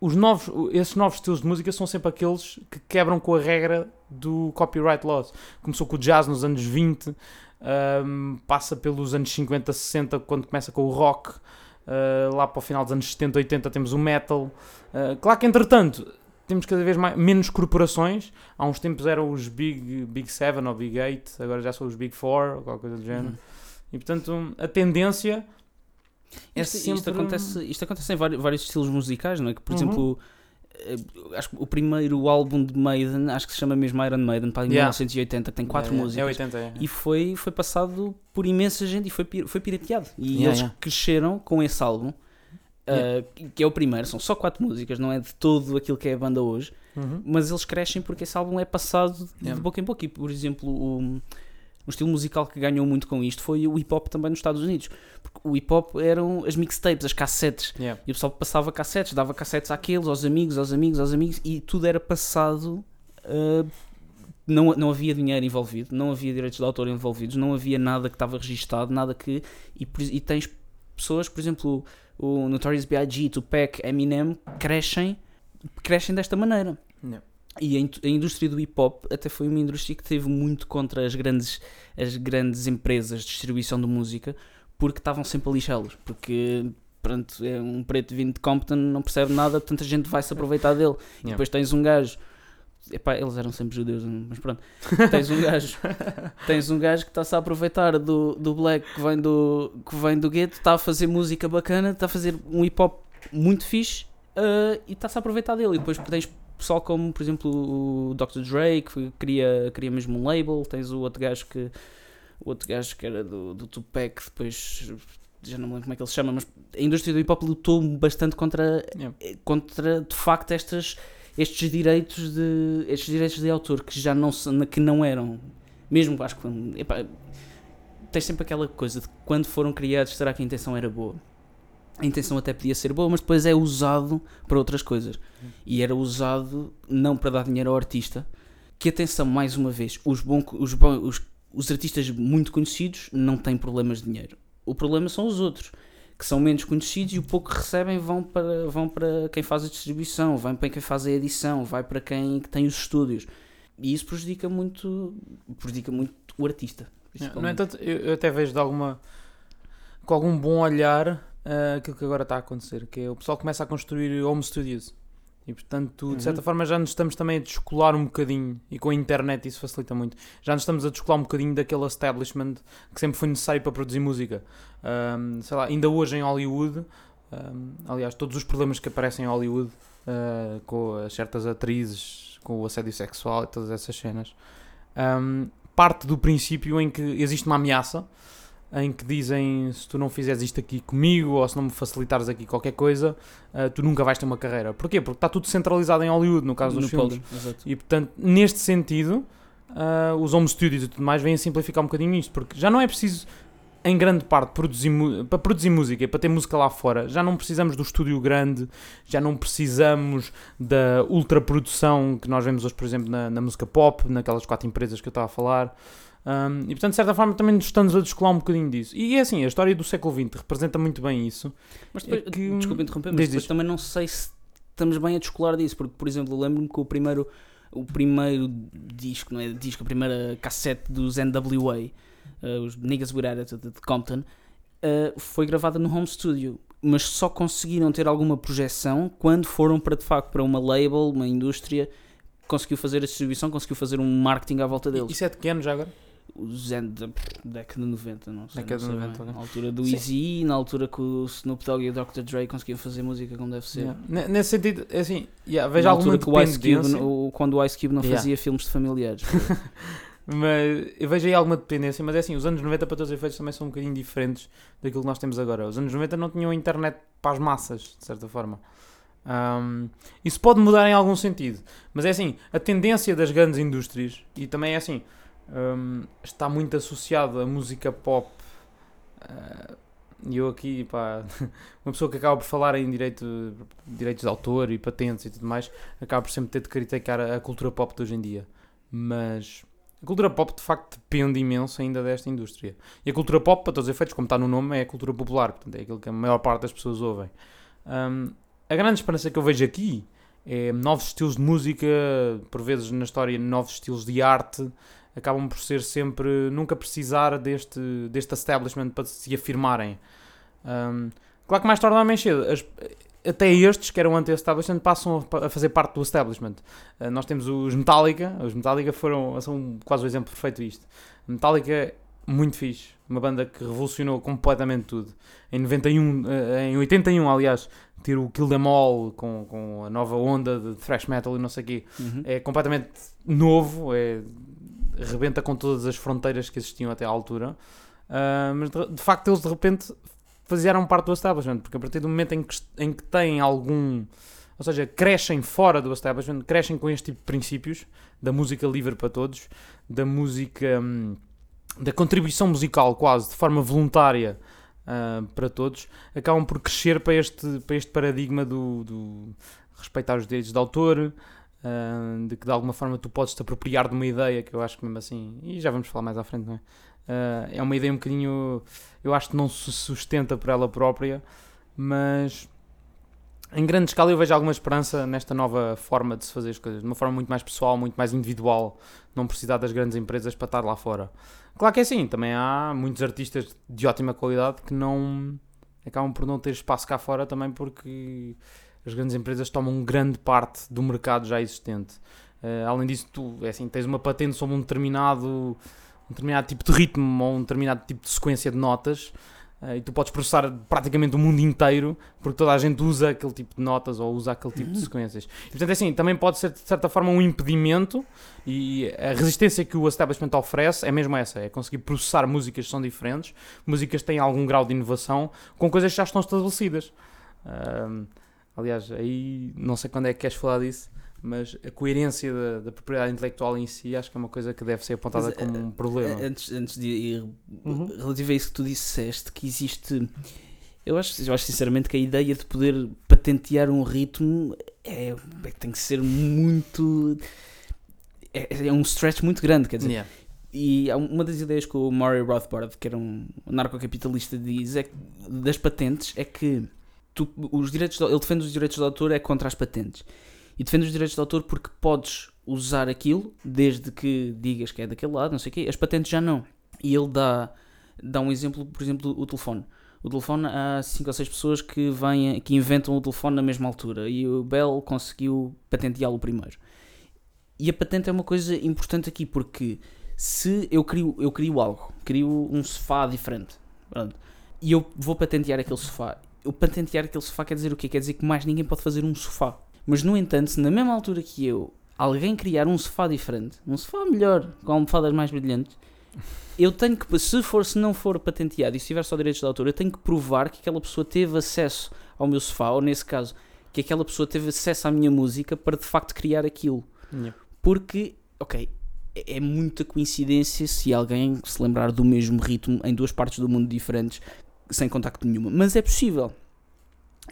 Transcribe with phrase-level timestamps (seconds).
[0.00, 3.88] os novos, esses novos estilos de música são sempre aqueles que quebram com a regra
[4.08, 5.32] do copyright laws.
[5.62, 7.14] Começou com o jazz nos anos 20,
[7.60, 11.34] ahm, passa pelos anos 50, 60, quando começa com o rock,
[11.86, 14.50] ah, lá para o final dos anos 70, 80 temos o metal.
[14.92, 16.19] Ah, claro que entretanto
[16.50, 18.32] temos cada vez mais, menos corporações.
[18.58, 21.94] Há uns tempos eram os Big, Big Seven ou Big Eight, agora já são os
[21.94, 23.28] Big Four ou qualquer coisa do género.
[23.28, 23.34] Uhum.
[23.92, 25.44] E portanto a tendência
[26.54, 29.54] é Isto, isto sempre- acontece, isto acontece em vários, vários estilos musicais, não é?
[29.54, 29.78] Que, por Uhum.
[29.78, 30.18] exemplo,
[30.78, 30.96] eh,
[31.36, 34.62] acho que o primeiro álbum de Maiden, acho que se chama mesmo Iron Maiden, para
[34.64, 34.84] Yeah.
[34.90, 36.22] 1980, que tem quatro é, músicas.
[36.22, 36.72] É 80, é.
[36.80, 40.06] E foi, foi passado por imensa gente e foi, foi pirateado.
[40.16, 40.76] E Yeah, eles yeah.
[40.78, 42.12] cresceram com esse álbum,
[42.90, 43.26] Yeah.
[43.26, 46.08] uh, que é o primeiro, são só quatro músicas, não é de todo aquilo que
[46.08, 47.22] é a banda hoje, Uhum.
[47.24, 49.62] mas eles crescem porque esse álbum é passado de Yeah.
[49.62, 50.04] boca em boca.
[50.04, 51.20] E, por exemplo, o, um
[51.88, 54.90] estilo musical que ganhou muito com isto foi o hip hop também nos Estados Unidos.
[55.22, 57.72] Porque o hip hop eram as mixtapes, as cassetes.
[57.78, 58.00] Yeah.
[58.06, 61.60] E o pessoal passava cassetes, dava cassetes àqueles, aos amigos, aos amigos, aos amigos, e
[61.60, 62.84] tudo era passado.
[63.24, 63.66] uh,
[64.46, 68.16] não, não havia dinheiro envolvido, não havia direitos de autor envolvidos, não havia nada que
[68.16, 69.42] estava registado, nada que.
[69.78, 70.48] E, e tens
[70.96, 71.84] pessoas, por exemplo,
[72.20, 75.16] o Notorious B.I.G., Tupac, Eminem, crescem,
[75.82, 76.78] crescem desta maneira.
[77.02, 77.24] Yeah.
[77.60, 80.66] E a, in- a indústria do hip hop até foi uma indústria que teve muito
[80.66, 81.60] contra as grandes,
[81.96, 84.36] as grandes empresas de distribuição de música
[84.78, 85.96] porque estavam sempre a lixá-los.
[86.04, 86.66] Porque
[87.02, 90.74] pronto, é um preto vindo de Compton, não percebe nada, tanta gente vai se aproveitar
[90.74, 90.94] dele.
[90.94, 91.30] E Yeah.
[91.32, 92.18] depois tens um gajo.
[92.92, 94.60] Epá, eles eram sempre judeus, mas pronto.
[95.10, 95.78] Tens um gajo,
[96.46, 100.18] tens um gajo que está-se a aproveitar do, do black que vem do, que vem
[100.18, 104.04] do gueto, está a fazer música bacana, está a fazer um hip hop muito fixe
[104.36, 105.76] uh, e está-se a aproveitar dele.
[105.76, 106.28] E depois tens
[106.60, 107.50] pessoal como, por exemplo,
[108.10, 108.42] o Dr.
[108.42, 111.70] Dre, que cria, cria mesmo um label, tens o outro gajo que
[112.38, 114.90] o outro gajo que era do, do Tupac, depois
[115.42, 117.30] já não me lembro como é que ele se chama, mas a indústria do hip
[117.30, 119.16] hop lutou bastante contra Yeah.
[119.44, 120.96] contra de facto estas,
[121.36, 124.30] estes direitos de estes direitos de autor que já não
[124.70, 125.40] que não eram
[125.90, 127.04] mesmo acho que epá,
[128.10, 131.14] tens sempre aquela coisa de quando foram criados será que a intenção era boa?
[131.98, 135.18] A intenção até podia ser boa mas depois é usado para outras coisas.
[135.66, 138.26] E era usado não para dar dinheiro ao artista
[138.78, 143.36] que atenção mais uma vez os bons os, bons, os, os artistas muito conhecidos não
[143.36, 144.36] têm problemas de dinheiro.
[144.64, 145.70] O problema são os outros
[146.20, 149.64] que são menos conhecidos e o pouco que recebem vão para, vão para quem faz
[149.64, 153.26] a distribuição, vai para quem faz a edição, vai para quem que tem os estúdios.
[153.78, 155.14] E isso prejudica muito,
[155.58, 156.86] prejudica muito o artista.
[157.40, 159.00] No entanto, eu, até vejo de alguma
[160.04, 163.38] com algum bom olhar ah, aquilo que agora está a acontecer, que é o pessoal
[163.38, 164.94] começa a construir home studios.
[165.46, 166.16] E portanto, Uhum.
[166.16, 169.48] de certa forma, já nos estamos também a descolar um bocadinho, e com a internet
[169.48, 172.54] isso facilita muito, já nos estamos a descolar um bocadinho daquele establishment
[172.94, 174.44] que sempre foi necessário para produzir música.
[174.84, 176.84] Ahm, sei lá, ainda hoje em Hollywood,
[177.32, 179.70] ahm, aliás, todos os problemas que aparecem em Hollywood
[180.06, 184.34] ah, com as certas atrizes, com o assédio sexual e todas essas cenas,
[184.96, 188.06] ahm, parte do princípio em que existe uma ameaça
[188.72, 192.28] em que dizem se tu não fizeres isto aqui comigo ou se não me facilitares
[192.28, 193.16] aqui qualquer coisa,
[193.52, 194.72] ah, tu nunca vais ter uma carreira.
[194.72, 195.00] Porquê?
[195.00, 197.20] Porque está tudo centralizado em Hollywood, no caso dos filmes.
[197.32, 197.62] Exato.
[197.66, 199.24] E portanto, neste sentido,
[199.70, 202.70] ah, os home studios e tudo mais vêm a simplificar um bocadinho isto, porque já
[202.70, 203.26] não é preciso,
[203.84, 204.92] em grande parte, produzir
[205.28, 208.68] para produzir música e para ter música lá fora, já não precisamos do estúdio grande,
[209.04, 214.04] já não precisamos da ultraprodução que nós vemos hoje, por exemplo, na, na música pop,
[214.08, 215.74] naquelas quatro empresas que eu estava a falar.
[216.26, 218.94] Um, e portanto, de certa forma, também nos estamos a descolar um bocadinho disso.
[218.96, 221.52] E é assim, a história do século XX representa muito bem isso.
[221.94, 224.30] Mas depois, É que- desculpa interromper, mas depois também não sei se
[224.70, 227.26] estamos bem a descolar disso, porque, por exemplo, lembro-me que o primeiro,
[227.72, 228.48] o primeiro
[228.94, 231.90] disco, não é disco, a primeira cassete dos NWA,
[232.42, 234.22] eh, os Niggas With Attitude de Compton,
[234.82, 239.96] eh, foi gravada no home studio, mas só conseguiram ter alguma projeção quando foram para,
[239.96, 241.88] de facto, para uma label, uma indústria,
[242.46, 245.10] conseguiu fazer a distribuição, conseguiu fazer um marketing à volta deles.
[245.10, 245.88] Isso é de que ano já agora?
[246.34, 247.08] Os N da
[247.44, 248.62] década de 90, não sei.
[248.62, 249.22] Década não sei 90, bem.
[249.22, 249.34] ok.
[249.34, 249.82] Na altura do.
[249.86, 252.22] Easy, na altura que o Snoop Dogg e o Dr.
[252.22, 253.80] Dre conseguiam fazer música como deve ser.
[253.80, 254.00] Yeah.
[254.08, 257.30] Ne- Nesse sentido, é assim, yeah, vejo na alguma altura que o Ice Cube, o-
[257.32, 258.18] quando o Ice Cube não Yeah.
[258.18, 259.22] fazia filmes de familiares.
[260.26, 263.14] mas eu vejo aí alguma dependência, mas é assim, os anos 90 para todos os
[263.16, 264.48] efeitos também são um bocadinho diferentes
[264.82, 265.66] daquilo que nós temos agora.
[265.66, 268.60] Os anos 90 não tinham internet para as massas, de certa forma.
[269.26, 269.88] Um,
[270.24, 271.58] isso pode mudar em algum sentido,
[271.92, 275.02] mas é assim, a tendência das grandes indústrias, e também é assim,
[275.50, 278.28] um, está muito associado à música pop.
[279.22, 279.76] uh,
[280.28, 281.24] E eu aqui, pá,
[281.84, 283.54] uma pessoa que acaba por falar em direito,
[283.86, 287.36] direitos de autor e patentes e tudo mais, acaba por sempre ter de criticar a,
[287.36, 288.46] a cultura pop de hoje em dia.
[288.90, 289.64] Mas
[290.02, 292.76] a cultura pop de facto depende imenso ainda desta indústria.
[293.04, 295.12] E a cultura pop, para todos os efeitos, como está no nome, é a cultura
[295.12, 297.30] popular, portanto é aquilo que a maior parte das pessoas ouvem.
[297.86, 298.32] Um,
[298.68, 300.04] a grande esperança que eu vejo aqui
[300.46, 301.86] é novos estilos de música,
[302.50, 304.70] por vezes na história, novos estilos de arte,
[305.20, 307.80] acabam por ser sempre, nunca precisar deste,
[308.10, 309.98] deste establishment para se afirmarem.
[310.64, 311.10] Um,
[311.46, 312.64] claro que mais tarde ou mais cedo, as-
[313.24, 316.54] até estes que eram anti-establishment passam a, fazer parte do establishment.
[316.98, 320.86] Uh, nós temos os Metallica, os Metallica foram, são quase o exemplo perfeito disto.
[321.28, 321.94] Metallica,
[322.26, 325.12] muito fixe, uma banda que revolucionou completamente tudo.
[325.52, 327.68] Em 91, uh, em 81, aliás,
[328.02, 331.48] ter o Kill Them All com, com a nova onda de thrash metal e não
[331.50, 332.22] sei o quê, Uhum.
[332.24, 332.88] é completamente
[333.26, 334.20] novo, é,
[334.96, 337.56] rebenta com todas as fronteiras que existiam até à altura.
[338.08, 339.94] Ah, mas de, de facto eles de repente
[340.46, 344.04] fizeram parte do establishment, porque a partir do momento em que, em que têm algum.
[344.58, 347.86] Ou seja, crescem fora do establishment, crescem com este tipo de princípios
[348.20, 349.48] da música livre para todos,
[349.88, 350.80] da música.
[350.80, 351.16] hum,
[351.78, 354.38] da contribuição musical quase de forma voluntária
[354.86, 359.34] ah, para todos, acabam por crescer para este, para este paradigma do, do
[359.78, 361.12] respeitar os direitos de autor,
[361.64, 364.62] ah, de que de alguma forma tu podes te apropriar de uma ideia que eu
[364.62, 366.60] acho que mesmo assim, e já vamos falar mais à frente, não é?
[367.08, 368.62] Ah, é uma ideia um bocadinho,
[369.02, 371.22] eu acho que não se sustenta por ela própria,
[371.76, 372.48] mas
[373.52, 376.82] em grande escala eu vejo alguma esperança nesta nova forma de se fazer as coisas,
[376.82, 378.78] de uma forma muito mais pessoal, muito mais individual,
[379.14, 381.10] não precisar das grandes empresas para estar lá fora.
[381.58, 385.38] Claro que é assim, também há muitos artistas de ótima qualidade que não,
[385.84, 388.36] acabam por não ter espaço cá fora também porque
[388.86, 391.94] as grandes empresas tomam grande parte do mercado já existente.
[392.42, 396.64] Uh, além disso, tu é assim, tens uma patente sobre um determinado, um determinado tipo
[396.64, 399.12] de ritmo ou um determinado tipo de sequência de notas
[399.60, 403.34] uh, e tu podes processar praticamente o mundo inteiro porque toda a gente usa aquele
[403.34, 405.24] tipo de notas ou usa aquele tipo de sequências.
[405.24, 408.02] E, portanto, é assim, também pode ser de certa forma um impedimento
[408.46, 412.70] e a resistência que o establishment oferece é mesmo essa, é conseguir processar músicas que
[412.70, 413.34] são diferentes,
[413.66, 416.90] músicas que têm algum grau de inovação com coisas que já estão estabelecidas.
[417.44, 418.06] Uh,
[418.60, 420.90] aliás, aí não sei quando é que queres falar disso
[421.22, 424.64] mas a coerência da, da, propriedade intelectual em si acho que é uma coisa que
[424.64, 426.20] deve ser apontada mas, como um problema.
[426.20, 427.24] Antes, antes de ir,
[427.64, 427.86] uhum.
[427.96, 430.08] relativo a isso que tu disseste, que existe.
[430.84, 435.50] Eu acho, eu acho sinceramente que a ideia de poder patentear um ritmo é, é
[435.58, 437.18] tem que ser muito.
[438.32, 439.90] É, é, um stretch muito grande, quer dizer.
[439.90, 440.10] Yeah.
[440.52, 444.88] E uma das ideias que o Murray Rothbard, que era um narcocapitalista, diz é,
[445.28, 446.64] das patentes é que
[447.14, 450.04] tu, os direitos, ele defende os direitos de autor é contra as patentes
[450.58, 454.86] e defende os direitos de autor porque podes usar aquilo desde que digas que é
[454.86, 455.66] daquele lado, não sei o quê.
[455.68, 456.44] As patentes já não.
[456.82, 457.50] E ele dá,
[458.02, 459.64] dá um exemplo, por exemplo, o telefone.
[460.02, 463.68] O telefone, há 5 ou 6 pessoas que, vêm, que inventam o telefone na mesma
[463.68, 466.58] altura e o Bell conseguiu patenteá-lo primeiro.
[467.58, 469.78] E a patente é uma coisa importante aqui porque
[470.16, 473.56] se eu crio, eu crio algo, crio um sofá diferente
[473.90, 474.14] pronto,
[474.62, 477.88] e eu vou patentear aquele sofá, eu patentear aquele sofá quer dizer o quê?
[477.88, 479.58] Quer dizer que mais ninguém pode fazer um sofá.
[479.86, 483.76] Mas, no entanto, se na mesma altura que eu, alguém criar um sofá diferente, um
[483.76, 485.76] sofá melhor, com almofadas mais brilhantes,
[486.58, 489.46] eu tenho que, se, for, se não for patenteado e se tiver só direitos de
[489.46, 493.04] autor, eu tenho que provar que aquela pessoa teve acesso ao meu sofá, ou nesse
[493.04, 493.34] caso,
[493.72, 496.84] que aquela pessoa teve acesso à minha música para de facto criar aquilo.
[497.12, 497.34] Yeah.
[497.62, 498.68] Porque, ok,
[499.14, 503.48] é, é muita coincidência se alguém se lembrar do mesmo ritmo em duas partes do
[503.48, 504.20] mundo diferentes,
[504.70, 505.50] sem contacto nenhuma.
[505.50, 506.32] Mas é possível.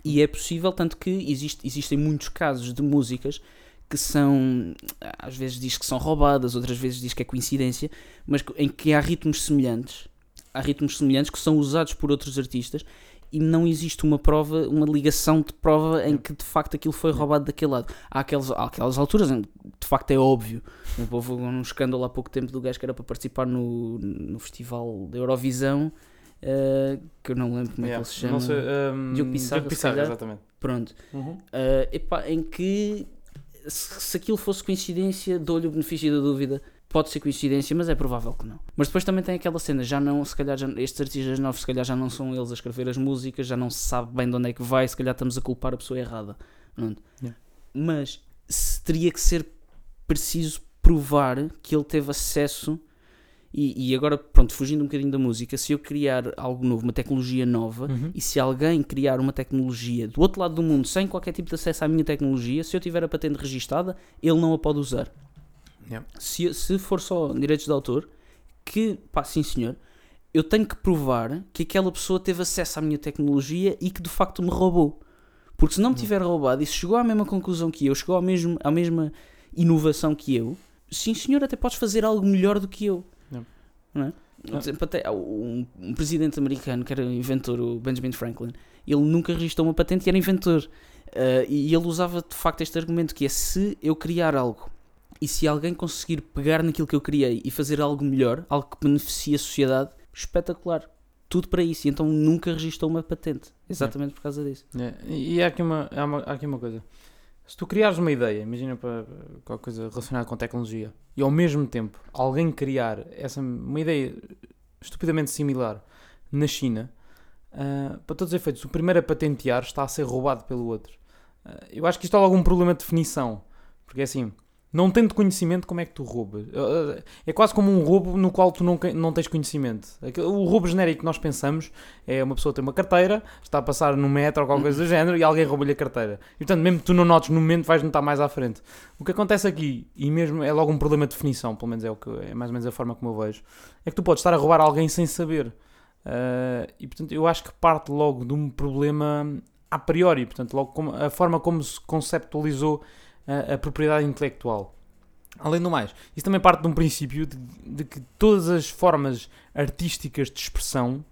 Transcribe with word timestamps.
E 0.04 0.22
é 0.22 0.26
possível, 0.26 0.72
tanto 0.72 0.96
que 0.96 1.10
existe, 1.10 1.66
existem 1.66 1.98
muitos 1.98 2.28
casos 2.28 2.72
de 2.72 2.82
músicas 2.82 3.40
que 3.88 3.96
são, 3.96 4.74
às 5.18 5.36
vezes 5.36 5.58
diz 5.58 5.78
que 5.78 5.86
são 5.86 5.96
roubadas, 5.98 6.54
outras 6.54 6.76
vezes 6.76 7.00
diz 7.00 7.14
que 7.14 7.22
é 7.22 7.24
coincidência, 7.24 7.90
mas 8.26 8.44
em 8.56 8.68
que 8.68 8.92
há 8.92 9.00
ritmos 9.00 9.42
semelhantes, 9.42 10.06
há 10.52 10.60
ritmos 10.60 10.98
semelhantes 10.98 11.30
que 11.30 11.38
são 11.38 11.56
usados 11.56 11.94
por 11.94 12.10
outros 12.10 12.38
artistas 12.38 12.84
e 13.32 13.38
não 13.38 13.66
existe 13.66 14.04
uma 14.04 14.18
prova, 14.18 14.68
uma 14.68 14.86
ligação 14.86 15.40
de 15.40 15.52
prova 15.52 16.06
em 16.06 16.16
que 16.16 16.34
de 16.34 16.44
facto 16.44 16.74
aquilo 16.74 16.92
foi 16.92 17.12
roubado 17.12 17.46
daquele 17.46 17.72
lado. 17.72 17.92
Há 18.10 18.20
aquelas, 18.20 18.50
há 18.50 18.64
aquelas 18.64 18.98
alturas 18.98 19.30
em 19.30 19.42
que 19.42 19.48
de 19.80 19.86
facto 19.86 20.10
é 20.10 20.18
óbvio. 20.18 20.62
Houve 21.10 21.32
um 21.32 21.60
escândalo 21.60 22.04
há 22.04 22.08
pouco 22.08 22.30
tempo 22.30 22.50
do 22.52 22.60
gajo 22.60 22.78
que 22.78 22.84
era 22.84 22.94
para 22.94 23.04
participar 23.04 23.46
no, 23.46 23.98
no 23.98 24.38
festival 24.38 25.06
da 25.10 25.18
Eurovisão 25.18 25.92
uh, 26.42 27.02
que 27.22 27.32
eu 27.32 27.36
não 27.36 27.54
lembro 27.54 27.74
como 27.74 27.86
yeah. 27.86 28.00
é 28.00 28.04
que 28.04 28.08
ele 28.08 28.14
se 28.14 28.20
chama. 28.20 28.32
Não 28.32 28.40
sei, 28.40 28.56
um, 28.56 29.12
Diogo 29.12 29.32
Pissarra, 29.32 29.60
Diogo 29.60 29.68
Pissarra 29.70 30.02
exatamente. 30.02 30.40
Pronto. 30.60 30.94
Uhum. 31.12 31.32
Uh, 31.32 31.88
epá, 31.92 32.28
em 32.28 32.42
que 32.42 33.06
se, 33.66 34.00
se 34.00 34.16
aquilo 34.16 34.36
fosse 34.36 34.62
coincidência, 34.64 35.38
dou-lhe 35.38 35.66
o 35.66 35.70
benefício 35.70 36.12
da 36.12 36.20
dúvida. 36.20 36.62
Pode 36.88 37.10
ser 37.10 37.20
coincidência, 37.20 37.76
mas 37.76 37.90
é 37.90 37.94
provável 37.94 38.32
que 38.32 38.46
não. 38.46 38.58
Mas 38.74 38.88
depois 38.88 39.04
também 39.04 39.22
tem 39.22 39.34
aquela 39.34 39.58
cena, 39.58 39.84
já 39.84 40.00
não, 40.00 40.24
se 40.24 40.34
calhar, 40.34 40.56
já, 40.56 40.66
estes 40.78 40.98
artistas 40.98 41.38
novos, 41.38 41.60
se 41.60 41.66
calhar 41.66 41.84
já 41.84 41.94
não 41.94 42.08
são 42.08 42.34
eles 42.34 42.50
a 42.50 42.54
escrever 42.54 42.88
as 42.88 42.96
músicas, 42.96 43.46
já 43.46 43.58
não 43.58 43.68
se 43.68 43.80
sabe 43.80 44.10
bem 44.14 44.28
de 44.28 44.34
onde 44.34 44.48
é 44.48 44.52
que 44.54 44.62
vai, 44.62 44.88
se 44.88 44.96
calhar 44.96 45.12
estamos 45.12 45.36
a 45.36 45.40
culpar 45.42 45.74
a 45.74 45.76
pessoa 45.76 45.98
errada. 45.98 46.34
Yeah. 46.78 47.38
Mas 47.74 48.24
se, 48.48 48.82
teria 48.82 49.12
que 49.12 49.20
ser 49.20 49.46
preciso 50.06 50.62
provar 50.80 51.50
que 51.62 51.76
ele 51.76 51.84
teve 51.84 52.10
acesso 52.10 52.80
e, 53.52 53.90
e, 53.90 53.94
agora, 53.94 54.18
pronto, 54.18 54.52
fugindo 54.52 54.82
um 54.82 54.84
bocadinho 54.84 55.10
da 55.10 55.18
música, 55.18 55.56
se 55.56 55.72
eu 55.72 55.78
criar 55.78 56.34
algo 56.36 56.66
novo, 56.66 56.82
uma 56.82 56.92
tecnologia 56.92 57.46
nova, 57.46 57.86
uhum. 57.86 58.10
e 58.14 58.20
se 58.20 58.38
alguém 58.38 58.82
criar 58.82 59.18
uma 59.20 59.32
tecnologia 59.32 60.06
do 60.06 60.20
outro 60.20 60.40
lado 60.40 60.54
do 60.54 60.62
mundo 60.62 60.86
sem 60.86 61.06
qualquer 61.06 61.32
tipo 61.32 61.48
de 61.48 61.54
acesso 61.54 61.84
à 61.84 61.88
minha 61.88 62.04
tecnologia, 62.04 62.62
se 62.62 62.76
eu 62.76 62.80
tiver 62.80 63.02
a 63.02 63.08
patente 63.08 63.36
registada, 63.36 63.96
ele 64.22 64.38
não 64.38 64.52
a 64.52 64.58
pode 64.58 64.78
usar. 64.78 65.10
Yeah. 65.86 66.06
Se, 66.18 66.52
se 66.52 66.78
for 66.78 67.00
só 67.00 67.32
direitos 67.32 67.64
de 67.64 67.72
autor, 67.72 68.06
que, 68.64 68.98
pá, 69.10 69.24
sim 69.24 69.42
senhor, 69.42 69.76
eu 70.34 70.44
tenho 70.44 70.66
que 70.66 70.76
provar 70.76 71.42
que 71.50 71.62
aquela 71.62 71.90
pessoa 71.90 72.20
teve 72.20 72.42
acesso 72.42 72.78
à 72.78 72.82
minha 72.82 72.98
tecnologia 72.98 73.78
e 73.80 73.90
que 73.90 74.02
de 74.02 74.10
facto 74.10 74.42
me 74.42 74.50
roubou. 74.50 75.00
Porque 75.56 75.74
se 75.74 75.80
não 75.80 75.90
me 75.90 75.96
tiver 75.96 76.20
roubado 76.20 76.62
e 76.62 76.66
se 76.66 76.74
chegou 76.74 76.96
à 76.96 77.02
mesma 77.02 77.24
conclusão 77.24 77.70
que 77.70 77.86
eu, 77.86 77.94
chegou 77.94 78.14
à, 78.14 78.22
mesmo, 78.22 78.58
à 78.62 78.70
mesma 78.70 79.10
inovação 79.56 80.14
que 80.14 80.36
eu, 80.36 80.56
sim 80.90 81.14
senhor, 81.14 81.42
até 81.42 81.56
podes 81.56 81.78
fazer 81.78 82.04
algo 82.04 82.24
melhor 82.24 82.60
do 82.60 82.68
que 82.68 82.84
eu 82.84 83.04
não 83.94 84.06
é? 84.06 84.12
Exemplo, 84.56 84.84
até 84.84 85.10
um, 85.10 85.66
um, 85.80 85.94
presidente 85.94 86.38
americano 86.38 86.84
que 86.84 86.92
era 86.92 87.02
inventor, 87.02 87.60
o 87.60 87.80
Benjamin 87.80 88.12
Franklin, 88.12 88.52
ele 88.86 89.00
nunca 89.00 89.32
registrou 89.32 89.66
uma 89.66 89.74
patente 89.74 90.06
e 90.06 90.08
era 90.08 90.16
inventor. 90.16 90.68
Uh, 91.08 91.44
e 91.48 91.74
ele 91.74 91.86
usava 91.86 92.22
de 92.22 92.34
facto 92.34 92.60
este 92.60 92.78
argumento 92.78 93.14
que 93.14 93.24
é 93.24 93.28
se 93.28 93.76
eu 93.82 93.96
criar 93.96 94.36
algo 94.36 94.70
e 95.20 95.26
se 95.26 95.48
alguém 95.48 95.74
conseguir 95.74 96.20
pegar 96.20 96.62
naquilo 96.62 96.86
que 96.86 96.94
eu 96.94 97.00
criei 97.00 97.42
e 97.44 97.50
fazer 97.50 97.80
algo 97.80 98.04
melhor, 98.04 98.44
algo 98.48 98.68
que 98.68 98.76
beneficie 98.86 99.34
a 99.34 99.38
sociedade, 99.38 99.90
espetacular. 100.12 100.88
Tudo 101.28 101.48
para 101.48 101.62
isso. 101.62 101.86
E 101.86 101.90
então 101.90 102.06
nunca 102.06 102.52
registrou 102.52 102.90
uma 102.90 103.02
patente. 103.02 103.52
Exatamente 103.68 104.12
é. 104.12 104.14
por 104.14 104.22
causa 104.22 104.42
disso. 104.44 104.64
É. 104.78 104.94
E 105.08 105.42
há 105.42 105.48
aqui 105.48 105.60
uma, 105.60 105.88
há, 105.94 106.04
uma, 106.04 106.18
há 106.20 106.32
aqui 106.32 106.46
uma 106.46 106.58
coisa. 106.58 106.82
Se 107.48 107.56
tu 107.56 107.66
criares 107.66 107.96
uma 107.96 108.12
ideia, 108.12 108.42
imagina 108.42 108.76
para 108.76 109.06
qualquer 109.42 109.64
coisa 109.64 109.88
relacionada 109.88 110.26
com 110.26 110.36
tecnologia, 110.36 110.92
e 111.16 111.22
ao 111.22 111.30
mesmo 111.30 111.66
tempo 111.66 111.98
alguém 112.12 112.52
criar 112.52 113.06
essa, 113.10 113.40
uma 113.40 113.80
ideia 113.80 114.14
estupidamente 114.82 115.30
similar 115.30 115.82
na 116.30 116.46
China, 116.46 116.92
uh, 117.54 117.98
para 118.00 118.14
todos 118.14 118.34
os 118.34 118.36
efeitos, 118.38 118.62
o 118.66 118.68
primeiro 118.68 118.98
a 118.98 119.02
patentear 119.02 119.62
está 119.62 119.82
a 119.82 119.88
ser 119.88 120.02
roubado 120.02 120.44
pelo 120.44 120.66
outro. 120.66 120.92
Uh, 121.42 121.64
eu 121.70 121.86
acho 121.86 121.98
que 121.98 122.04
isto 122.04 122.18
há 122.18 122.20
algum 122.20 122.42
problema 122.42 122.74
de 122.74 122.80
definição, 122.80 123.40
porque 123.86 124.02
é 124.02 124.04
assim, 124.04 124.30
não 124.72 124.90
tendo 124.90 125.14
conhecimento, 125.14 125.66
como 125.66 125.80
é 125.80 125.84
que 125.84 125.92
tu 125.92 126.02
roubas? 126.02 126.46
É 127.26 127.32
quase 127.32 127.54
como 127.54 127.70
um 127.70 127.82
roubo 127.84 128.16
no 128.16 128.30
qual 128.30 128.52
tu 128.52 128.62
não, 128.62 128.78
não 128.94 129.12
tens 129.12 129.26
conhecimento. 129.26 129.88
O 130.18 130.44
roubo 130.44 130.66
genérico 130.66 131.00
que 131.00 131.04
nós 131.04 131.16
pensamos 131.16 131.70
é 132.06 132.22
uma 132.22 132.34
pessoa 132.34 132.52
ter 132.52 132.60
uma 132.60 132.72
carteira, 132.72 133.22
está 133.42 133.58
a 133.58 133.62
passar 133.62 133.96
no 133.96 134.08
metro 134.08 134.42
ou 134.42 134.46
qualquer 134.46 134.64
coisa 134.64 134.82
do 134.82 134.88
género 134.88 135.16
e 135.16 135.22
alguém 135.22 135.44
rouba-lhe 135.44 135.72
a 135.72 135.74
carteira. 135.74 136.20
E 136.34 136.38
portanto, 136.38 136.60
mesmo 136.60 136.80
que 136.80 136.84
tu 136.84 136.92
não 136.92 137.04
notes 137.04 137.30
no 137.30 137.40
momento, 137.40 137.64
vais 137.64 137.82
notar 137.82 138.02
mais 138.02 138.20
à 138.20 138.28
frente. 138.28 138.60
O 138.98 139.04
que 139.04 139.12
acontece 139.12 139.48
aqui, 139.48 139.90
e 139.96 140.10
mesmo 140.10 140.42
é 140.42 140.52
logo 140.52 140.70
um 140.70 140.78
problema 140.78 141.06
de 141.06 141.14
definição, 141.14 141.56
pelo 141.56 141.70
menos 141.70 141.84
é, 141.84 141.90
o 141.90 141.96
que, 141.96 142.10
é 142.30 142.34
mais 142.34 142.50
ou 142.50 142.52
menos 142.52 142.66
a 142.66 142.70
forma 142.70 142.94
como 142.94 143.12
eu 143.12 143.18
vejo, 143.18 143.42
é 143.86 143.90
que 143.90 143.96
tu 143.96 144.02
podes 144.02 144.20
estar 144.20 144.34
a 144.34 144.36
roubar 144.36 144.60
alguém 144.60 144.88
sem 144.88 145.06
saber. 145.06 145.46
Uh, 146.04 146.70
e 146.78 146.86
portanto, 146.86 147.12
eu 147.12 147.26
acho 147.26 147.44
que 147.44 147.52
parte 147.52 147.90
logo 147.90 148.24
de 148.24 148.32
um 148.32 148.48
problema 148.48 149.26
a 149.70 149.78
priori, 149.78 150.24
portanto, 150.26 150.54
logo 150.54 150.72
como, 150.72 150.94
a 150.94 151.10
forma 151.10 151.38
como 151.40 151.62
se 151.62 151.80
conceptualizou 151.80 152.82
a, 153.28 153.54
a 153.54 153.58
propriedade 153.58 154.04
intelectual. 154.06 154.74
Além 155.38 155.60
do 155.60 155.70
mais, 155.70 155.94
isso 156.16 156.24
também 156.24 156.40
parte 156.40 156.62
de 156.62 156.66
um 156.68 156.72
princípio 156.72 157.24
de, 157.26 157.36
de 157.36 157.84
que 157.84 158.00
todas 158.18 158.48
as 158.48 158.68
formas 158.68 159.28
artísticas 159.54 160.30
de 160.30 160.40
expressão 160.40 161.04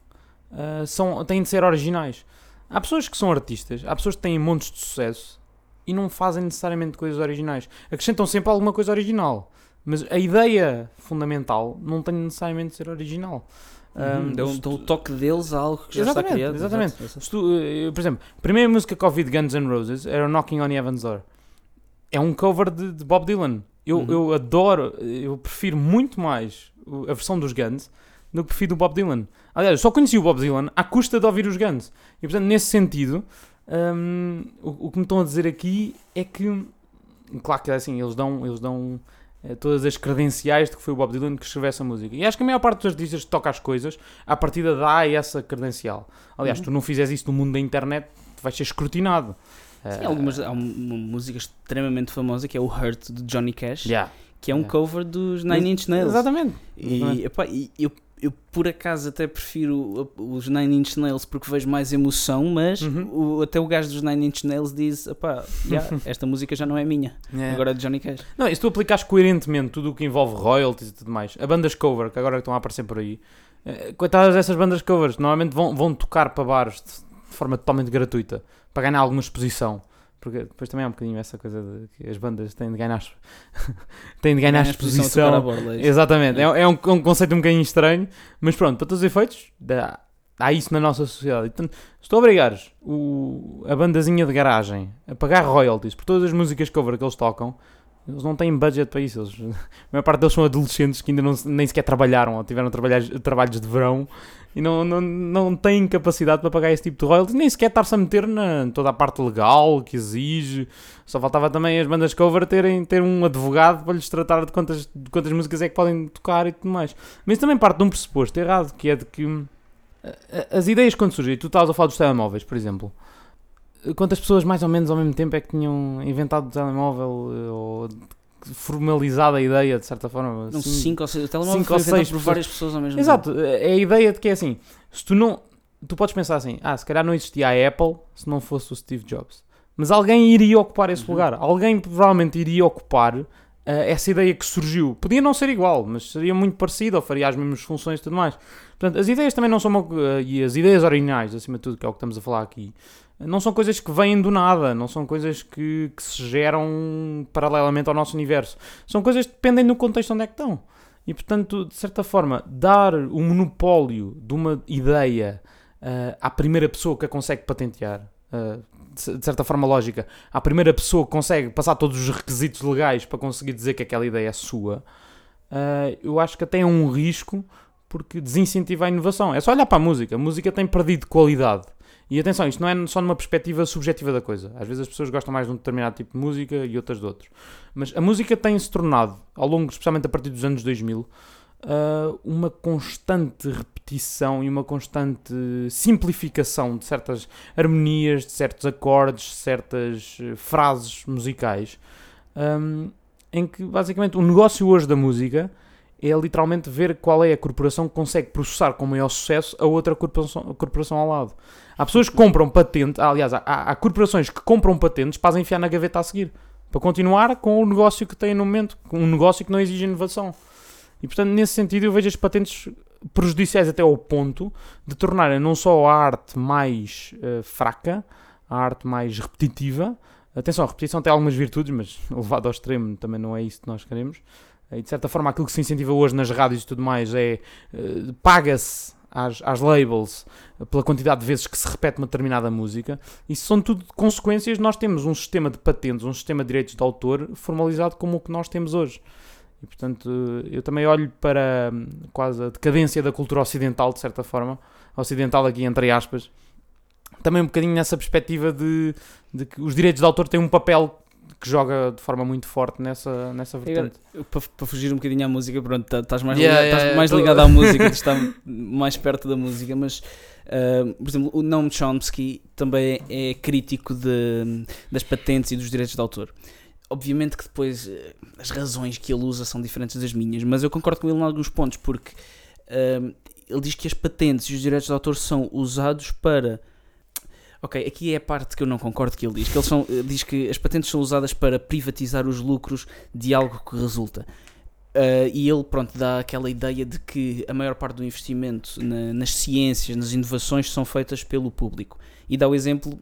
uh, 0.51 0.85
são, 0.87 1.25
têm 1.25 1.43
de 1.43 1.49
ser 1.49 1.63
originais. 1.63 2.25
Há 2.69 2.81
pessoas 2.81 3.07
que 3.09 3.17
são 3.17 3.31
artistas, 3.31 3.85
há 3.87 3.95
pessoas 3.95 4.17
que 4.17 4.23
têm 4.23 4.37
montes 4.39 4.73
de 4.73 4.79
sucesso 4.81 5.41
e 5.87 5.93
não 5.95 6.09
fazem 6.09 6.43
necessariamente 6.43 6.99
coisas 6.99 7.19
originais. 7.21 7.69
Acrescentam 7.87 8.27
sempre 8.27 8.51
alguma 8.51 8.73
coisa 8.73 8.91
original, 8.91 9.53
mas 9.85 10.05
a 10.11 10.19
ideia 10.19 10.91
fundamental 10.97 11.79
não 11.81 12.03
tem 12.03 12.15
necessariamente 12.15 12.71
de 12.71 12.77
ser 12.77 12.89
original. 12.89 13.47
Um, 13.95 14.33
deu, 14.33 14.49
se 14.49 14.61
deu 14.61 14.73
o 14.73 14.79
tu- 14.79 14.85
toque 14.85 15.13
deles 15.13 15.53
a 15.55 15.59
algo 15.61 15.85
que 15.89 15.95
já 15.97 16.03
Exatamente, 16.03 16.27
está 16.27 16.35
criado. 16.35 16.55
exatamente. 16.57 17.09
Se 17.09 17.31
tu, 17.31 17.59
eh, 17.61 17.93
por 17.93 18.01
exemplo, 18.01 18.21
a 18.37 18.41
primeira 18.43 18.69
música 18.69 18.97
que 18.97 19.05
ouvi 19.05 19.23
de 19.23 19.31
Guns 19.31 19.55
N' 19.55 19.69
Roses 19.69 20.05
era 20.05 20.27
Knocking 20.29 20.61
on 20.61 20.71
Heaven's 20.71 21.03
Door. 21.03 21.23
É 22.11 22.21
um 22.21 22.33
cover 22.33 22.71
de, 22.71 22.93
de 22.93 23.05
Bob 23.05 23.25
Dylan. 23.27 23.63
Eu, 23.85 23.99
Uhum. 24.01 24.07
eu 24.11 24.33
adoro, 24.33 24.95
eu 25.01 25.37
prefiro 25.39 25.77
muito 25.77 26.21
mais 26.21 26.73
a 27.09 27.15
versão 27.15 27.39
dos 27.39 27.53
Guns 27.53 27.91
do 28.33 28.43
que 28.43 28.49
prefiro 28.49 28.71
do 28.71 28.77
Bob 28.77 28.95
Dylan. 28.95 29.27
Aliás, 29.55 29.73
eu 29.75 29.79
só 29.79 29.91
conheci 29.91 30.19
o 30.19 30.23
Bob 30.23 30.41
Dylan 30.41 30.69
à 30.75 30.83
custa 30.85 31.19
de 31.21 31.27
ouvir 31.27 31.47
os 31.47 31.57
Guns. 31.57 31.93
E 32.23 32.27
portanto, 32.27 32.45
nesse 32.45 32.67
sentido, 32.67 33.25
hum, 33.69 34.45
o, 34.63 34.87
o 34.87 34.91
que 34.91 34.99
me 34.99 35.05
estão 35.05 35.21
a 35.21 35.25
dizer 35.25 35.47
aqui 35.47 35.95
é 36.15 36.25
que, 36.25 36.65
claro 37.43 37.63
que 37.63 37.71
é 37.71 37.75
assim, 37.75 38.01
eles 38.01 38.15
dão, 38.15 38.45
eles 38.47 38.61
dão 38.61 39.01
eh, 39.45 39.55
todas 39.55 39.85
as 39.85 39.97
credenciais 39.97 40.69
de 40.71 40.77
que 40.77 40.83
foi 40.83 40.93
o 40.93 40.97
Bob 40.97 41.13
Dylan 41.13 41.37
que 41.37 41.45
escreveu 41.45 41.69
essa 41.69 41.85
música. 41.85 42.15
E 42.15 42.25
acho 42.25 42.37
que 42.37 42.43
a 42.43 42.47
maior 42.47 42.59
parte 42.59 42.83
dos 42.83 42.93
artistas 42.93 43.25
que 43.25 43.31
toca 43.31 43.49
as 43.51 43.59
coisas, 43.61 43.99
à 44.27 44.37
partida 44.37 44.77
dá 44.77 45.07
essa 45.09 45.43
credencial. 45.43 46.09
Aliás, 46.37 46.59
Uhum. 46.59 46.65
tu 46.67 46.71
não 46.71 46.81
fizeres 46.81 47.11
isso 47.11 47.25
no 47.29 47.33
mundo 47.33 47.53
da 47.53 47.61
internet, 47.61 48.07
vais 48.43 48.55
ser 48.57 48.65
escrutinado. 48.65 49.35
Sim, 49.93 50.05
algumas, 50.05 50.41
há 50.41 50.51
um- 50.51 50.75
uma 50.77 50.97
música 50.97 51.39
extremamente 51.39 52.11
famosa 52.13 52.47
que 52.49 52.57
é 52.57 52.61
o 52.61 52.67
Hurt 52.67 53.11
de 53.11 53.23
Johnny 53.23 53.53
Cash, 53.53 53.87
yeah. 53.87 54.11
que 54.41 54.51
é 54.51 54.55
um 54.55 54.59
Yeah. 54.59 54.73
cover 54.73 55.05
dos 55.05 55.45
Nine 55.45 55.71
Inch 55.73 55.89
Nails. 55.89 56.09
Exatamente. 56.11 56.55
E, 56.77 57.25
epá, 57.25 57.47
e 57.47 57.71
eu, 57.79 57.91
eu 58.21 58.33
por 58.51 58.67
acaso 58.67 59.09
até 59.11 59.27
prefiro 59.27 60.11
os 60.17 60.49
Nine 60.49 60.77
Inch 60.77 60.97
Nails 60.97 61.25
porque 61.25 61.51
vejo 61.51 61.69
mais 61.69 61.93
emoção, 61.93 62.45
mas 62.47 62.81
Uhum. 62.83 63.37
o- 63.39 63.43
até 63.43 63.61
o 63.61 63.67
gajo 63.67 63.89
dos 63.91 64.03
Nine 64.03 64.27
Inch 64.27 64.45
Nails 64.45 64.73
diz: 64.75 65.07
epá, 65.07 65.45
já, 65.69 65.83
esta 66.07 66.27
música 66.27 66.55
já 66.57 66.65
não 66.67 66.77
é 66.79 66.85
minha, 66.85 67.15
Yeah. 67.33 67.55
agora 67.55 67.71
é 67.73 67.75
de 67.75 67.81
Johnny 67.81 68.01
Cash. 68.01 68.21
Não, 68.39 68.49
e 68.49 68.55
se 68.55 68.61
tu 68.61 68.69
aplicares 68.69 69.05
coerentemente 69.05 69.71
tudo 69.71 69.91
o 69.91 69.95
que 69.95 70.05
envolve 70.05 70.35
royalties 70.35 70.89
e 70.91 70.93
tudo 70.95 71.11
mais, 71.11 71.37
a 71.41 71.47
bandas 71.47 71.75
cover, 71.75 72.11
que 72.11 72.19
agora 72.19 72.39
estão 72.39 72.55
a 72.55 72.57
aparecer 72.57 72.85
por 72.85 72.99
aí, 72.99 73.21
eh, 73.65 73.93
coitadas 73.97 74.35
dessas 74.35 74.57
bandas 74.57 74.81
covers, 74.81 75.19
normalmente 75.19 75.53
vão, 75.55 75.75
vão 75.75 75.93
tocar 75.95 76.31
para 76.31 76.45
bares 76.45 76.77
de, 76.77 76.93
de 77.31 77.37
forma 77.37 77.59
totalmente 77.59 77.91
gratuita, 77.91 78.43
para 78.77 78.91
ganhar 78.91 79.01
alguma 79.01 79.21
exposição. 79.21 79.81
Porque 80.21 80.41
depois 80.41 80.69
também 80.69 80.85
há 80.85 80.89
um 80.89 80.91
bocadinho 80.93 81.19
essa 81.19 81.39
coisa 81.39 81.63
de 81.63 81.89
que 81.97 82.09
as 82.11 82.17
bandas 82.19 82.53
têm 82.55 82.71
de 82.71 82.77
ganhar, 82.79 83.01
têm 84.21 84.35
de 84.35 84.41
ganhar 84.43 84.53
Ganha 84.63 84.67
a 84.67 84.71
exposição 84.71 85.35
a 85.35 85.39
exposição. 85.39 85.43
borla, 85.65 85.77
é. 85.81 85.87
Exatamente, 85.87 86.41
é, 86.41 86.43
é 86.43 86.49
um, 86.69 86.73
é 86.73 86.93
um 86.93 87.01
conceito 87.03 87.33
um 87.35 87.39
bocadinho 87.39 87.63
estranho, 87.63 88.09
mas 88.41 88.57
pronto, 88.57 88.77
para 88.79 88.87
todos 88.87 88.99
os 89.01 89.05
efeitos, 89.05 89.53
dá- 89.61 89.99
há 90.39 90.53
isso 90.53 90.73
na 90.73 90.81
nossa 90.81 91.07
sociedade. 91.07 91.51
Portanto, 91.51 91.77
se 92.03 92.09
tu 92.09 92.17
obrigares 92.17 92.71
o, 92.83 93.65
a 93.69 93.77
bandazinha 93.77 94.27
de 94.27 94.33
garagem 94.33 94.93
a 95.07 95.15
pagar 95.15 95.43
royalties 95.45 95.95
por 95.95 96.05
todas 96.05 96.25
as 96.25 96.33
músicas 96.33 96.71
cover 96.71 96.99
que 96.99 97.05
eles 97.05 97.15
tocam, 97.17 97.57
eles 98.09 98.23
não 98.23 98.37
têm 98.37 98.57
budget 98.57 98.91
para 98.91 99.01
isso. 99.01 99.21
Eles, 99.21 99.35
a 99.41 99.93
maior 99.93 100.03
parte 100.03 100.21
deles 100.21 100.33
são 100.33 100.45
adolescentes 100.45 101.03
que 101.03 101.11
ainda 101.11 101.23
não, 101.23 101.35
nem 101.45 101.67
sequer 101.67 101.83
trabalharam 101.83 102.37
ou 102.37 102.45
tiveram 102.45 102.71
trabalhos, 102.71 103.61
de 103.61 103.69
verão 103.69 104.07
e 104.55 104.61
não, 104.61 104.85
não, 104.85 105.01
não 105.01 105.57
têm 105.57 105.87
capacidade 105.87 106.41
para 106.41 106.51
pagar 106.51 106.73
esse 106.73 106.85
tipo 106.85 106.99
de 106.99 107.05
royalties, 107.05 107.35
nem 107.35 107.49
sequer 107.51 107.67
estar-se 107.67 107.95
a 107.95 107.99
meter 107.99 108.27
na 108.27 108.67
toda 108.73 108.89
a 108.89 108.93
parte 108.93 109.21
legal 109.21 109.83
que 109.83 109.97
exige. 109.97 110.67
Só 111.05 111.21
faltava 111.21 111.51
também 111.51 111.79
as 111.79 111.87
bandas 111.87 112.15
cover 112.15 112.47
terem 112.47 112.85
ter 112.85 113.03
um 113.03 113.25
advogado 113.25 113.85
para 113.85 113.93
lhes 113.93 114.09
tratar 114.09 114.47
de 114.47 114.53
quantas, 114.53 114.89
de 114.95 115.11
quantas 115.11 115.33
músicas 115.33 115.61
é 115.61 115.69
que 115.69 115.75
podem 115.75 116.09
tocar 116.09 116.47
e 116.47 116.53
tudo 116.53 116.71
mais. 116.71 116.97
Mas 117.27 117.39
também 117.39 117.57
parte 117.59 117.79
de 117.79 117.85
um 117.85 117.91
pressuposto 117.91 118.39
errado, 118.41 118.75
que 118.75 118.89
é 118.89 118.97
de 118.97 119.05
que 119.05 119.27
hum, 119.27 119.47
as 120.51 120.69
ideias 120.69 120.95
quando 120.95 121.13
surgem, 121.13 121.37
tu 121.37 121.49
estavas 121.49 121.71
a 121.71 121.75
falar 121.75 121.89
dos 121.89 121.99
telemóveis, 121.99 122.45
por 122.45 122.57
exemplo, 122.57 122.93
quantas 123.95 124.19
pessoas 124.21 124.43
mais 124.45 124.63
ou 124.63 124.69
menos 124.69 124.91
ao 124.91 124.97
mesmo 124.97 125.15
tempo 125.15 125.37
é 125.37 125.41
que 125.41 125.49
tinham 125.49 126.03
inventado 126.03 126.49
o 126.49 126.51
telemóvel 126.51 127.31
eh, 127.33 127.51
ou 127.51 127.89
formalizado 128.53 129.37
a 129.37 129.43
ideia, 129.43 129.79
de 129.79 129.87
certa 129.87 130.09
forma? 130.09 130.51
Não, 130.51 130.59
assim? 130.61 130.63
5 130.63 131.03
ou 131.03 131.07
6. 131.07 131.25
O 131.25 131.29
telemóvel 131.29 131.61
cinco 131.61 131.67
foi 131.69 131.77
inventado 131.81 131.99
por 131.99 132.05
pessoas. 132.07 132.25
várias 132.25 132.47
pessoas 132.47 132.75
ao 132.75 132.81
mesmo 132.81 133.01
Exato, 133.01 133.31
tempo. 133.33 133.45
é 133.45 133.67
a 133.73 133.77
ideia 133.77 134.13
de 134.13 134.21
que 134.21 134.29
é 134.29 134.33
assim, 134.33 134.57
se 134.91 135.05
tu 135.05 135.15
não, 135.15 135.41
tu 135.87 135.97
podes 135.97 136.15
pensar 136.15 136.37
assim, 136.37 136.59
ah, 136.63 136.77
se 136.77 136.85
calhar 136.87 137.05
não 137.05 137.15
existia 137.15 137.49
a 137.49 137.69
Apple 137.69 137.97
se 138.15 138.29
não 138.29 138.41
fosse 138.41 138.73
o 138.73 138.77
Steve 138.77 139.05
Jobs. 139.05 139.45
Mas 139.77 139.91
alguém 139.91 140.31
iria 140.33 140.59
ocupar 140.59 140.89
esse 140.91 141.03
Uhum. 141.05 141.11
lugar, 141.11 141.35
alguém 141.35 141.79
provavelmente 141.79 142.39
iria 142.39 142.65
ocupar 142.65 143.19
eh, 143.67 143.91
essa 143.91 144.11
ideia 144.11 144.33
que 144.35 144.47
surgiu. 144.47 144.97
Podia 145.01 145.21
não 145.21 145.35
ser 145.35 145.49
igual, 145.49 145.85
mas 145.85 146.13
seria 146.13 146.33
muito 146.35 146.57
parecido, 146.57 146.97
ou 146.97 147.03
faria 147.03 147.29
as 147.29 147.37
mesmas 147.37 147.61
funções 147.61 148.01
e 148.01 148.03
tudo 148.03 148.17
mais. 148.17 148.39
Portanto, 148.79 148.99
as 148.99 149.09
ideias 149.09 149.33
também 149.33 149.51
não 149.51 149.59
são, 149.59 149.71
uma, 149.71 149.87
eh, 150.19 150.23
e 150.23 150.45
as 150.45 150.55
ideias 150.57 150.85
originais, 150.85 151.35
acima 151.35 151.57
de 151.59 151.63
tudo, 151.63 151.79
que 151.79 151.87
é 151.87 151.89
o 151.89 151.93
que 151.93 151.97
estamos 151.97 152.19
a 152.19 152.21
falar 152.21 152.43
aqui, 152.43 152.75
não 153.19 153.41
são 153.41 153.53
coisas 153.53 153.81
que 153.81 153.91
vêm 153.91 154.21
do 154.21 154.31
nada, 154.31 154.75
não 154.75 154.87
são 154.87 155.07
coisas 155.07 155.43
que, 155.43 155.91
que 155.97 156.03
se 156.03 156.23
geram 156.27 157.27
paralelamente 157.33 157.89
ao 157.89 157.95
nosso 157.95 158.15
universo. 158.15 158.59
São 158.87 159.03
coisas 159.03 159.25
que 159.25 159.33
dependem 159.33 159.67
do 159.67 159.75
contexto 159.75 160.13
onde 160.13 160.25
é 160.25 160.27
que 160.27 160.35
estão. 160.35 160.61
E 161.07 161.15
portanto, 161.15 161.65
de 161.65 161.75
certa 161.75 162.03
forma, 162.05 162.43
dar 162.47 162.95
o 162.95 163.21
monopólio 163.21 164.17
de 164.21 164.35
uma 164.35 164.63
ideia 164.67 165.41
ah, 165.81 166.17
à 166.21 166.29
primeira 166.29 166.69
pessoa 166.69 166.97
que 166.97 167.07
a 167.07 167.09
consegue 167.09 167.43
patentear, 167.43 168.07
ah, 168.33 168.59
de 168.93 169.25
certa 169.25 169.45
forma 169.45 169.67
lógica, 169.67 170.07
à 170.33 170.41
primeira 170.41 170.75
pessoa 170.75 171.05
que 171.05 171.13
consegue 171.13 171.51
passar 171.51 171.75
todos 171.77 172.09
os 172.09 172.15
requisitos 172.15 172.61
legais 172.63 173.05
para 173.05 173.19
conseguir 173.19 173.53
dizer 173.53 173.75
que 173.75 173.83
aquela 173.83 174.05
ideia 174.05 174.29
é 174.29 174.33
sua, 174.33 174.83
ah, 175.51 175.97
eu 176.03 176.19
acho 176.19 176.37
que 176.37 176.45
até 176.45 176.61
é 176.61 176.67
um 176.67 176.91
risco 176.91 177.45
porque 177.89 178.21
desincentiva 178.21 178.87
a 178.87 178.89
inovação. 178.89 179.35
É 179.35 179.41
só 179.41 179.53
olhar 179.53 179.67
para 179.67 179.77
a 179.77 179.81
música. 179.81 180.15
A 180.15 180.19
música 180.19 180.51
tem 180.51 180.67
perdido 180.67 181.07
qualidade. 181.07 181.65
E 182.09 182.21
atenção, 182.21 182.47
isto 182.47 182.61
não 182.61 182.69
é 182.69 182.87
só 182.87 183.01
numa 183.01 183.17
perspectiva 183.17 183.67
subjetiva 183.67 184.13
da 184.13 184.21
coisa. 184.21 184.53
Às 184.57 184.69
vezes 184.69 184.83
as 184.83 184.89
pessoas 184.89 185.11
gostam 185.11 185.33
mais 185.33 185.47
de 185.47 185.53
um 185.53 185.57
determinado 185.57 185.97
tipo 185.97 186.13
de 186.13 186.25
música 186.25 186.55
e 186.65 186.77
outras 186.77 187.01
de 187.01 187.07
outros. 187.07 187.29
Mas 187.75 187.93
a 187.97 188.01
música 188.01 188.37
tem-se 188.37 188.71
tornado, 188.71 189.17
ao 189.35 189.49
longo, 189.49 189.71
especialmente 189.71 190.07
a 190.07 190.09
partir 190.09 190.31
dos 190.31 190.45
anos 190.45 190.63
2000, 190.63 191.07
ah, 191.63 192.15
uma 192.25 192.49
constante 192.49 193.49
repetição 193.51 194.43
e 194.45 194.49
uma 194.49 194.63
constante 194.63 195.35
simplificação 195.71 196.77
de 196.77 196.85
certas 196.85 197.29
harmonias, 197.57 198.25
de 198.25 198.33
certos 198.33 198.67
acordes, 198.67 199.25
de 199.25 199.35
certas 199.35 200.19
eh, 200.21 200.37
frases 200.37 201.05
musicais, 201.07 201.79
ahm, 202.35 202.89
em 203.33 203.47
que 203.47 203.65
basicamente 203.65 204.17
o 204.17 204.23
negócio 204.23 204.67
hoje 204.67 204.87
da 204.87 204.97
música 204.97 205.51
é 206.03 206.09
literalmente 206.09 206.69
ver 206.69 206.97
qual 206.97 207.25
é 207.25 207.33
a 207.33 207.37
corporação 207.37 207.89
que 207.89 207.95
consegue 207.95 208.29
processar 208.29 208.75
com 208.75 208.87
maior 208.87 209.09
sucesso 209.09 209.57
a 209.59 209.65
outra 209.65 209.95
corporação, 209.95 210.47
a 210.51 210.55
corporação 210.55 210.99
ao 210.99 211.09
lado. 211.09 211.35
Há 211.77 211.87
pessoas 211.87 212.09
que 212.09 212.17
compram 212.17 212.49
patente, 212.49 213.01
aliás, 213.01 213.33
há, 213.33 213.39
há 213.39 213.75
corporações 213.77 214.31
que 214.31 214.41
compram 214.41 214.77
patentes 214.77 215.19
para 215.19 215.31
as 215.31 215.37
enfiar 215.37 215.59
na 215.59 215.69
gaveta 215.69 215.99
a 215.99 216.03
seguir, 216.03 216.33
para 216.71 216.81
continuar 216.81 217.37
com 217.37 217.63
o 217.63 217.67
negócio 217.67 218.07
que 218.07 218.17
têm 218.17 218.35
no 218.35 218.45
momento, 218.45 218.77
um 218.93 219.07
negócio 219.07 219.45
que 219.45 219.53
não 219.53 219.61
exige 219.61 219.85
inovação. 219.85 220.35
E 221.03 221.07
portanto, 221.07 221.29
nesse 221.31 221.53
sentido, 221.53 221.85
eu 221.85 221.93
vejo 221.93 222.09
as 222.09 222.17
patentes 222.17 222.69
prejudiciais 223.13 223.69
até 223.69 223.83
ao 223.83 223.97
ponto 223.97 224.53
de 224.87 224.95
tornarem 224.95 225.39
não 225.39 225.55
só 225.55 225.87
a 225.87 225.95
arte 225.95 226.39
mais 226.39 227.15
eh, 227.23 227.43
fraca, 227.43 228.05
a 228.49 228.57
arte 228.57 228.87
mais 228.87 229.19
repetitiva. 229.19 229.97
Atenção, 230.35 230.65
a 230.65 230.69
repetição 230.69 231.01
tem 231.01 231.11
algumas 231.11 231.35
virtudes, 231.35 231.75
mas 231.75 231.99
levado 232.11 232.47
ao 232.47 232.51
extremo 232.51 232.97
também 232.97 233.21
não 233.21 233.37
é 233.37 233.43
isso 233.43 233.61
que 233.61 233.69
nós 233.69 233.85
queremos. 233.85 234.21
E 234.73 234.83
de 234.83 234.89
certa 234.89 235.09
forma, 235.09 235.31
aquilo 235.31 235.47
que 235.47 235.53
se 235.53 235.61
incentiva 235.61 235.93
hoje 235.93 236.15
nas 236.15 236.31
rádios 236.31 236.63
e 236.63 236.67
tudo 236.67 236.83
mais 236.83 237.15
é 237.15 237.39
eh, 237.73 238.13
paga-se 238.23 238.95
às, 239.11 239.41
às 239.43 239.61
labels 239.61 240.27
pela 240.71 240.83
quantidade 240.83 241.21
de 241.21 241.27
vezes 241.27 241.47
que 241.47 241.57
se 241.57 241.69
repete 241.69 241.99
uma 241.99 242.07
determinada 242.07 242.51
música. 242.51 243.01
Isso 243.29 243.47
são 243.47 243.61
tudo 243.63 243.85
consequências 243.95 244.59
nós 244.59 244.77
temos 244.77 245.05
um 245.05 245.15
sistema 245.15 245.49
de 245.49 245.59
patentes, 245.59 246.05
um 246.05 246.13
sistema 246.13 246.43
de 246.43 246.49
direitos 246.49 246.75
de 246.75 246.83
autor 246.83 247.31
formalizado 247.35 247.97
como 247.97 248.17
o 248.17 248.21
que 248.21 248.31
nós 248.31 248.49
temos 248.49 248.75
hoje. 248.75 249.01
E 249.63 249.67
portanto, 249.67 250.11
eu 250.51 250.63
também 250.63 250.87
olho 250.87 251.11
para 251.21 251.71
hum, 251.73 251.87
quase 252.13 252.43
a 252.43 252.49
decadência 252.51 253.03
da 253.03 253.11
cultura 253.11 253.41
ocidental, 253.41 253.93
de 253.93 254.01
certa 254.01 254.23
forma, 254.23 254.59
ocidental 254.97 255.47
aqui 255.47 255.65
entre 255.65 255.91
aspas, 255.91 256.31
também 257.23 257.41
um 257.41 257.47
bocadinho 257.47 257.75
nessa 257.75 257.97
perspectiva 257.97 258.53
de, 258.53 258.95
de 259.33 259.47
que 259.47 259.61
os 259.61 259.75
direitos 259.75 260.01
de 260.01 260.07
autor 260.07 260.29
têm 260.29 260.39
um 260.39 260.49
papel 260.49 260.99
que 261.41 261.49
joga 261.49 261.93
de 261.95 262.03
forma 262.03 262.25
muito 262.25 262.47
forte 262.47 262.81
nessa, 262.83 263.33
nessa 263.35 263.59
vertente. 263.59 263.99
Para, 264.31 264.41
para 264.57 264.67
fugir 264.67 264.93
um 264.93 264.97
bocadinho 264.97 265.25
à 265.25 265.29
música, 265.29 265.61
pronto, 265.63 265.85
tá- 265.87 266.01
estás 266.01 266.23
mais, 266.23 266.39
Yeah, 266.39 266.63
ligado, 266.63 266.67
yeah, 266.67 266.77
estás 266.77 266.83
yeah, 266.85 266.97
mais 266.97 267.11
tô- 267.11 267.17
ligado 267.19 267.39
à 267.41 267.49
música, 267.49 267.87
está 267.87 268.35
mais 268.45 268.97
perto 268.97 269.29
da 269.29 269.37
música, 269.37 269.75
mas 269.77 270.03
ah, 270.47 270.95
por 270.99 271.09
exemplo, 271.09 271.31
o 271.33 271.43
Noam 271.43 271.71
Chomsky 271.71 272.43
também 272.55 273.01
é 273.09 273.35
crítico 273.35 273.95
de, 273.95 274.65
das 274.91 275.03
patentes 275.03 275.51
e 275.53 275.57
dos 275.57 275.71
direitos 275.71 275.95
de 275.95 276.01
autor. 276.01 276.33
Obviamente 276.89 277.37
que 277.37 277.43
depois 277.43 277.89
eh, 277.89 278.15
as 278.39 278.51
razões 278.51 278.97
que 278.97 279.13
ele 279.13 279.25
usa 279.25 279.45
são 279.45 279.61
diferentes 279.61 279.97
das 280.01 280.13
minhas, 280.13 280.45
mas 280.45 280.63
eu 280.63 280.71
concordo 280.71 281.01
com 281.01 281.09
ele 281.09 281.19
em 281.19 281.23
alguns 281.23 281.49
pontos, 281.49 281.77
porque 281.79 282.13
ah, 282.69 283.13
ele 283.49 283.61
diz 283.61 283.75
que 283.75 283.87
as 283.87 283.95
patentes 283.95 284.47
e 284.51 284.55
os 284.55 284.61
direitos 284.61 284.87
de 284.87 284.93
autor 284.93 285.17
são 285.17 285.49
usados 285.53 286.13
para 286.13 286.61
Ok, 287.63 287.85
aqui 287.87 288.13
é 288.13 288.17
a 288.17 288.21
parte 288.21 288.57
que 288.57 288.63
eu 288.63 288.67
não 288.67 288.79
concordo 288.79 289.17
que 289.17 289.27
ele 289.27 289.35
diz. 289.35 289.49
Que 289.49 289.57
eles 289.57 289.67
são, 289.67 289.87
eh, 289.89 290.03
diz 290.05 290.23
que 290.23 290.49
as 290.49 290.59
patentes 290.59 290.91
são 290.91 291.01
usadas 291.01 291.33
para 291.33 291.59
privatizar 291.59 292.27
os 292.29 292.41
lucros 292.41 292.87
de 293.15 293.33
algo 293.35 293.61
que 293.69 293.77
resulta. 293.77 294.27
Ah, 294.95 295.29
e 295.33 295.49
ele, 295.49 295.63
pronto, 295.65 295.97
dá 295.97 296.19
aquela 296.21 296.49
ideia 296.49 296.85
de 296.85 296.99
que 296.99 297.45
a 297.49 297.53
maior 297.55 297.75
parte 297.75 297.97
do 297.97 298.05
investimento 298.05 298.83
na- 298.83 299.13
nas 299.13 299.35
ciências, 299.35 299.97
nas 299.97 300.13
inovações, 300.13 300.71
são 300.71 300.85
feitas 300.85 301.23
pelo 301.23 301.51
público. 301.51 301.99
E 302.29 302.37
dá 302.37 302.49
o 302.49 302.55
exemplo 302.55 302.99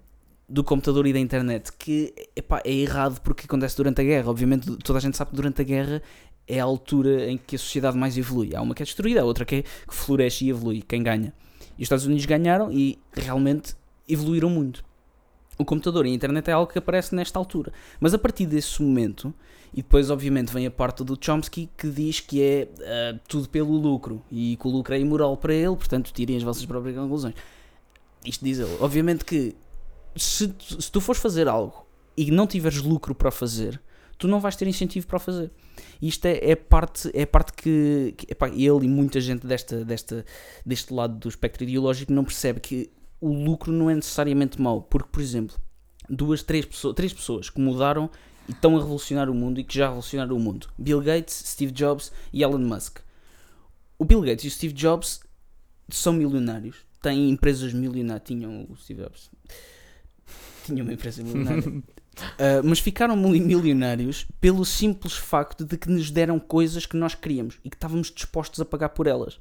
do 0.49 0.63
computador 0.65 1.07
e 1.07 1.13
da 1.13 1.19
internet, 1.19 1.71
que 1.79 2.13
epá, 2.37 2.61
é 2.65 2.73
errado 2.73 3.21
porque 3.23 3.45
acontece 3.47 3.77
durante 3.77 4.01
a 4.01 4.05
guerra. 4.05 4.29
Obviamente, 4.31 4.71
toda 4.79 4.99
a 4.99 5.03
gente 5.03 5.17
sabe 5.17 5.31
que 5.31 5.37
durante 5.37 5.61
a 5.63 5.65
guerra 5.65 6.03
é 6.47 6.61
a 6.61 6.65
altura 6.65 7.31
em 7.31 7.39
que 7.39 7.57
a 7.57 7.59
sociedade 7.59 7.97
mais 7.97 8.19
evolui. 8.19 8.55
Há 8.55 8.61
uma 8.61 8.75
que 8.75 8.83
é 8.83 8.87
destruída, 8.87 9.21
há 9.23 9.25
outra 9.25 9.45
que, 9.45 9.55
é, 9.57 9.63
que 9.63 9.95
floresce 9.95 10.45
e 10.45 10.51
evolui, 10.51 10.83
quem 10.83 11.03
ganha. 11.03 11.33
E 11.79 11.83
os 11.83 11.87
Estados 11.87 12.05
Unidos 12.07 12.27
ganharam 12.27 12.71
e 12.71 12.99
realmente 13.15 13.75
evoluíram 14.09 14.51
muito. 14.51 14.85
O 15.57 15.65
computador 15.65 16.05
e 16.05 16.11
a 16.11 16.13
internet 16.13 16.49
é 16.49 16.53
algo 16.53 16.71
que 16.71 16.79
aparece 16.79 17.15
nesta 17.15 17.39
altura. 17.39 17.73
Mas 18.01 18.13
a 18.13 18.19
partir 18.19 18.47
desse 18.47 18.83
momento, 18.83 19.33
e 19.73 19.83
depois 19.83 20.11
obviamente 20.11 20.53
vem 20.53 20.67
a 20.67 20.71
parte 20.71 21.05
do 21.05 21.17
Chomsky 21.21 21.69
que 21.77 21.89
diz 21.89 22.21
que 22.21 22.43
é 22.43 22.69
uh, 22.75 23.21
tudo 23.29 23.49
pelo 23.49 23.77
lucro 23.77 24.23
e 24.31 24.57
que 24.57 24.67
o 24.67 24.71
lucro 24.71 24.95
é 24.95 24.99
imoral 24.99 25.37
para 25.37 25.55
ele, 25.55 25.77
portanto 25.77 26.13
tirem 26.13 26.37
as 26.37 26.43
vossas 26.43 26.65
próprias 26.65 26.97
conclusões. 26.97 27.35
Isto 28.25 28.45
diz 28.45 28.59
ele. 28.59 28.77
Obviamente 28.81 29.25
que 29.25 29.55
se, 30.17 30.53
se 30.59 30.91
tu 30.91 31.01
fores 31.01 31.21
fazer 31.21 31.49
algo 31.49 31.87
e 32.17 32.31
não 32.31 32.47
tiveres 32.47 32.81
lucro 32.81 33.15
para 33.15 33.31
fazer, 33.31 33.81
tu 34.19 34.29
não 34.29 34.41
vais 34.41 34.57
ter 34.57 34.67
incentivo 34.67 35.07
para 35.07 35.17
o 35.17 35.21
fazer. 35.21 35.51
Isto 36.01 36.27
é, 36.27 36.51
é 36.51 36.57
parte, 36.57 37.11
é 37.13 37.27
parte 37.27 37.53
que, 37.53 38.15
que 38.17 38.33
epá, 38.33 38.49
ele 38.49 38.87
e 38.87 38.89
muita 38.89 39.21
gente 39.21 39.47
desta, 39.47 39.85
desta, 39.85 40.25
deste 40.65 40.93
lado 40.93 41.17
do 41.17 41.29
espectro 41.29 41.65
ideológico 41.65 42.13
não 42.13 42.25
percebe 42.25 42.61
que 42.61 42.91
o 43.25 43.33
lucro 43.33 43.73
não 43.73 43.89
é 43.89 43.95
necessariamente 43.95 44.61
mau. 44.61 44.83
Porque, 44.83 45.09
por 45.11 45.23
exemplo, 45.23 45.57
duas, 46.09 46.43
três 46.43 46.67
pessoas, 46.67 46.95
três 46.95 47.13
pessoas 47.13 47.49
que 47.49 47.59
mudaram 47.59 48.11
e 48.47 48.53
estão 48.53 48.77
a 48.77 48.81
revolucionar 48.81 49.31
o 49.31 49.35
mundo 49.35 49.59
e 49.59 49.65
que 49.65 49.75
já 49.75 49.87
revolucionaram 49.87 50.37
o 50.37 50.41
mundo: 50.41 50.69
Bill 50.77 51.01
Gates, 51.01 51.35
Steve 51.47 51.73
Jobs 51.73 52.13
e 52.33 52.43
Elon 52.43 52.59
Musk. 52.59 52.99
O 53.99 54.05
Bill 54.05 54.21
Gates 54.21 54.45
e 54.45 54.49
o 54.49 54.51
Steve 54.51 54.75
Jobs 54.75 55.21
são 55.89 56.13
milionários, 56.13 56.77
têm 57.01 57.31
empresas 57.31 57.73
milionárias. 57.73 58.27
Tinham 58.27 58.67
o 58.69 58.77
Steve 58.77 59.03
Jobs, 59.03 59.31
tinham 60.67 60.85
uma 60.85 60.93
empresa 60.93 61.23
milionária. 61.23 61.67
uh, 61.71 61.83
mas 62.63 62.79
ficaram 62.79 63.17
milionários 63.17 64.27
pelo 64.39 64.67
simples 64.67 65.15
facto 65.15 65.65
de 65.65 65.79
que 65.79 65.89
nos 65.89 66.11
deram 66.11 66.39
coisas 66.39 66.85
que 66.85 66.97
nós 66.97 67.15
queríamos 67.15 67.59
e 67.65 67.71
que 67.71 67.77
estávamos 67.77 68.11
dispostos 68.11 68.61
a 68.61 68.67
pagar 68.67 68.91
por 68.91 69.07
elas. 69.07 69.41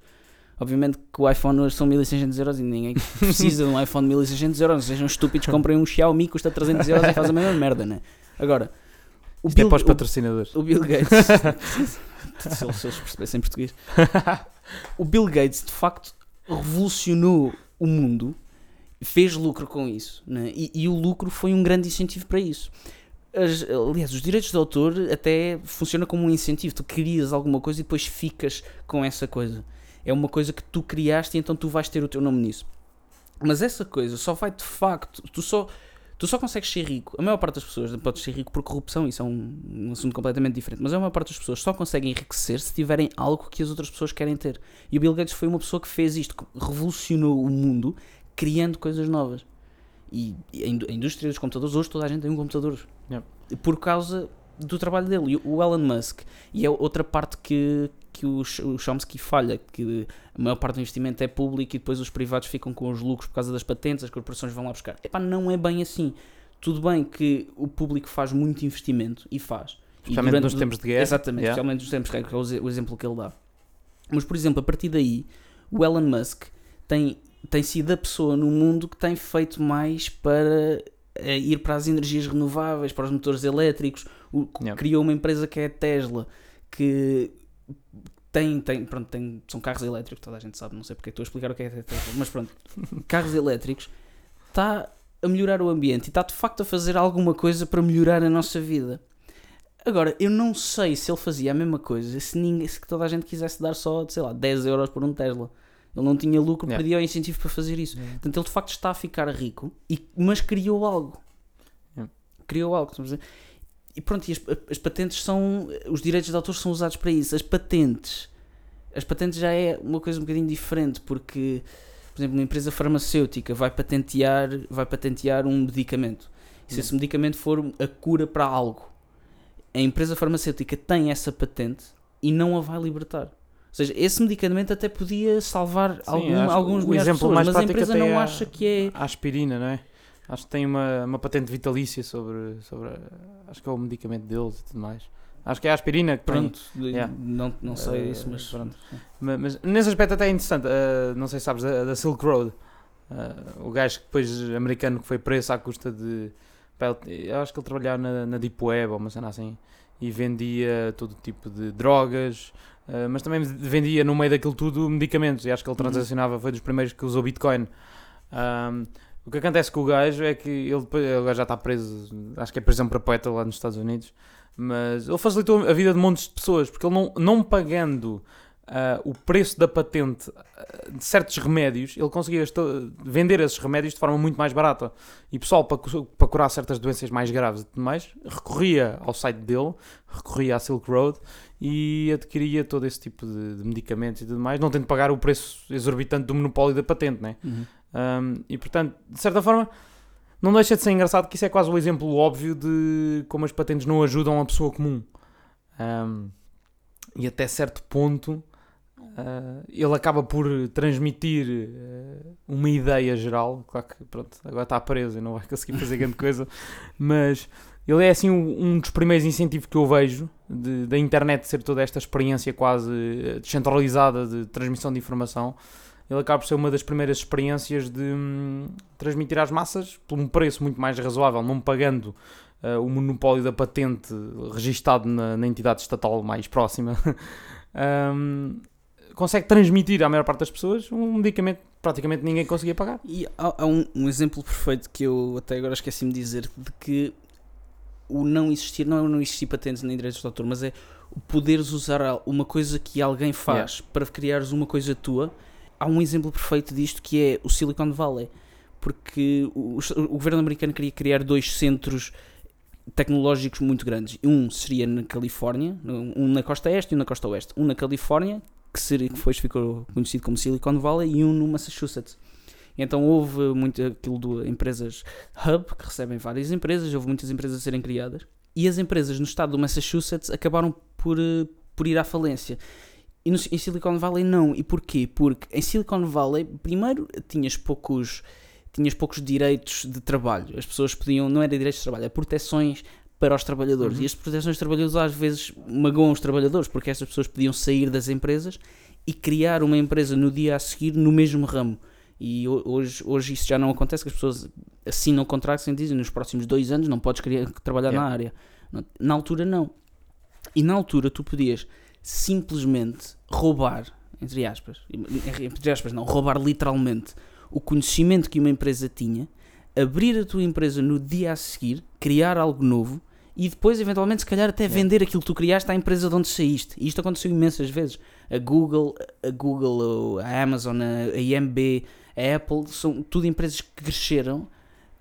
Obviamente 0.60 0.98
que 0.98 1.22
o 1.22 1.30
iPhone 1.30 1.60
hoje 1.60 1.76
são 1.76 1.88
1600 1.88 2.38
euros 2.40 2.60
e 2.60 2.64
ninguém 2.64 2.96
precisa 3.20 3.66
de 3.66 3.70
um 3.70 3.82
iPhone 3.82 4.08
de 4.08 4.16
1600 4.16 4.62
euros. 4.62 4.76
Não 4.76 4.82
sejam 4.82 5.08
estúpidos, 5.08 5.48
comprem 5.48 5.78
um 5.78 5.86
Xiaomi 5.86 6.28
que 6.28 6.34
custa 6.34 6.52
300 6.52 6.88
euros 6.90 7.10
e 7.10 7.14
faz 7.14 7.30
a 7.30 7.34
mesma 7.34 7.54
merda, 7.54 7.86
né? 7.86 8.02
Agora, 8.38 8.72
o 9.42 9.48
Isto 9.48 9.58
é 9.58 9.62
Bill, 9.62 9.68
é 9.68 9.70
para 9.70 9.76
os 9.78 9.84
patrocinadores. 9.84 10.56
O, 10.56 10.60
o 10.60 10.64
Bill 10.64 10.80
Gates, 10.80 11.10
se, 12.40 12.64
eles, 12.64 12.76
se 12.76 12.88
eles 12.88 13.00
percebessem 13.00 13.42
português, 13.42 13.74
o 14.98 15.04
Bill 15.04 15.26
Gates 15.26 15.64
de 15.66 15.72
facto 15.72 16.14
revolucionou 16.48 17.54
o 17.80 17.88
mundo, 17.88 18.36
fez 19.04 19.36
lucro 19.36 19.68
com 19.68 19.88
isso, 19.88 20.24
né? 20.26 20.52
e, 20.56 20.72
e 20.74 20.88
o 20.88 20.96
lucro 20.96 21.30
foi 21.30 21.54
um 21.54 21.62
grande 21.64 21.88
incentivo 21.88 22.26
para 22.26 22.40
isso. 22.40 22.72
As, 23.36 23.64
aliás, 23.64 24.14
os 24.14 24.22
direitos 24.22 24.52
de 24.52 24.58
autor 24.58 24.94
até 25.12 25.60
funciona 25.64 26.06
como 26.06 26.24
um 26.24 26.30
incentivo. 26.30 26.76
Tu 26.76 26.84
crias 26.84 27.34
alguma 27.34 27.60
coisa 27.60 27.80
e 27.80 27.84
depois 27.84 28.06
ficas 28.06 28.64
com 28.86 29.04
essa 29.04 29.28
coisa 29.28 29.66
é 30.06 30.12
uma 30.12 30.28
coisa 30.28 30.52
que 30.52 30.64
tu 30.64 30.82
criaste 30.82 31.38
e 31.38 31.40
então 31.40 31.56
tu 31.56 31.68
vais 31.68 31.90
ter 31.90 32.04
o 32.04 32.08
teu 32.08 32.22
nome 32.22 32.40
nisso. 32.40 32.66
Mas 33.42 33.62
essa 33.62 33.84
coisa 33.84 34.18
só 34.18 34.34
vai 34.34 34.52
de 34.52 34.64
facto, 34.64 35.22
tu 35.32 35.42
só, 35.42 35.68
tu 36.18 36.28
só 36.28 36.38
consegues 36.38 36.72
ser 36.72 36.84
rico. 36.84 37.16
A 37.20 37.22
maior 37.22 37.38
parte 37.38 37.56
das 37.56 37.64
pessoas 37.64 37.96
pode 37.98 38.20
ser 38.20 38.32
rico 38.32 38.52
por 38.52 38.64
corrupção, 38.64 39.08
isso 39.08 39.22
é 39.22 39.26
um, 39.26 39.60
um 39.70 39.92
assunto 39.92 40.14
completamente 40.14 40.56
diferente. 40.56 40.82
Mas 40.82 40.94
a 40.94 41.00
maior 41.00 41.12
parte 41.12 41.30
das 41.30 41.40
pessoas 41.40 41.62
só 41.62 41.74
conseguem 41.74 42.12
enriquecer 42.12 42.60
se 42.60 42.74
tiverem 42.74 43.10
algo 43.18 43.50
que 43.50 43.62
as 43.62 43.70
outras 43.70 43.90
pessoas 43.90 44.12
querem 44.12 44.36
ter. 44.36 44.60
E 44.92 44.98
o 44.98 45.02
Bill 45.02 45.14
Gates 45.14 45.34
foi 45.34 45.48
uma 45.48 45.60
pessoa 45.60 45.80
que 45.80 45.88
fez 45.88 46.16
isto, 46.16 46.36
que 46.36 46.46
revolucionou 46.54 47.44
o 47.44 47.50
mundo 47.50 47.96
criando 48.36 48.78
coisas 48.80 49.10
novas. 49.10 49.46
E 50.12 50.36
a 50.64 50.92
indústria 50.92 51.28
dos 51.28 51.40
computadores, 51.40 51.76
hoje 51.76 51.90
toda 51.90 52.06
a 52.06 52.08
gente 52.08 52.22
tem 52.22 52.30
um 52.30 52.36
computador. 52.36 52.80
Yeah. 53.10 53.26
Por 53.64 53.80
causa 53.80 54.30
do 54.60 54.78
trabalho 54.78 55.08
dele. 55.08 55.34
E 55.34 55.36
o 55.38 55.62
Elon 55.62 55.80
Musk, 55.80 56.22
e 56.54 56.66
é 56.66 56.70
outra 56.70 57.04
parte 57.04 57.38
que, 57.38 57.90
que 58.14 58.26
o, 58.26 58.42
o 58.42 58.78
Chomsky 58.78 59.18
falha, 59.18 59.60
que 59.72 60.08
a 60.34 60.42
maior 60.42 60.56
parte 60.56 60.76
do 60.76 60.82
investimento 60.82 61.24
é 61.24 61.28
público 61.28 61.76
e 61.76 61.80
depois 61.80 62.00
os 62.00 62.10
privados 62.10 62.48
ficam 62.48 62.72
com 62.72 62.90
os 62.90 63.02
lucros 63.02 63.28
por 63.28 63.36
causa 63.36 63.52
das 63.52 63.64
patentes, 63.64 64.04
as 64.04 64.10
corporações 64.12 64.54
vão 64.54 64.66
lá 64.66 64.72
buscar. 64.72 64.96
Epá, 65.04 65.20
não 65.20 65.50
é 65.50 65.58
bem 65.58 65.82
assim. 65.82 66.14
Tudo 66.62 66.80
bem 66.88 67.04
que 67.04 67.50
o 67.58 67.68
público 67.68 68.08
faz 68.08 68.32
muito 68.32 68.64
investimento 68.64 69.28
e 69.30 69.40
faz. 69.40 69.78
Especialmente 70.04 70.44
nos 70.44 70.54
tempos 70.54 70.78
de 70.78 70.88
guerra. 70.88 71.02
Exatamente, 71.02 71.44
yeah. 71.44 71.52
especialmente 71.52 71.82
nos 71.82 71.90
tempos 71.90 72.10
de 72.10 72.18
guerra, 72.18 72.30
que 72.30 72.36
é 72.36 72.62
o 72.62 72.70
exemplo 72.70 72.96
que 72.96 73.06
ele 73.06 73.16
dá. 73.16 73.34
Mas, 74.12 74.24
por 74.24 74.38
exemplo, 74.38 74.60
a 74.60 74.64
partir 74.64 74.90
daí, 74.90 75.26
o 75.72 75.84
Elon 75.84 76.02
Musk 76.02 76.46
tem, 76.88 77.18
tem 77.50 77.64
sido 77.64 77.92
a 77.92 77.98
pessoa 77.98 78.38
no 78.38 78.46
mundo 78.46 78.88
que 78.88 78.98
tem 78.98 79.16
feito 79.16 79.62
mais 79.62 80.08
para 80.08 80.84
eh, 81.16 81.38
ir 81.38 81.58
para 81.58 81.76
as 81.76 81.88
energias 81.88 82.28
renováveis, 82.28 82.92
para 82.92 83.06
os 83.06 83.12
motores 83.12 83.44
elétricos. 83.44 84.06
O, 84.32 84.48
yeah. 84.62 84.78
Criou 84.78 85.02
uma 85.02 85.14
empresa 85.14 85.48
que 85.48 85.60
é 85.60 85.66
a 85.66 85.70
Tesla, 85.70 86.28
que 86.70 87.32
tem, 88.32 88.60
tem, 88.62 88.86
pronto, 88.86 89.08
tem, 89.08 89.42
são 89.48 89.62
carros 89.62 89.84
elétricos, 89.84 90.24
toda 90.24 90.38
a 90.38 90.40
gente 90.40 90.58
sabe, 90.58 90.76
não 90.76 90.84
sei 90.84 90.96
porque 90.96 91.10
estou 91.10 91.22
a 91.22 91.26
explicar 91.26 91.52
o 91.52 91.56
que 91.56 91.64
é 91.64 91.70
Tesla, 91.70 92.14
mas 92.16 92.30
pronto, 92.30 92.52
carros 93.08 93.34
elétricos, 93.36 93.90
está 94.48 94.90
a 95.22 95.28
melhorar 95.28 95.62
o 95.62 95.70
ambiente 95.70 96.08
e 96.08 96.10
está 96.10 96.22
de 96.22 96.34
facto 96.34 96.62
a 96.62 96.66
fazer 96.66 96.98
alguma 96.98 97.34
coisa 97.34 97.66
para 97.66 97.82
melhorar 97.82 98.24
a 98.24 98.30
nossa 98.30 98.60
vida. 98.60 99.00
Agora, 99.86 100.16
eu 100.20 100.30
não 100.30 100.54
sei 100.54 100.96
se 100.96 101.12
ele 101.12 101.18
fazia 101.18 101.52
a 101.52 101.54
mesma 101.54 101.78
coisa 101.78 102.20
se, 102.20 102.38
ninguém, 102.38 102.68
se 102.68 102.80
toda 102.82 103.04
a 103.04 103.08
gente 103.08 103.26
quisesse 103.26 103.62
dar 103.62 103.74
só, 103.74 104.08
sei 104.08 104.24
lá, 104.24 104.32
10 104.32 104.66
euros 104.66 104.90
por 104.90 105.04
um 105.04 105.14
Tesla. 105.14 105.52
Ele 105.96 106.06
não 106.06 106.18
tinha 106.18 106.42
lucro, 106.42 106.68
yeah. 106.68 106.82
perdia 106.82 106.98
o 106.98 107.02
incentivo 107.02 107.40
para 107.40 107.50
fazer 107.50 107.78
isso. 107.78 107.96
Yeah. 107.96 108.14
Portanto, 108.14 108.38
ele 108.38 108.46
de 108.46 108.52
facto 108.52 108.70
está 108.70 108.90
a 108.90 108.94
ficar 108.94 109.30
rico, 109.30 109.72
e, 109.90 110.10
mas 110.18 110.42
criou 110.42 110.86
algo. 110.86 111.22
Yeah. 111.96 112.12
Criou 112.48 112.74
algo. 112.74 112.92
E 113.96 114.02
pronto, 114.02 114.28
e 114.28 114.32
as, 114.32 114.42
as, 114.72 114.78
patentes 114.78 115.24
são. 115.24 115.68
Os 115.88 116.02
direitos 116.02 116.30
de 116.30 116.36
autor 116.36 116.56
são 116.56 116.72
usados 116.72 116.96
para 116.96 117.12
isso. 117.12 117.36
As 117.36 117.42
patentes. 117.42 118.30
As 118.96 119.04
patentes 119.04 119.40
já 119.40 119.52
é 119.52 119.80
uma 119.82 120.00
coisa 120.00 120.20
um 120.20 120.24
bocadinho 120.24 120.48
diferente, 120.48 121.02
porque, 121.02 121.62
por 122.14 122.22
exemplo, 122.22 122.38
uma 122.38 122.44
empresa 122.44 122.72
farmacêutica 122.72 123.54
vai 123.54 123.72
patentear, 123.72 124.50
vai 124.70 124.86
patentear 124.86 125.48
um 125.48 125.62
medicamento. 125.62 126.30
E 126.70 126.74
se 126.74 126.80
esse 126.80 126.94
medicamento 126.94 127.38
for 127.38 127.74
a 127.80 127.88
cura 127.88 128.28
para 128.28 128.46
algo, 128.46 128.90
a 129.74 129.80
empresa 129.80 130.16
farmacêutica 130.16 130.78
tem 130.78 131.12
essa 131.12 131.32
patente 131.32 131.86
e 132.22 132.32
não 132.32 132.56
a 132.56 132.62
vai 132.62 132.80
libertar. 132.82 133.26
Ou 133.26 133.76
seja, 133.76 133.94
esse 133.96 134.22
medicamento 134.22 134.72
até 134.72 134.88
podia 134.88 135.42
salvar 135.42 135.96
Sim, 135.96 136.02
algum, 136.06 136.52
alguns 136.52 136.86
milhares 136.86 137.12
de 137.12 137.14
pessoas, 137.14 137.48
mas 137.48 137.56
a 137.56 137.64
empresa 137.64 137.96
não 137.96 138.08
é 138.08 138.16
acha 138.18 138.46
que 138.46 138.66
é... 138.66 138.92
A 138.94 139.04
aspirina, 139.04 139.58
não 139.58 139.66
é? 139.66 139.80
Acho 140.28 140.46
que 140.46 140.50
tem 140.52 140.66
uma, 140.66 141.06
uma 141.06 141.20
patente 141.20 141.52
vitalícia 141.52 142.04
sobre, 142.04 142.62
sobre 142.62 142.90
acho 143.48 143.62
que 143.62 143.68
é 143.68 143.72
o 143.72 143.78
medicamento 143.78 144.24
deles 144.24 144.60
e 144.60 144.64
tudo 144.66 144.80
mais. 144.80 145.04
Acho 145.46 145.62
que 145.62 145.68
é 145.68 145.72
a 145.72 145.74
aspirina 145.74 146.18
que 146.18 146.24
Pronto, 146.24 146.60
yeah. 146.78 147.14
não, 147.20 147.54
não 147.62 147.76
sei 147.76 148.08
uh, 148.08 148.12
isso, 148.12 148.30
mas 148.30 148.50
pronto. 148.50 148.76
Mas, 149.20 149.40
mas, 149.40 149.62
nesse 149.62 149.90
aspecto 149.90 150.14
até 150.14 150.28
é 150.28 150.30
interessante, 150.30 150.66
uh, 150.66 151.14
não 151.18 151.28
sei 151.28 151.40
se 151.40 151.46
sabes, 151.46 151.64
da, 151.64 151.84
da 151.84 151.96
Silk 151.96 152.24
Road. 152.24 152.54
Uh, 153.12 153.68
o 153.68 153.72
gajo 153.72 154.00
que 154.00 154.06
depois 154.06 154.50
americano 154.56 155.00
que 155.02 155.06
foi 155.06 155.18
preso 155.18 155.52
à 155.52 155.58
custa 155.58 155.92
de. 155.92 156.32
Eu 157.06 157.42
acho 157.42 157.54
que 157.54 157.60
ele 157.60 157.66
trabalhava 157.66 157.98
na, 157.98 158.26
na 158.26 158.38
Deep 158.38 158.62
Web 158.62 158.94
ou 158.94 158.98
uma 158.98 159.10
cena 159.10 159.30
assim 159.30 159.58
e 160.02 160.12
vendia 160.12 160.94
todo 160.98 161.16
tipo 161.22 161.50
de 161.50 161.72
drogas, 161.72 162.52
mas 163.10 163.22
também 163.22 163.42
vendia 163.42 164.04
no 164.04 164.14
meio 164.14 164.32
daquilo 164.32 164.54
tudo 164.54 164.90
medicamentos. 164.90 165.46
E 165.46 165.52
acho 165.52 165.64
que 165.64 165.70
ele 165.70 165.78
uhum. 165.80 165.92
transacionava, 165.92 166.38
foi 166.38 166.52
dos 166.52 166.60
primeiros 166.60 166.92
que 166.92 167.06
usou 167.06 167.24
Bitcoin. 167.24 167.68
Um, 168.34 168.86
o 169.26 169.32
que 169.32 169.38
acontece 169.38 169.72
com 169.72 169.82
o 169.82 169.86
gajo 169.86 170.24
é 170.24 170.34
que 170.34 170.50
ele, 170.50 170.74
ele 170.74 171.34
já 171.34 171.44
está 171.44 171.56
preso, 171.56 172.10
acho 172.38 172.52
que 172.52 172.60
é 172.60 172.62
prisão 172.62 172.88
perpétua 172.88 173.34
lá 173.34 173.46
nos 173.46 173.56
Estados 173.56 173.78
Unidos, 173.78 174.14
mas 174.56 175.08
ele 175.08 175.18
facilitou 175.18 175.68
a 175.68 175.74
vida 175.74 175.94
de 175.94 176.00
montes 176.00 176.28
de 176.28 176.32
pessoas, 176.32 176.70
porque 176.70 176.86
ele 176.86 176.94
não, 176.94 177.14
não 177.18 177.44
pagando 177.44 178.22
uh, 178.64 179.10
o 179.10 179.14
preço 179.14 179.60
da 179.60 179.68
patente 179.68 180.30
uh, 180.30 180.92
de 180.92 181.04
certos 181.04 181.38
remédios, 181.38 181.96
ele 181.98 182.10
conseguia 182.10 182.44
vender 183.04 183.40
esses 183.40 183.58
remédios 183.58 183.94
de 183.94 184.00
forma 184.00 184.18
muito 184.18 184.38
mais 184.38 184.54
barata. 184.54 184.92
E 185.32 185.40
pessoal, 185.40 185.66
para, 185.66 185.78
para 185.78 186.28
curar 186.28 186.50
certas 186.50 186.80
doenças 186.80 187.10
mais 187.10 187.32
graves 187.32 187.62
e 187.62 187.66
tudo 187.66 187.82
mais, 187.82 188.10
recorria 188.26 189.00
ao 189.02 189.14
site 189.14 189.38
dele, 189.38 189.74
recorria 190.08 190.56
à 190.56 190.60
Silk 190.60 190.90
Road 190.90 191.20
e 191.60 192.12
adquiria 192.14 192.64
todo 192.64 192.86
esse 192.86 193.00
tipo 193.00 193.26
de, 193.26 193.56
de 193.56 193.64
medicamentos 193.64 194.22
e 194.22 194.26
tudo 194.26 194.40
mais, 194.40 194.60
não 194.60 194.70
tendo 194.70 194.84
de 194.84 194.88
pagar 194.88 195.12
o 195.12 195.18
preço 195.18 195.74
exorbitante 195.74 196.26
do 196.26 196.34
monopólio 196.34 196.76
da 196.76 196.84
patente, 196.84 197.22
né? 197.22 197.38
Uhum. 197.44 197.66
Um, 197.94 198.44
e 198.50 198.58
portanto, 198.58 198.96
de 199.10 199.22
certa 199.22 199.42
forma, 199.42 199.70
não 200.42 200.52
deixa 200.52 200.76
de 200.76 200.82
ser 200.82 200.92
engraçado 200.92 201.28
que 201.28 201.36
isso 201.36 201.46
é 201.46 201.50
quase 201.50 201.70
o 201.70 201.78
exemplo 201.78 202.16
óbvio 202.16 202.56
de 202.56 203.26
como 203.30 203.46
as 203.46 203.52
patentes 203.52 203.86
não 203.86 204.04
ajudam 204.04 204.42
a 204.42 204.46
pessoa 204.46 204.72
comum. 204.72 205.02
Um, 205.80 206.30
e 207.16 207.28
até 207.28 207.48
certo 207.48 207.84
ponto 207.84 208.44
uh, 209.00 209.64
ele 209.70 209.94
acaba 209.94 210.24
por 210.24 210.48
transmitir 210.70 211.48
uh, 211.48 212.38
uma 212.48 212.70
ideia 212.70 213.16
geral. 213.16 213.64
Claro 213.68 213.88
que 213.88 214.04
pronto, 214.06 214.38
agora 214.44 214.64
está 214.64 214.80
preso 214.80 215.18
e 215.18 215.22
não 215.22 215.34
vai 215.34 215.46
conseguir 215.48 215.78
fazer 215.78 215.98
grande 215.98 216.16
coisa, 216.16 216.48
mas 216.98 217.48
ele 217.88 218.04
é 218.04 218.10
assim 218.10 218.30
um, 218.30 218.80
dos 218.80 218.90
primeiros 218.90 219.26
incentivos 219.26 219.66
que 219.68 219.78
eu 219.78 219.86
vejo 219.86 220.30
da 220.50 220.98
internet 220.98 221.48
ser 221.48 221.62
toda 221.62 221.82
esta 221.82 222.00
experiência 222.00 222.54
quase 222.54 222.90
ah, 222.92 223.40
descentralizada 223.40 224.26
de 224.26 224.46
transmissão 224.46 224.92
de 224.92 225.00
informação 225.00 225.56
ele 226.10 226.20
acaba 226.20 226.40
por 226.40 226.48
ser 226.48 226.56
uma 226.56 226.70
das 226.70 226.84
primeiras 226.84 227.18
experiências 227.18 227.90
de 227.90 228.02
hum, 228.02 228.68
transmitir 228.98 229.38
às 229.40 229.52
massas 229.52 230.00
por 230.08 230.20
um 230.20 230.28
preço 230.28 230.64
muito 230.64 230.80
mais 230.80 230.98
razoável, 231.00 231.42
não 231.42 231.60
pagando 231.60 232.16
uh, 232.64 232.80
o 232.82 232.90
monopólio 232.90 233.44
da 233.44 233.52
patente 233.52 234.14
registado 234.54 235.08
na, 235.08 235.38
na 235.38 235.48
entidade 235.48 235.82
estatal 235.82 236.22
mais 236.24 236.48
próxima, 236.48 236.98
um, 238.14 238.60
consegue 239.16 239.48
transmitir 239.48 240.04
à 240.04 240.10
maior 240.10 240.24
parte 240.24 240.40
das 240.40 240.52
pessoas 240.52 240.92
um 240.92 241.14
medicamento 241.16 241.58
que 241.58 241.66
praticamente 241.82 242.24
ninguém 242.24 242.46
conseguia 242.46 242.76
pagar. 242.76 243.00
E 243.06 243.28
há, 243.38 243.56
há 243.64 243.66
um, 243.66 243.86
um, 243.94 244.08
exemplo 244.08 244.44
perfeito 244.44 244.90
que 244.90 245.04
eu 245.04 245.36
até 245.38 245.58
agora 245.58 245.74
esqueci-me 245.74 246.12
de 246.12 246.20
dizer, 246.20 246.50
de 246.56 246.72
que 246.80 247.14
o 248.08 248.24
não 248.24 248.52
existir, 248.52 248.86
não 248.86 248.98
é 248.98 249.02
o 249.02 249.10
não 249.10 249.22
existir 249.22 249.48
patentes 249.48 249.84
nem 249.84 249.96
direitos 249.96 250.20
de 250.20 250.26
autor, 250.26 250.46
mas 250.46 250.64
é 250.64 250.74
o 251.12 251.20
poderes 251.20 251.72
usar 251.72 252.02
uma 252.26 252.44
coisa 252.44 252.80
que 252.80 253.02
alguém 253.02 253.32
faz 253.32 253.76
yeah. 253.76 253.90
para 253.94 254.06
criares 254.06 254.52
uma 254.52 254.66
coisa 254.66 254.96
tua. 254.96 255.32
Há 255.84 255.86
um 255.86 256.02
exemplo 256.02 256.32
perfeito 256.32 256.74
disto 256.74 257.02
que 257.02 257.22
é 257.22 257.40
o 257.44 257.50
Silicon 257.50 257.92
Valley, 257.92 258.30
porque 258.80 259.52
o, 259.54 259.80
o 259.98 260.08
governo 260.08 260.40
americano 260.40 260.72
queria 260.72 260.92
criar 260.92 261.22
dois 261.26 261.52
centros 261.58 262.14
tecnológicos 262.96 263.60
muito 263.60 263.86
grandes. 263.86 264.18
Um 264.24 264.50
seria 264.50 264.88
na 264.88 265.04
Califórnia, 265.04 265.78
um 266.16 266.30
na 266.30 266.42
costa 266.42 266.72
este 266.72 266.94
e 266.94 266.96
um 266.96 267.00
na 267.00 267.04
costa 267.04 267.28
oeste. 267.28 267.54
Um 267.58 267.66
na 267.66 267.76
Califórnia, 267.76 268.42
que, 268.74 268.80
seria, 268.80 269.10
que 269.10 269.16
depois 269.16 269.38
ficou 269.38 269.86
conhecido 269.94 270.24
como 270.24 270.38
Silicon 270.38 270.80
Valley, 270.80 271.18
e 271.18 271.24
um 271.26 271.34
no 271.34 271.50
Massachusetts. 271.50 272.18
Então 272.78 273.04
houve 273.04 273.54
muito 273.54 273.84
aquilo 273.84 274.18
de 274.18 274.50
empresas 274.50 275.04
hub, 275.46 275.66
que 275.78 275.86
recebem 275.86 276.18
várias 276.18 276.50
empresas, 276.50 276.94
houve 276.94 277.08
muitas 277.08 277.30
empresas 277.30 277.58
a 277.58 277.60
serem 277.60 277.82
criadas, 277.82 278.26
e 278.56 278.70
as 278.70 278.78
empresas 278.78 279.20
no 279.20 279.26
estado 279.26 279.52
do 279.52 279.60
Massachusetts 279.60 280.30
acabaram 280.30 280.74
por, 280.96 281.20
eh, 281.20 281.46
por 281.76 281.88
ir 281.88 281.98
à 281.98 282.06
falência. 282.06 282.58
E 283.26 283.32
no, 283.32 283.38
em 283.52 283.58
Silicon 283.58 283.98
Valley 283.98 284.24
não. 284.24 284.54
E 284.56 284.64
porquê? 284.64 285.08
Porque 285.08 285.48
em 285.56 285.62
Silicon 285.62 286.06
Valley, 286.06 286.46
primeiro, 286.62 287.08
tinhas 287.28 287.56
poucos, 287.56 288.22
tinhas 288.74 288.94
poucos 288.94 289.22
direitos 289.22 289.86
de 289.86 290.02
trabalho. 290.02 290.58
As 290.58 290.66
pessoas 290.66 290.94
podiam, 290.94 291.30
não 291.30 291.42
era 291.42 291.58
direitos 291.58 291.80
de 291.80 291.84
trabalho, 291.84 292.06
é 292.06 292.10
proteções 292.10 292.84
para 293.20 293.34
os 293.34 293.44
trabalhadores. 293.44 293.98
Uhum. 293.98 294.04
E 294.04 294.06
as 294.06 294.16
proteções 294.16 294.56
de 294.56 294.60
trabalhadores 294.60 294.96
às 294.96 295.14
vezes 295.14 295.54
magoam 295.68 296.12
os 296.12 296.20
trabalhadores, 296.20 296.68
porque 296.68 296.90
essas 296.90 297.08
pessoas 297.08 297.28
podiam 297.28 297.54
sair 297.54 297.90
das 297.90 298.10
empresas 298.10 298.60
e 299.08 299.14
criar 299.14 299.64
uma 299.64 299.78
empresa 299.78 300.16
no 300.16 300.30
dia 300.30 300.56
a 300.56 300.60
seguir 300.60 300.94
no 300.94 301.12
mesmo 301.12 301.46
ramo. 301.46 301.78
E 302.20 302.48
hoje, 302.48 303.04
hoje 303.06 303.34
isso 303.34 303.48
já 303.48 303.58
não 303.58 303.70
acontece, 303.70 304.04
que 304.04 304.10
as 304.10 304.14
pessoas 304.14 304.50
assinam 304.86 305.26
contratos 305.26 305.68
e 305.68 305.74
dizem 305.74 305.98
nos 305.98 306.10
próximos 306.10 306.46
dois 306.46 306.72
anos 306.72 306.88
não 306.88 307.00
podes 307.00 307.22
querer 307.22 307.50
trabalhar 307.64 307.90
yeah. 307.90 308.08
na 308.08 308.14
área. 308.14 308.34
Na 309.00 309.14
altura 309.14 309.46
não. 309.46 309.70
E 310.56 310.64
na 310.64 310.74
altura 310.74 311.10
tu 311.10 311.24
podias 311.24 311.68
simplesmente 312.04 313.16
roubar, 313.32 313.86
entre 314.22 314.46
aspas, 314.46 314.78
entre 315.40 315.72
aspas 315.72 315.94
não, 315.94 316.04
roubar 316.04 316.38
literalmente 316.38 317.16
o 317.50 317.62
conhecimento 317.62 318.30
que 318.30 318.40
uma 318.40 318.50
empresa 318.50 318.90
tinha, 318.90 319.28
abrir 319.76 320.20
a 320.20 320.26
tua 320.26 320.44
empresa 320.44 320.82
no 320.82 321.00
dia 321.00 321.32
a 321.32 321.36
seguir, 321.36 321.84
criar 322.00 322.38
algo 322.38 322.64
novo 322.64 323.02
e 323.36 323.50
depois, 323.50 323.80
eventualmente, 323.80 324.22
se 324.22 324.26
calhar 324.26 324.50
até 324.50 324.68
vender 324.68 325.02
aquilo 325.02 325.20
que 325.20 325.26
tu 325.26 325.34
criaste 325.34 325.72
à 325.72 325.74
empresa 325.74 326.08
de 326.08 326.14
onde 326.14 326.28
saíste. 326.28 326.76
E 326.78 326.88
isto 326.88 327.02
aconteceu 327.02 327.32
imensas 327.32 327.70
vezes. 327.70 328.00
A 328.30 328.38
Google, 328.38 328.94
a 329.24 329.32
Google, 329.32 330.20
a 330.20 330.44
Amazon, 330.44 330.80
a 330.82 331.18
IMB, 331.18 331.84
a 332.16 332.36
Apple, 332.36 332.68
são 332.68 333.02
tudo 333.02 333.26
empresas 333.26 333.60
que 333.60 333.72
cresceram 333.72 334.48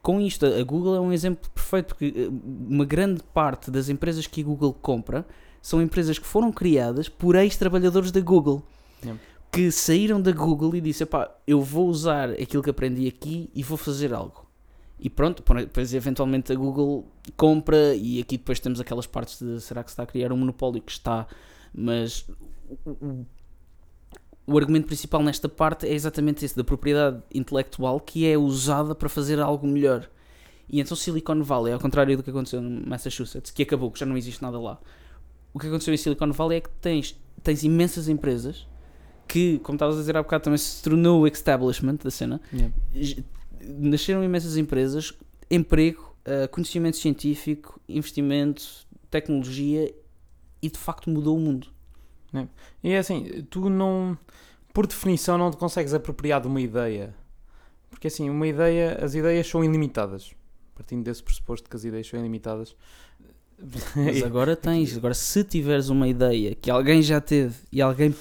com 0.01 0.19
isto. 0.19 0.47
A 0.47 0.63
Google 0.65 0.97
é 0.97 1.01
um 1.01 1.13
exemplo 1.13 1.51
perfeito, 1.51 1.89
porque 1.89 2.07
eh, 2.17 2.29
uma 2.69 2.87
grande 2.87 3.23
parte 3.35 3.71
das 3.71 3.91
empresas 3.91 4.27
que 4.27 4.41
a 4.41 4.45
Google 4.45 4.73
compra 4.73 5.27
são 5.63 5.81
empresas 5.81 6.19
que 6.19 6.27
foram 6.27 6.53
criadas 6.53 7.09
por 7.09 7.37
ex-trabalhadores 7.37 8.11
da 8.11 8.21
Google. 8.21 8.63
Yeah. 9.03 9.23
Que 9.51 9.71
saíram 9.71 10.21
da 10.21 10.33
Google 10.33 10.75
e 10.75 10.81
disse: 10.81 11.07
eu 11.47 11.63
vou 11.63 11.89
usar 11.89 12.31
aquilo 12.31 12.63
que 12.63 12.71
aprendi 12.71 13.07
aqui 13.07 13.49
e 13.55 13.63
vou 13.63 13.79
fazer 13.79 14.13
algo. 14.13 14.47
E 14.99 15.11
pronto, 15.11 15.43
depois 15.55 15.93
eventualmente 15.95 16.53
a 16.53 16.55
Google 16.55 17.07
compra 17.37 17.95
e 17.95 18.21
aqui 18.21 18.37
depois 18.37 18.61
temos 18.61 18.81
aquelas 18.81 19.07
partes 19.07 19.41
de 19.41 19.61
será 19.61 19.83
que 19.83 19.91
se 19.91 19.95
está 19.95 20.05
a 20.05 20.07
criar 20.07 20.33
um 20.33 20.37
monopólio 20.37 20.81
que 20.81 20.93
está, 20.93 21.27
mas 21.75 22.25
o, 22.85 22.91
o, 22.91 23.27
o 24.47 24.59
argumento 24.59 24.87
principal 24.87 25.21
nesta 25.23 25.49
parte 25.49 25.89
é 25.89 25.93
exatamente 25.93 26.45
esse, 26.45 26.57
da 26.57 26.63
propriedade 26.63 27.21
intelectual 27.35 27.99
que 27.99 28.29
é 28.29 28.39
usada 28.39 28.95
para 28.95 29.09
fazer 29.09 29.41
algo 29.41 29.67
melhor. 29.67 30.09
E 30.69 30.81
então 30.81 30.97
Silicon 30.97 31.43
Valley, 31.43 31.73
ao 31.73 31.81
contrário 31.81 32.17
do 32.17 32.23
que 32.23 32.31
aconteceu 32.31 32.63
no 32.63 32.87
Massachusetts, 32.89 33.51
que 33.51 33.65
acabou, 33.65 33.91
que 33.91 33.99
já 33.99 34.07
não 34.07 34.17
existe 34.17 34.41
nada 34.41 34.59
lá, 34.61 34.79
o 35.53 35.59
que 35.59 35.67
aconteceu 35.67 35.93
em 35.93 35.97
Silicon 35.97 36.33
Valley 36.33 36.59
é 36.59 36.61
que 36.61 36.71
tens, 36.81 37.21
tens 37.43 37.63
imensas 37.63 38.09
empresas 38.09 38.67
que, 39.29 39.59
como 39.61 39.77
estavas 39.77 39.97
a 39.97 40.01
dizer 40.01 40.17
há 40.17 40.23
bocado, 40.23 40.45
também 40.45 40.59
se 40.59 40.83
tornou 40.83 41.23
o 41.23 41.27
establishment 41.27 41.97
da 41.97 42.11
cena. 42.11 42.41
Yeah 42.53 42.73
nasceram 43.63 44.25
imensas 44.25 44.57
empresas, 44.57 45.13
emprego, 45.51 46.15
uh, 46.27 46.49
conhecimento 46.49 46.97
científico, 46.97 47.81
investimento, 47.89 48.87
tecnologia 49.11 49.95
e 50.61 50.71
de 50.71 50.79
facto 50.79 51.11
mudou 51.11 51.37
o 51.37 51.41
mundo. 51.41 51.69
É. 52.35 52.47
E 52.83 52.93
é 52.93 52.99
assim, 52.99 53.47
tu 53.51 53.69
não, 53.69 54.17
por 54.73 54.87
definição, 54.87 55.37
não 55.37 55.51
te 55.51 55.57
consegues 55.57 55.95
apropriar 55.95 56.41
de 56.41 56.49
uma 56.49 56.61
ideia. 56.61 57.15
Porque 57.91 58.07
assim, 58.07 58.31
uma 58.31 58.47
ideia, 58.47 58.99
as 59.03 59.15
ideias 59.15 59.47
são 59.47 59.63
ilimitadas. 59.63 60.33
Partindo 60.75 61.05
desse 61.05 61.23
pressuposto 61.23 61.69
que 61.69 61.77
as 61.77 61.85
ideias 61.85 62.07
são 62.07 62.19
ilimitadas. 62.19 62.75
Mas 63.95 64.23
agora 64.25 64.57
tens, 64.57 64.97
agora 64.97 65.15
se 65.15 65.45
tiveres 65.45 65.89
uma 65.89 66.09
ideia 66.09 66.55
que 66.55 66.71
alguém 66.71 67.03
já 67.03 67.21
teve 67.21 67.55
e 67.71 67.81
alguém. 67.81 68.15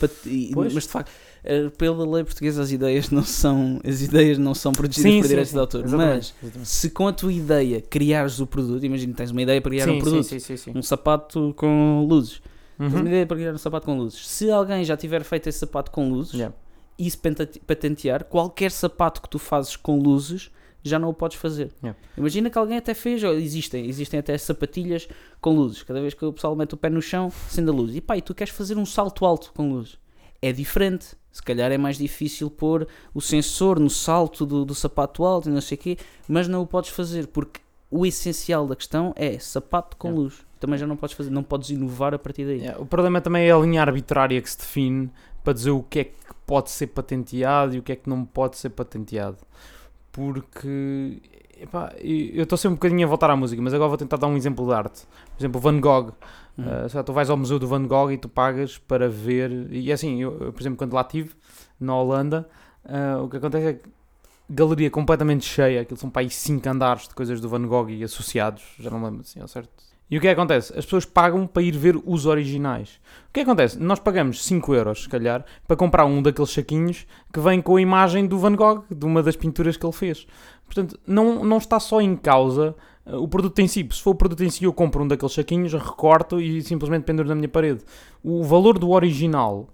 Mas 0.56 0.84
de 0.84 0.90
facto 0.90 1.12
eh, 1.44 1.70
pela 1.76 2.08
lei 2.08 2.24
portuguesa 2.24 2.62
as 2.62 2.72
ideias 2.72 3.10
não 3.10 3.24
são 3.24 3.80
as 3.84 4.04
ideias 4.04 4.38
não 4.38 4.54
são 4.54 4.72
protegidas 4.72 5.12
sim, 5.12 5.22
por 5.22 5.28
direitos 5.28 5.52
de 5.52 5.58
autor 5.58 5.88
mas 5.88 6.36
exatamente. 6.44 6.70
se 6.70 6.90
com 6.92 7.08
a 7.08 7.14
tua 7.14 7.34
ideia 7.34 7.82
criares 7.82 8.40
o 8.40 8.46
produto 8.46 8.86
imagina 8.86 9.16
tens 9.16 9.32
uma 9.32 9.42
ideia 9.42 9.60
para 9.60 9.72
criar 9.72 9.86
sim, 9.86 9.92
um 9.92 10.00
produto 10.00 10.40
sim, 10.40 10.72
um 10.76 10.84
sapato 10.84 11.52
com 11.58 12.06
luzes 12.08 12.44
uhum. 12.80 12.90
tens 12.90 13.00
uma 13.00 13.10
ideia 13.10 13.26
para 13.26 13.38
criar 13.38 13.54
um 13.54 13.58
sapato 13.58 13.88
com 13.88 13.98
luzes 13.98 14.28
se 14.28 14.52
alguém 14.52 14.84
já 14.86 14.96
tiver 14.96 15.24
feito 15.24 15.50
esse 15.50 15.58
sapato 15.58 15.90
com 15.90 16.12
luzes 16.12 16.34
yeah. 16.34 16.56
e 17.00 17.10
se 17.10 17.18
patentear 17.66 18.26
qualquer 18.26 18.70
sapato 18.70 19.20
que 19.20 19.28
tu 19.28 19.40
fazes 19.40 19.76
com 19.76 19.98
luzes 19.98 20.52
já 20.84 20.98
não 20.98 21.10
o 21.10 21.14
podes 21.14 21.38
fazer. 21.38 21.72
Yeah. 21.84 22.00
Imagina 22.18 22.50
que 22.50 22.58
alguém 22.58 22.78
até 22.78 22.94
fez, 22.94 23.24
existem, 23.24 23.88
existem 23.88 24.20
até 24.20 24.38
sapatilhas 24.38 25.08
com 25.40 25.56
luzes. 25.56 25.84
Cada 25.84 26.02
vez 26.02 26.14
que 26.14 26.26
o 26.26 26.34
pessoal 26.34 26.56
mete 26.56 26.74
o 26.74 26.78
pé 26.78 26.90
no 26.90 27.02
chão, 27.02 27.28
acende 27.28 27.70
a 27.70 27.74
luz. 27.74 27.96
E 27.96 28.02
pá, 28.02 28.18
e 28.18 28.22
tu 28.22 28.34
queres 28.34 28.54
fazer 28.54 28.78
um 28.78 28.86
salto 28.86 29.26
alto 29.26 29.52
com 29.56 29.70
luzes. 29.70 29.98
É 30.42 30.52
diferente. 30.52 31.16
Se 31.32 31.42
calhar 31.42 31.72
é 31.72 31.78
mais 31.78 31.98
difícil 31.98 32.50
pôr 32.50 32.88
o 33.14 33.22
sensor 33.22 33.80
no 33.80 33.90
salto 33.90 34.46
do, 34.46 34.66
do 34.66 34.76
sapato 34.76 35.24
alto 35.24 35.48
e 35.48 35.52
não 35.52 35.62
sei 35.62 35.78
o 35.78 35.80
quê, 35.80 35.98
mas 36.28 36.48
não 36.48 36.62
o 36.62 36.68
podes 36.68 36.90
fazer 36.90 37.28
porque 37.28 37.62
o 37.90 38.06
essencial 38.06 38.68
da 38.68 38.76
questão 38.76 39.14
é 39.16 39.38
sapato 39.40 39.96
com 39.98 40.10
yeah. 40.10 40.24
luz. 40.24 40.46
Também 40.60 40.78
já 40.78 40.86
não 40.86 40.98
podes 40.98 41.16
fazer, 41.16 41.30
não 41.30 41.44
podes 41.44 41.70
inovar 41.70 42.14
a 42.14 42.20
partir 42.20 42.46
daí. 42.46 42.60
Yeah. 42.60 42.82
O 42.82 42.86
problema 42.86 43.22
também 43.22 43.48
é 43.48 43.52
a 43.52 43.58
linha 43.58 43.82
arbitrária 43.82 44.42
que 44.42 44.50
se 44.50 44.58
define 44.58 45.10
para 45.44 45.54
dizer 45.54 45.72
o 45.72 45.82
que 45.84 46.00
é 46.00 46.04
que 46.06 46.16
pode 46.46 46.70
ser 46.70 46.88
patenteado 46.88 47.76
e 47.76 47.80
o 47.80 47.84
que 47.84 47.92
é 47.92 47.96
que 47.96 48.10
não 48.10 48.26
pode 48.26 48.58
ser 48.58 48.70
patenteado. 48.70 49.38
Porque 50.12 51.22
epá, 51.60 51.94
eu 52.00 52.44
estou 52.44 52.58
sempre 52.58 52.74
um 52.74 52.76
bocadinho 52.76 53.06
a 53.06 53.10
voltar 53.10 53.30
à 53.30 53.36
música, 53.36 53.62
mas 53.62 53.74
agora 53.74 53.90
vou 53.90 53.98
tentar 53.98 54.18
dar 54.18 54.28
um 54.28 54.36
exemplo 54.36 54.66
de 54.66 54.74
arte. 54.74 55.06
Por 55.36 55.42
exemplo, 55.42 55.62
Van 55.62 55.80
Gogh. 55.80 56.14
Uhum. 56.58 56.66
Uh, 56.66 57.04
tu 57.04 57.14
vais 57.14 57.30
ao 57.30 57.38
museu 57.38 57.58
do 57.58 57.68
Van 57.68 57.86
Gogh 57.86 58.12
e 58.12 58.18
tu 58.18 58.28
pagas 58.28 58.78
para 58.78 59.08
ver. 59.08 59.72
E 59.72 59.92
assim, 59.92 60.22
eu, 60.22 60.38
eu 60.40 60.54
por 60.54 60.62
exemplo, 60.62 60.78
quando 60.78 60.94
lá 60.94 61.02
estive, 61.02 61.32
na 61.80 61.96
Holanda, 61.96 62.48
uh, 62.86 63.24
o 63.24 63.30
que 63.30 63.38
acontece 63.38 63.68
é 63.68 63.74
que 63.74 63.90
galeria 64.50 64.90
completamente 64.90 65.46
cheia, 65.46 65.82
aquilo 65.82 65.98
são 65.98 66.10
para 66.10 66.24
aí 66.24 66.30
5 66.30 66.68
andares 66.68 67.08
de 67.08 67.16
coisas 67.16 67.40
do 67.40 67.48
Van 67.48 67.66
Gogh 67.66 67.90
e 67.90 68.04
associados, 68.04 68.64
já 68.80 68.90
não 68.90 69.02
lembro 69.02 69.22
assim, 69.22 69.40
ao 69.40 69.48
certo. 69.48 69.91
E 70.12 70.18
o 70.18 70.22
que 70.22 70.28
é 70.28 70.36
que 70.36 70.40
acontece? 70.40 70.78
As 70.78 70.84
pessoas 70.84 71.06
pagam 71.06 71.48
para 71.48 71.64
ir 71.64 71.72
ver 71.72 71.96
os 72.06 72.26
originais. 72.26 73.00
O 73.30 73.34
que 73.34 73.40
é 73.40 73.44
que 73.46 73.50
acontece? 73.50 73.80
Nós 73.80 73.98
pagamos 73.98 74.44
5 74.44 74.76
euros, 74.76 75.04
se 75.04 75.10
calhar, 75.10 75.46
para 75.66 75.78
comprar 75.78 76.06
um 76.06 76.22
daqueles 76.22 76.52
saquinhos 76.52 77.08
que 77.32 77.40
vem 77.40 77.62
com 77.62 77.78
a 77.78 77.82
imagem 77.82 78.28
do 78.28 78.38
Van 78.38 78.54
Gogh, 78.54 78.84
de 78.92 79.06
uma 79.06 79.24
das 79.24 79.38
pinturas 79.38 79.78
que 79.78 79.86
ele 79.86 79.94
fez. 79.94 80.28
Portanto, 80.66 81.00
não, 81.08 81.46
não 81.46 81.58
está 81.58 81.80
só 81.80 82.02
em 82.02 82.14
causa 82.18 82.76
uh, 83.06 83.24
o 83.24 83.28
produto 83.28 83.58
em 83.60 83.70
si. 83.70 83.88
Se 83.90 84.02
for 84.02 84.12
o 84.12 84.16
produto 84.16 84.44
em 84.44 84.50
si, 84.50 84.66
eu 84.66 84.74
compro 84.74 85.02
um 85.02 85.08
daqueles 85.08 85.34
saquinhos, 85.34 85.72
recorto 85.72 86.42
e 86.42 86.62
simplesmente 86.62 87.06
penduro 87.06 87.30
na 87.30 87.36
minha 87.36 87.48
parede. 87.48 87.80
O 88.22 88.44
valor 88.44 88.78
do 88.78 88.90
original 88.90 89.70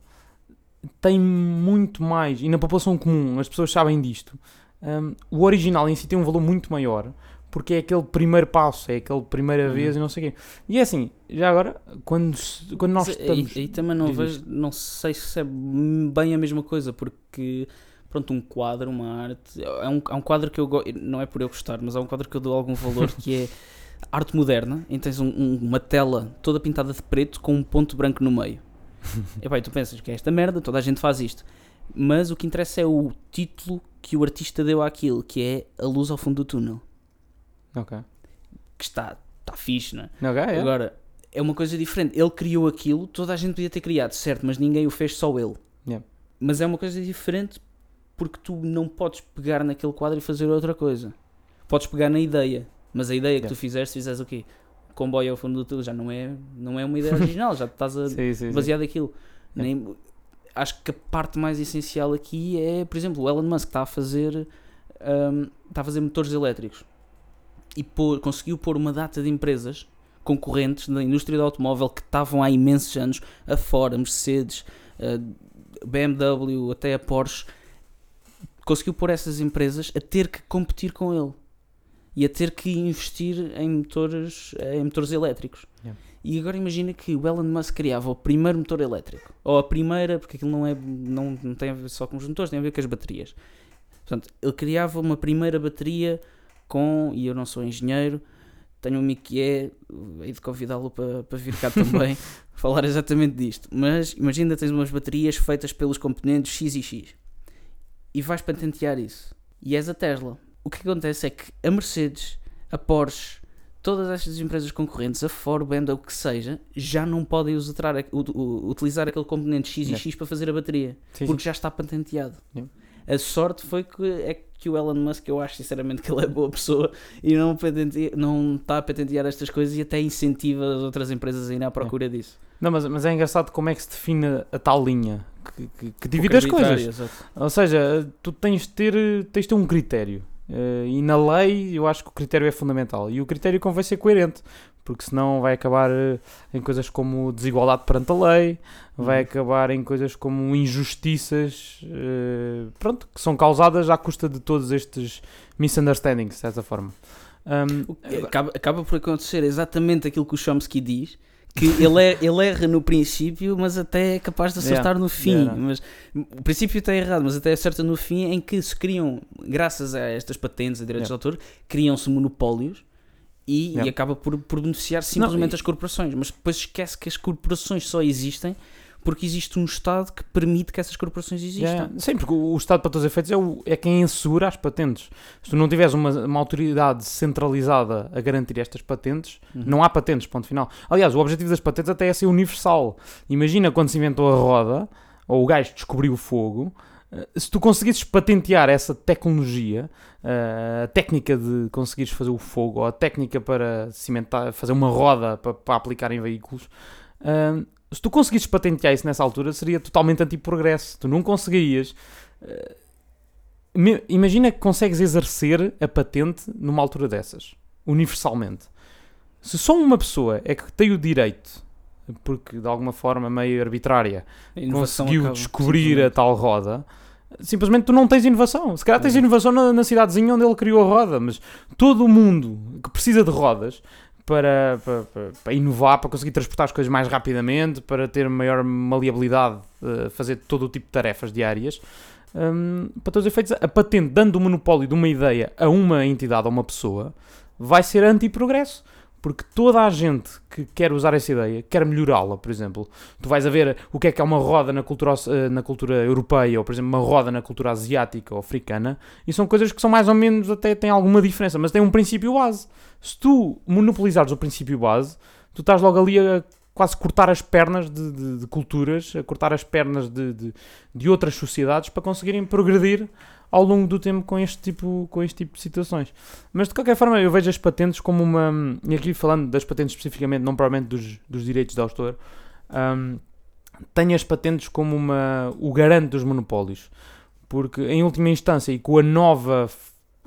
tem 1.01 1.19
muito 1.19 2.03
mais, 2.03 2.43
e 2.43 2.47
na 2.47 2.59
população 2.59 2.95
comum, 2.95 3.39
as 3.39 3.49
pessoas 3.49 3.71
sabem 3.71 3.99
disto. 3.99 4.37
Um, 4.83 5.15
o 5.31 5.43
original 5.43 5.89
em 5.89 5.95
si 5.95 6.07
tem 6.07 6.17
um 6.17 6.23
valor 6.23 6.41
muito 6.41 6.71
maior 6.71 7.11
porque 7.49 7.75
é 7.75 7.77
aquele 7.79 8.03
primeiro 8.03 8.47
passo, 8.47 8.91
é 8.91 8.97
aquela 8.97 9.21
primeira 9.21 9.69
uhum. 9.69 9.73
vez 9.73 9.95
e 9.95 9.99
não 9.99 10.09
sei 10.09 10.27
o 10.27 10.31
quê. 10.31 10.37
E 10.67 10.77
é 10.77 10.81
assim, 10.81 11.09
já 11.29 11.49
agora, 11.49 11.81
quando, 12.03 12.37
quando 12.77 12.91
nós 12.91 13.07
estamos. 13.07 13.55
E, 13.55 13.61
e 13.61 13.67
também 13.67 13.95
não 13.95 14.13
vejo, 14.13 14.43
não 14.45 14.71
sei 14.71 15.13
se 15.13 15.39
é 15.39 15.43
bem 15.43 16.33
a 16.33 16.37
mesma 16.37 16.61
coisa, 16.61 16.91
porque 16.91 17.67
pronto, 18.09 18.33
um 18.33 18.41
quadro, 18.41 18.89
uma 18.89 19.23
arte. 19.23 19.63
É 19.63 19.87
um, 19.87 20.01
é 20.09 20.13
um 20.13 20.21
quadro 20.21 20.51
que 20.51 20.59
eu 20.59 20.67
gosto, 20.67 20.91
não 20.93 21.21
é 21.21 21.25
por 21.25 21.41
eu 21.41 21.47
gostar, 21.47 21.79
mas 21.81 21.95
é 21.95 21.99
um 21.99 22.05
quadro 22.05 22.27
que 22.29 22.35
eu 22.35 22.41
dou 22.41 22.53
algum 22.53 22.73
valor 22.73 23.11
que 23.11 23.33
é 23.43 23.49
arte 24.11 24.35
moderna, 24.35 24.85
em 24.89 24.99
tens 24.99 25.19
um, 25.19 25.27
um, 25.27 25.55
uma 25.61 25.79
tela 25.79 26.35
toda 26.41 26.59
pintada 26.59 26.93
de 26.93 27.01
preto 27.01 27.39
com 27.39 27.55
um 27.55 27.63
ponto 27.63 27.95
branco 27.95 28.23
no 28.23 28.31
meio. 28.31 28.59
e 29.41 29.47
bem, 29.47 29.61
tu 29.61 29.71
pensas 29.71 30.01
que 30.01 30.11
é 30.11 30.13
esta 30.13 30.31
merda, 30.31 30.59
toda 30.59 30.77
a 30.77 30.81
gente 30.81 30.99
faz 30.99 31.21
isto. 31.21 31.45
Mas 31.95 32.29
o 32.29 32.35
que 32.35 32.45
interessa 32.45 32.81
é 32.81 32.85
o 32.85 33.13
título 33.31 33.81
que 34.01 34.17
o 34.17 34.23
artista 34.23 34.63
deu 34.63 34.81
àquilo, 34.81 35.23
que 35.23 35.41
é 35.41 35.67
A 35.81 35.87
Luz 35.87 36.11
ao 36.11 36.17
Fundo 36.17 36.43
do 36.43 36.45
Túnel. 36.45 36.81
Ok. 37.77 37.97
Que 38.77 38.83
está 38.83 39.17
está 39.41 39.55
fixe, 39.55 39.95
não 39.95 40.03
é? 40.03 40.29
Ok, 40.29 40.55
é. 40.55 40.59
Agora, 40.59 40.93
é 41.31 41.41
uma 41.41 41.53
coisa 41.53 41.77
diferente. 41.77 42.19
Ele 42.19 42.29
criou 42.29 42.67
aquilo, 42.67 43.07
toda 43.07 43.33
a 43.33 43.35
gente 43.35 43.53
podia 43.55 43.69
ter 43.69 43.79
criado, 43.81 44.11
certo, 44.11 44.45
mas 44.45 44.57
ninguém 44.57 44.85
o 44.85 44.89
fez, 44.89 45.15
só 45.15 45.37
ele. 45.39 45.55
Yeah. 45.87 46.05
Mas 46.39 46.59
é 46.59 46.65
uma 46.65 46.77
coisa 46.77 47.01
diferente 47.01 47.61
porque 48.17 48.39
tu 48.43 48.55
não 48.57 48.87
podes 48.87 49.21
pegar 49.21 49.63
naquele 49.63 49.93
quadro 49.93 50.17
e 50.17 50.21
fazer 50.21 50.47
outra 50.47 50.73
coisa. 50.73 51.13
Podes 51.67 51.87
pegar 51.87 52.09
na 52.09 52.19
ideia, 52.19 52.67
mas 52.93 53.09
a 53.09 53.15
ideia 53.15 53.35
que 53.39 53.45
Yeah. 53.45 53.55
tu 53.55 53.59
fizeste, 53.59 53.93
fizeste 53.93 54.21
o 54.21 54.25
quê? 54.25 54.43
O 54.89 54.93
comboio 54.93 55.31
ao 55.31 55.37
fundo 55.37 55.55
do 55.55 55.65
túnel 55.65 55.83
já 55.83 55.93
não 55.93 56.09
é, 56.11 56.33
não 56.55 56.79
é 56.79 56.83
uma 56.85 56.97
ideia 56.99 57.13
original, 57.15 57.55
já 57.55 57.65
estás 57.65 57.95
a 57.97 58.09
Sim, 58.09 58.15
sim, 58.15 58.33
sim. 58.33 58.51
baseado 58.51 58.81
naquilo. 58.81 59.13
Yeah. 59.55 59.81
Nem, 59.85 59.95
acho 60.55 60.81
que 60.83 60.91
a 60.91 60.95
parte 61.11 61.37
mais 61.37 61.59
essencial 61.59 62.13
aqui 62.13 62.59
é, 62.59 62.83
por 62.83 62.97
exemplo, 62.97 63.23
o 63.23 63.29
Elon 63.29 63.43
Musk 63.43 63.67
está 63.67 63.81
a 63.83 63.85
fazer 63.85 64.47
hum, 65.31 65.49
está 65.69 65.81
a 65.81 65.83
fazer 65.83 66.01
motores 66.01 66.31
elétricos 66.33 66.83
e 67.77 67.83
pôr- 67.83 68.19
conseguiu 68.19 68.57
pôr 68.57 68.75
uma 68.75 68.91
data 68.91 69.21
de 69.21 69.29
empresas 69.29 69.87
concorrentes 70.23 70.89
da 70.89 71.01
indústria 71.01 71.37
do 71.37 71.43
automóvel 71.43 71.87
que 71.87 72.01
estavam 72.01 72.43
há 72.43 72.49
imensos 72.49 72.97
anos, 72.97 73.21
a 73.45 73.55
Ford, 73.55 73.93
a 73.93 73.97
Mercedes, 73.97 74.65
a 74.99 75.85
BMW, 75.85 76.71
até 76.71 76.93
a 76.93 76.99
Porsche, 76.99 77.45
conseguiu 78.65 78.93
pôr 78.93 79.11
essas 79.11 79.39
empresas 79.39 79.91
a 79.95 80.01
ter 80.01 80.27
que 80.27 80.41
competir 80.41 80.91
com 80.91 81.13
ele 81.13 81.31
e 82.15 82.25
a 82.25 82.29
ter 82.29 82.51
que 82.51 82.71
investir 82.71 83.53
em 83.55 83.69
motores, 83.69 84.53
em 84.73 84.83
motores 84.83 85.11
elétricos. 85.11 85.65
Yeah. 85.83 85.97
E 86.23 86.39
agora 86.39 86.57
imagina 86.57 86.91
que 86.91 87.15
o 87.15 87.25
Elon 87.25 87.43
Musk 87.43 87.75
criava 87.75 88.09
o 88.09 88.15
primeiro 88.15 88.57
motor 88.57 88.81
elétrico, 88.81 89.33
ou 89.43 89.59
a 89.59 89.63
primeira, 89.63 90.19
porque 90.19 90.35
aquilo 90.35 90.51
não, 90.51 90.65
é, 90.65 90.75
não, 90.75 91.37
não 91.41 91.55
tem 91.55 91.69
a 91.69 91.73
ver 91.73 91.89
só 91.89 92.07
com 92.07 92.17
os 92.17 92.27
motores, 92.27 92.49
tem 92.49 92.59
a 92.59 92.61
ver 92.61 92.71
com 92.71 92.81
as 92.81 92.85
baterias. 92.85 93.35
Portanto, 94.03 94.29
ele 94.41 94.53
criava 94.53 94.99
uma 94.99 95.15
primeira 95.15 95.59
bateria 95.59 96.19
com, 96.67 97.11
e 97.13 97.25
eu 97.25 97.33
não 97.33 97.45
sou 97.45 97.63
engenheiro, 97.63 98.21
tenho 98.81 98.97
um 98.97 98.99
amigo 98.99 99.21
que 99.21 99.41
é, 99.41 99.71
hei 100.21 100.31
de 100.31 100.41
convidá-lo 100.41 100.89
para, 100.91 101.23
para 101.23 101.37
vir 101.37 101.55
cá 101.55 101.71
também 101.71 102.17
falar 102.53 102.85
exatamente 102.85 103.35
disto. 103.35 103.67
Mas 103.71 104.13
imagina 104.13 104.55
tens 104.55 104.71
umas 104.71 104.91
baterias 104.91 105.35
feitas 105.35 105.73
pelos 105.73 105.97
componentes 105.97 106.53
X 106.53 106.75
e 106.75 106.83
X 106.83 107.15
e 108.13 108.21
vais 108.21 108.41
patentear 108.41 108.99
isso. 108.99 109.35
E 109.61 109.75
és 109.75 109.89
a 109.89 109.93
Tesla. 109.93 110.37
O 110.63 110.69
que 110.69 110.79
acontece 110.79 111.27
é 111.27 111.29
que 111.29 111.51
a 111.63 111.71
Mercedes, 111.71 112.39
a 112.71 112.77
Porsche, 112.77 113.39
todas 113.81 114.09
estas 114.09 114.39
empresas 114.39 114.71
concorrentes, 114.71 115.23
a 115.23 115.29
Ford, 115.29 115.65
BMW, 115.65 115.93
o 115.93 115.97
que 115.97 116.13
seja, 116.13 116.59
já 116.75 117.05
não 117.05 117.23
podem 117.23 117.55
usar, 117.55 117.95
utilizar 118.11 119.07
aquele 119.07 119.25
componente 119.25 119.69
X 119.69 119.89
e. 119.89 119.95
X 119.95 120.15
para 120.15 120.27
fazer 120.27 120.49
a 120.49 120.53
bateria 120.53 120.97
Sim, 121.13 121.19
sim. 121.19 121.25
porque 121.25 121.43
já 121.43 121.51
está 121.51 121.71
patenteado. 121.71 122.37
Yeah. 122.55 122.71
A 123.07 123.17
sorte 123.17 123.65
foi 123.65 123.83
que 123.83 124.03
é 124.03 124.33
que 124.33 124.46
o 124.65 124.75
Elon 124.77 124.95
Musk, 124.95 125.27
eu 125.27 125.39
acho 125.39 125.55
sinceramente 125.55 126.01
que 126.01 126.11
ele 126.11 126.23
é 126.23 126.27
boa 126.27 126.49
pessoa 126.49 126.91
e 127.23 127.35
não, 127.35 127.55
patenteia- 127.55 128.11
não 128.15 128.55
está 128.55 128.79
a 128.79 128.81
patentear 128.81 129.25
estas 129.25 129.49
coisas 129.49 129.75
e 129.77 129.81
até 129.81 129.99
incentiva 130.01 130.65
as 130.75 130.81
outras 130.81 131.11
empresas 131.11 131.49
a 131.49 131.53
irem 131.53 131.65
à 131.67 131.71
procura 131.71 132.09
disso. 132.09 132.39
Não, 132.59 132.71
mas, 132.71 132.85
mas 132.87 133.05
é 133.05 133.13
engraçado 133.13 133.51
como 133.51 133.69
é 133.69 133.75
que 133.75 133.83
se 133.83 133.89
define 133.89 134.25
a 134.51 134.57
tal 134.57 134.83
linha 134.83 135.23
que, 135.55 135.69
que, 135.77 135.93
que 136.01 136.07
divide 136.07 136.37
as 136.37 136.45
coisas. 136.45 136.81
Exato. 136.87 137.11
Ou 137.35 137.49
seja, 137.51 138.07
tu 138.23 138.31
tens 138.31 138.61
de 138.63 138.69
ter, 138.69 138.93
tens 139.31 139.43
de 139.43 139.47
ter 139.49 139.55
um 139.55 139.65
critério. 139.67 140.23
Eh, 140.49 140.85
e 140.87 141.01
na 141.01 141.17
lei 141.17 141.77
eu 141.77 141.85
acho 141.85 142.03
que 142.03 142.09
o 142.09 142.13
critério 142.13 142.47
é 142.47 142.51
fundamental. 142.51 143.11
E 143.11 143.21
o 143.21 143.25
critério 143.27 143.59
convém 143.59 143.83
ser 143.83 143.97
coerente, 143.97 144.41
porque 144.87 145.03
senão 145.05 145.41
vai 145.41 145.53
acabar 145.53 145.89
eh, 145.91 146.17
em 146.53 146.61
coisas 146.61 146.89
como 146.89 147.31
desigualdade 147.33 147.83
perante 147.85 148.11
a 148.11 148.15
lei, 148.15 148.57
vai 148.97 149.17
Uhum. 149.17 149.23
acabar 149.29 149.69
em 149.69 149.83
coisas 149.83 150.15
como 150.15 150.55
injustiças, 150.55 151.81
eh, 151.83 152.67
pronto, 152.79 153.07
que 153.13 153.19
são 153.21 153.35
causadas 153.35 153.89
à 153.89 153.97
custa 153.97 154.27
de 154.29 154.39
todos 154.39 154.71
estes 154.71 155.21
misunderstandings, 155.59 156.35
de 156.35 156.39
certa 156.39 156.61
forma. 156.63 156.93
Um, 157.45 157.95
Acaba, 158.25 158.51
acaba 158.55 158.83
por 158.83 158.95
acontecer 158.95 159.43
exatamente 159.43 160.07
aquilo 160.07 160.25
que 160.25 160.33
o 160.33 160.37
Chomsky 160.37 160.81
diz. 160.81 161.17
Que 161.55 161.65
ele, 161.83 161.99
é, 162.03 162.17
ele 162.21 162.45
erra 162.45 162.67
no 162.67 162.79
princípio, 162.83 163.57
mas 163.57 163.79
até 163.79 164.17
é 164.17 164.19
capaz 164.19 164.53
de 164.53 164.59
acertar 164.59 164.95
Yeah, 164.95 164.99
no 164.99 165.09
fim. 165.09 165.31
yeah. 165.31 165.55
Mas, 165.55 165.81
o 166.13 166.43
princípio 166.43 166.77
está 166.77 166.93
errado, 166.93 167.23
mas 167.23 167.35
até 167.35 167.51
acerta 167.51 167.81
no 167.81 167.95
fim, 167.95 168.25
em 168.25 168.39
que 168.39 168.61
se 168.61 168.75
criam, 168.75 169.19
graças 169.41 169.95
a 169.95 170.01
estas 170.01 170.37
patentes, 170.37 170.81
a 170.81 170.85
direitos 170.85 171.09
Yeah. 171.09 171.19
de 171.23 171.27
autor, 171.27 171.39
criam-se 171.67 172.09
monopólios 172.11 172.83
e, 173.47 173.67
Yeah. 173.69 173.85
e 173.85 173.89
acaba 173.89 174.15
por, 174.15 174.37
por 174.37 174.59
beneficiar 174.59 175.01
simplesmente 175.03 175.53
e- 175.53 175.55
as 175.55 175.61
corporações. 175.61 176.13
Mas 176.13 176.31
depois 176.31 176.57
esquece 176.57 176.97
que 176.97 177.07
as 177.07 177.15
corporações 177.17 177.87
só 177.87 178.01
existem 178.01 178.55
porque 179.03 179.25
existe 179.25 179.57
um 179.57 179.63
Estado 179.63 180.11
que 180.11 180.21
permite 180.25 180.73
que 180.73 180.81
essas 180.81 180.97
corporações 180.97 181.41
existam. 181.41 181.65
Yeah, 181.69 181.89
Sim, 181.97 182.17
porque 182.17 182.33
o 182.33 182.57
Estado, 182.57 182.81
para 182.81 182.91
todos 182.91 183.05
os 183.05 183.09
efeitos, 183.09 183.31
é, 183.31 183.37
o- 183.37 183.61
é 183.65 183.77
quem 183.77 184.03
assegura 184.03 184.49
as 184.49 184.57
patentes. 184.57 185.09
Se 185.41 185.51
tu 185.51 185.55
não 185.55 185.69
tiveres 185.69 185.93
uma, 185.93 186.09
uma 186.25 186.39
autoridade 186.39 187.05
centralizada 187.05 188.09
a 188.13 188.19
garantir 188.19 188.59
estas 188.59 188.81
patentes, 188.81 189.39
Uhum. 189.55 189.63
não 189.65 189.83
há 189.83 189.89
patentes, 189.89 190.27
ponto 190.27 190.45
final. 190.47 190.69
Aliás, 190.89 191.15
o 191.15 191.19
objetivo 191.19 191.49
das 191.49 191.59
patentes 191.61 191.89
até 191.89 192.07
é 192.07 192.13
ser 192.13 192.25
universal. 192.25 192.97
Imagina 193.29 193.71
quando 193.71 193.87
se 193.87 193.97
inventou 193.97 194.27
a 194.27 194.35
roda, 194.35 194.89
ou 195.27 195.41
o 195.43 195.45
gajo 195.45 195.73
descobriu 195.73 196.11
o 196.13 196.17
fogo, 196.17 196.73
se 197.35 197.49
tu 197.49 197.59
conseguisses 197.59 198.03
patentear 198.03 198.69
essa 198.69 198.93
tecnologia, 198.93 199.89
eh, 200.23 200.81
a 200.83 200.87
técnica 200.87 201.37
de 201.37 201.69
conseguires 201.71 202.11
fazer 202.11 202.29
o 202.29 202.37
fogo, 202.37 202.81
ou 202.81 202.85
a 202.85 202.91
técnica 202.91 203.39
para 203.39 203.89
cimentar, 203.91 204.51
fazer 204.51 204.73
uma 204.73 204.89
roda 204.89 205.37
para, 205.37 205.53
para 205.53 205.75
aplicar 205.75 206.11
em 206.11 206.19
veículos, 206.19 206.69
eh, 207.21 207.63
se 207.91 208.01
tu 208.01 208.09
conseguisses 208.09 208.47
patentear 208.47 208.93
isso 208.93 209.07
nessa 209.07 209.23
altura, 209.23 209.53
seria 209.53 209.79
totalmente 209.79 210.21
anti-progresso. 210.21 210.99
Tu 210.99 211.07
não 211.07 211.23
conseguirias. 211.23 211.95
eh, 212.41 212.75
Imagina 214.09 214.51
que 214.51 214.57
consegues 214.57 214.99
exercer 214.99 215.75
a 215.79 215.87
patente 215.87 216.51
numa 216.55 216.81
altura 216.81 217.07
dessas, 217.07 217.53
universalmente. 217.85 218.65
Se 219.39 219.55
só 219.55 219.77
uma 219.77 219.99
pessoa 219.99 220.41
é 220.43 220.55
que 220.55 220.71
tem 220.73 220.91
o 220.91 220.97
direito, 220.97 221.63
porque 222.23 222.57
de 222.59 222.67
alguma 222.67 222.91
forma 222.93 223.29
meio 223.29 223.61
arbitrária, 223.61 224.25
conseguiu 224.71 225.31
descobrir 225.31 226.01
a 226.01 226.09
tal 226.09 226.33
roda, 226.35 226.85
simplesmente 227.39 227.83
tu 227.85 227.93
não 227.93 228.07
tens 228.07 228.23
inovação. 228.25 228.75
Se 228.77 228.85
calhar 228.85 229.01
tens 229.01 229.15
É. 229.15 229.19
inovação 229.19 229.51
na, 229.51 229.73
na 229.73 229.83
cidadezinha 229.83 230.33
onde 230.33 230.43
ele 230.45 230.55
criou 230.55 230.81
a 230.81 230.85
roda, 230.85 231.19
mas 231.19 231.41
todo 231.77 232.05
o 232.05 232.07
mundo 232.07 232.79
que 232.83 232.89
precisa 232.89 233.23
de 233.23 233.29
rodas 233.29 233.81
para, 234.25 234.79
para, 234.83 235.03
para- 235.43 235.53
inovar, 235.53 235.99
para 235.99 236.09
conseguir 236.09 236.31
transportar 236.31 236.65
as 236.65 236.71
coisas 236.71 236.91
mais 236.91 237.07
rapidamente, 237.07 237.79
para 237.81 238.07
ter 238.07 238.27
maior 238.29 238.63
maleabilidade, 238.63 239.59
eh, 239.81 240.09
fazer 240.09 240.37
todo 240.47 240.65
o 240.65 240.69
tipo 240.69 240.85
de 240.85 240.91
tarefas 240.91 241.31
diárias. 241.31 241.79
hum, 242.35 242.89
para 243.03 243.11
todos 243.13 243.25
os 243.25 243.31
efeitos, 243.31 243.53
a 243.53 243.67
patente 243.69 244.09
dando 244.09 244.35
o 244.35 244.39
monopólio 244.39 244.85
de 244.87 244.93
uma 244.93 245.07
ideia 245.07 245.51
a 245.57 245.69
uma 245.69 246.05
entidade, 246.05 246.45
a 246.45 246.49
uma 246.49 246.63
pessoa, 246.63 247.13
vai 247.57 247.81
ser 247.81 248.03
anti-progresso. 248.03 248.83
Porque 249.21 249.43
toda 249.53 249.81
a 249.81 249.89
gente 249.89 250.29
que 250.49 250.65
quer 250.65 250.91
usar 250.93 251.13
essa 251.13 251.31
ideia 251.31 251.63
quer 251.63 251.85
melhorá-la, 251.85 252.37
por 252.37 252.51
exemplo. 252.51 252.87
Tu 253.21 253.27
vais 253.27 253.45
a 253.45 253.49
ver 253.49 253.75
o 253.91 253.99
que 253.99 254.07
é 254.07 254.11
que 254.11 254.21
é 254.21 254.23
uma 254.23 254.37
roda 254.37 254.71
na 254.71 254.83
cultura, 254.83 255.13
eh, 255.27 255.49
na 255.49 255.63
cultura 255.63 255.95
europeia, 256.05 256.59
ou 256.59 256.63
por 256.63 256.71
exemplo, 256.71 256.89
uma 256.89 256.99
roda 256.99 257.31
na 257.31 257.41
cultura 257.41 257.71
asiática 257.71 258.33
ou 258.33 258.39
africana, 258.39 258.97
e 259.25 259.33
são 259.33 259.47
coisas 259.47 259.71
que 259.71 259.81
são 259.81 259.89
mais 259.89 260.07
ou 260.07 260.13
menos, 260.13 260.49
até 260.49 260.75
têm 260.75 260.89
alguma 260.89 261.21
diferença, 261.21 261.57
mas 261.57 261.71
têm 261.71 261.81
um 261.81 261.91
princípio 261.91 262.33
base. 262.33 262.67
Se 263.01 263.19
tu 263.19 263.59
monopolizares 263.65 264.31
o 264.31 264.37
princípio 264.37 264.77
base, 264.77 265.17
tu 265.53 265.61
estás 265.61 265.81
logo 265.81 265.99
ali 265.99 266.19
a 266.19 266.43
quase 266.77 266.95
cortar 266.95 267.29
as 267.29 267.41
pernas 267.41 267.89
de, 267.89 268.11
de- 268.11 268.37
de 268.39 268.47
culturas, 268.47 269.13
a 269.15 269.23
cortar 269.23 269.51
as 269.51 269.63
pernas 269.63 270.07
de, 270.09 270.53
de, 270.93 271.09
outras 271.09 271.35
sociedades 271.35 271.89
para 271.89 272.03
conseguirem 272.03 272.45
progredir 272.45 273.09
ao 273.51 273.63
longo 273.63 273.87
do 273.87 273.97
tempo 273.97 274.23
com 274.25 274.37
este, 274.37 274.61
tipo, 274.61 275.07
com 275.09 275.23
este 275.23 275.37
tipo 275.37 275.55
de 275.55 275.61
situações. 275.61 276.13
Mas 276.53 276.67
de 276.67 276.73
qualquer 276.73 276.95
forma, 276.95 277.19
eu 277.19 277.31
vejo 277.31 277.49
as 277.49 277.57
patentes 277.57 277.99
como 277.99 278.23
uma. 278.23 278.51
E 278.87 278.95
aqui 278.95 279.13
falando 279.13 279.49
das 279.49 279.63
patentes 279.65 279.95
especificamente, 279.95 280.43
não 280.43 280.55
propriamente 280.55 280.87
dos, 280.87 281.19
dos 281.27 281.43
direitos 281.43 281.73
de 281.73 281.81
autor, 281.81 282.15
hum, 282.69 283.19
tenho 283.93 284.15
as 284.15 284.23
patentes 284.23 284.67
como 284.67 284.95
uma, 284.95 285.53
o 285.59 285.73
garante 285.73 286.09
dos 286.09 286.23
monopólios. 286.23 286.89
Porque, 287.49 287.81
em 287.81 288.03
última 288.03 288.29
instância, 288.29 288.71
e 288.71 288.79
com 288.79 288.97
a 288.99 289.03
nova. 289.03 289.67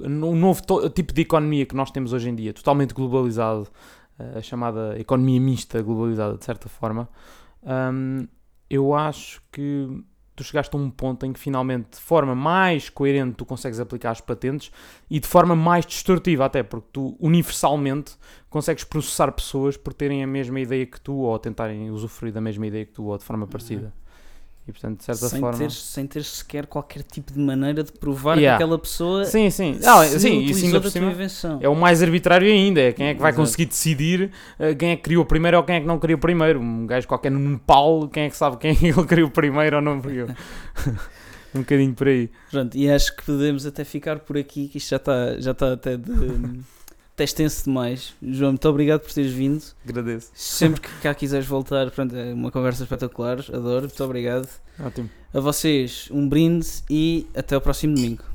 O 0.03 0.35
novo 0.35 0.63
tipo 0.95 1.13
de 1.13 1.21
economia 1.21 1.67
que 1.67 1.77
nós 1.77 1.91
temos 1.91 2.15
hoje 2.15 2.31
em 2.31 2.35
dia, 2.35 2.55
totalmente 2.55 2.95
globalizado, 2.95 3.69
a 4.37 4.43
chamada 4.43 4.99
economia 4.99 5.41
mista 5.41 5.81
globalizada, 5.83 6.37
de 6.37 6.45
certa 6.45 6.69
forma, 6.69 7.09
hum, 7.63 8.27
eu 8.69 8.95
acho 8.95 9.43
que 9.51 10.05
tu 10.37 10.45
chegaste 10.45 10.75
a 10.75 10.79
um 10.79 10.89
ponto 10.91 11.27
em 11.27 11.33
que 11.33 11.39
finalmente, 11.39 11.91
de 11.93 12.01
forma 12.01 12.35
mais 12.35 12.89
coerente, 12.89 13.35
tu 13.35 13.45
consegues 13.45 13.79
aplicar 13.79 14.11
as 14.11 14.21
patentes 14.21 14.73
e 15.11 15.21
de 15.21 15.27
forma 15.27 15.55
mais 15.55 15.85
destrutiva, 15.85 16.47
até 16.47 16.63
porque 16.63 16.89
tu 16.93 17.17
universalmente 17.21 18.17
consegues 18.49 18.85
processar 18.85 19.31
pessoas 19.33 19.77
por 19.77 19.93
terem 19.93 20.23
a 20.23 20.27
mesma 20.27 20.59
ideia 20.61 20.87
que 20.87 21.01
tu 21.01 21.13
ou 21.13 21.39
tentarem 21.39 21.91
usufruir 21.91 22.33
da 22.33 22.41
mesma 22.41 22.67
ideia 22.67 22.87
que 22.87 22.93
tu 22.93 23.05
ou 23.05 23.19
de 23.19 23.25
forma 23.25 23.47
parecida. 23.47 23.93
E 24.71 24.73
portanto, 24.73 24.99
de 24.99 25.05
certa 25.05 25.29
sem, 25.29 25.41
forma. 25.41 25.59
ter, 25.59 25.71
sem 25.73 26.07
ter 26.07 26.23
sequer 26.23 26.65
qualquer 26.67 27.03
tipo 27.03 27.33
de 27.33 27.41
maneira 27.41 27.83
de 27.83 27.91
provar 27.91 28.39
Yeah. 28.39 28.57
que 28.57 28.63
aquela 28.63 28.79
pessoa 28.79 29.25
Sim, 29.25 29.51
sim. 29.51 29.79
Ah, 29.85 30.05
sim, 30.05 30.43
isso 30.43 30.65
ainda 30.65 30.79
da 30.79 30.83
por 30.83 30.91
cima. 30.91 31.13
É 31.61 31.69
o 31.69 31.75
mais 31.75 32.01
arbitrário 32.03 32.47
ainda, 32.49 32.81
é 32.81 32.93
quem 32.93 33.09
é 33.09 33.15
que 33.15 33.21
vai 33.21 33.31
Exato. 33.33 33.43
conseguir 33.43 33.67
decidir 33.67 34.31
eh, 34.59 34.73
quem 34.75 34.91
é 34.91 34.97
que 34.97 35.03
criou 35.03 35.25
primeiro 35.25 35.57
ou 35.57 35.65
quem 35.65 35.75
é 35.77 35.81
que 35.81 35.87
não 35.87 35.99
criou 35.99 36.19
primeiro. 36.21 36.61
Um 36.61 36.87
gajo 36.87 37.09
qualquer 37.09 37.33
no 37.33 37.41
Nepal, 37.41 38.09
quem 38.09 38.25
é 38.25 38.31
que 38.31 38.37
sabe 38.37 38.57
quem 38.59 38.77
que 38.77 38.87
ele 38.89 39.05
criou 39.05 39.29
primeiro 39.29 39.77
ou 39.77 39.83
não 39.83 40.01
criou. 40.01 40.29
um 41.53 41.61
bocadinho 41.61 41.93
por 41.95 42.07
aí. 42.07 42.31
Pronto, 42.51 42.77
e 42.77 42.89
acho 42.89 43.17
que 43.17 43.25
podemos 43.25 43.67
até 43.67 43.83
ficar 43.85 44.21
por 44.21 44.39
aqui, 44.39 44.69
que 44.69 44.79
isto 44.79 44.91
já 44.91 44.97
está 44.97 45.41
já 45.41 45.51
está 45.51 45.73
até 45.73 45.97
de, 45.97 46.13
é 47.23 47.25
extenso 47.25 47.65
demais. 47.65 48.15
João, 48.23 48.53
muito 48.53 48.69
obrigado 48.69 49.01
por 49.01 49.13
teres 49.13 49.33
vindo. 49.33 49.63
Agradeço. 49.85 50.31
Sempre 50.35 50.81
que 50.81 50.89
cá 51.03 51.15
quiseres 51.15 51.47
voltar, 51.47 51.91
pronto, 51.91 52.15
é 52.17 52.33
uma 52.33 52.51
conversa 52.51 52.85
espetacular. 52.85 53.39
Adoro, 53.53 53.83
muito 53.83 54.05
obrigado. 54.05 54.49
Ótimo. 54.79 55.11
A 55.33 55.41
vocês, 55.41 56.09
um 56.11 56.29
brinde 56.29 56.67
e 56.89 57.27
até 57.35 57.57
o 57.57 57.61
próximo 57.61 57.95
domingo. 57.95 58.30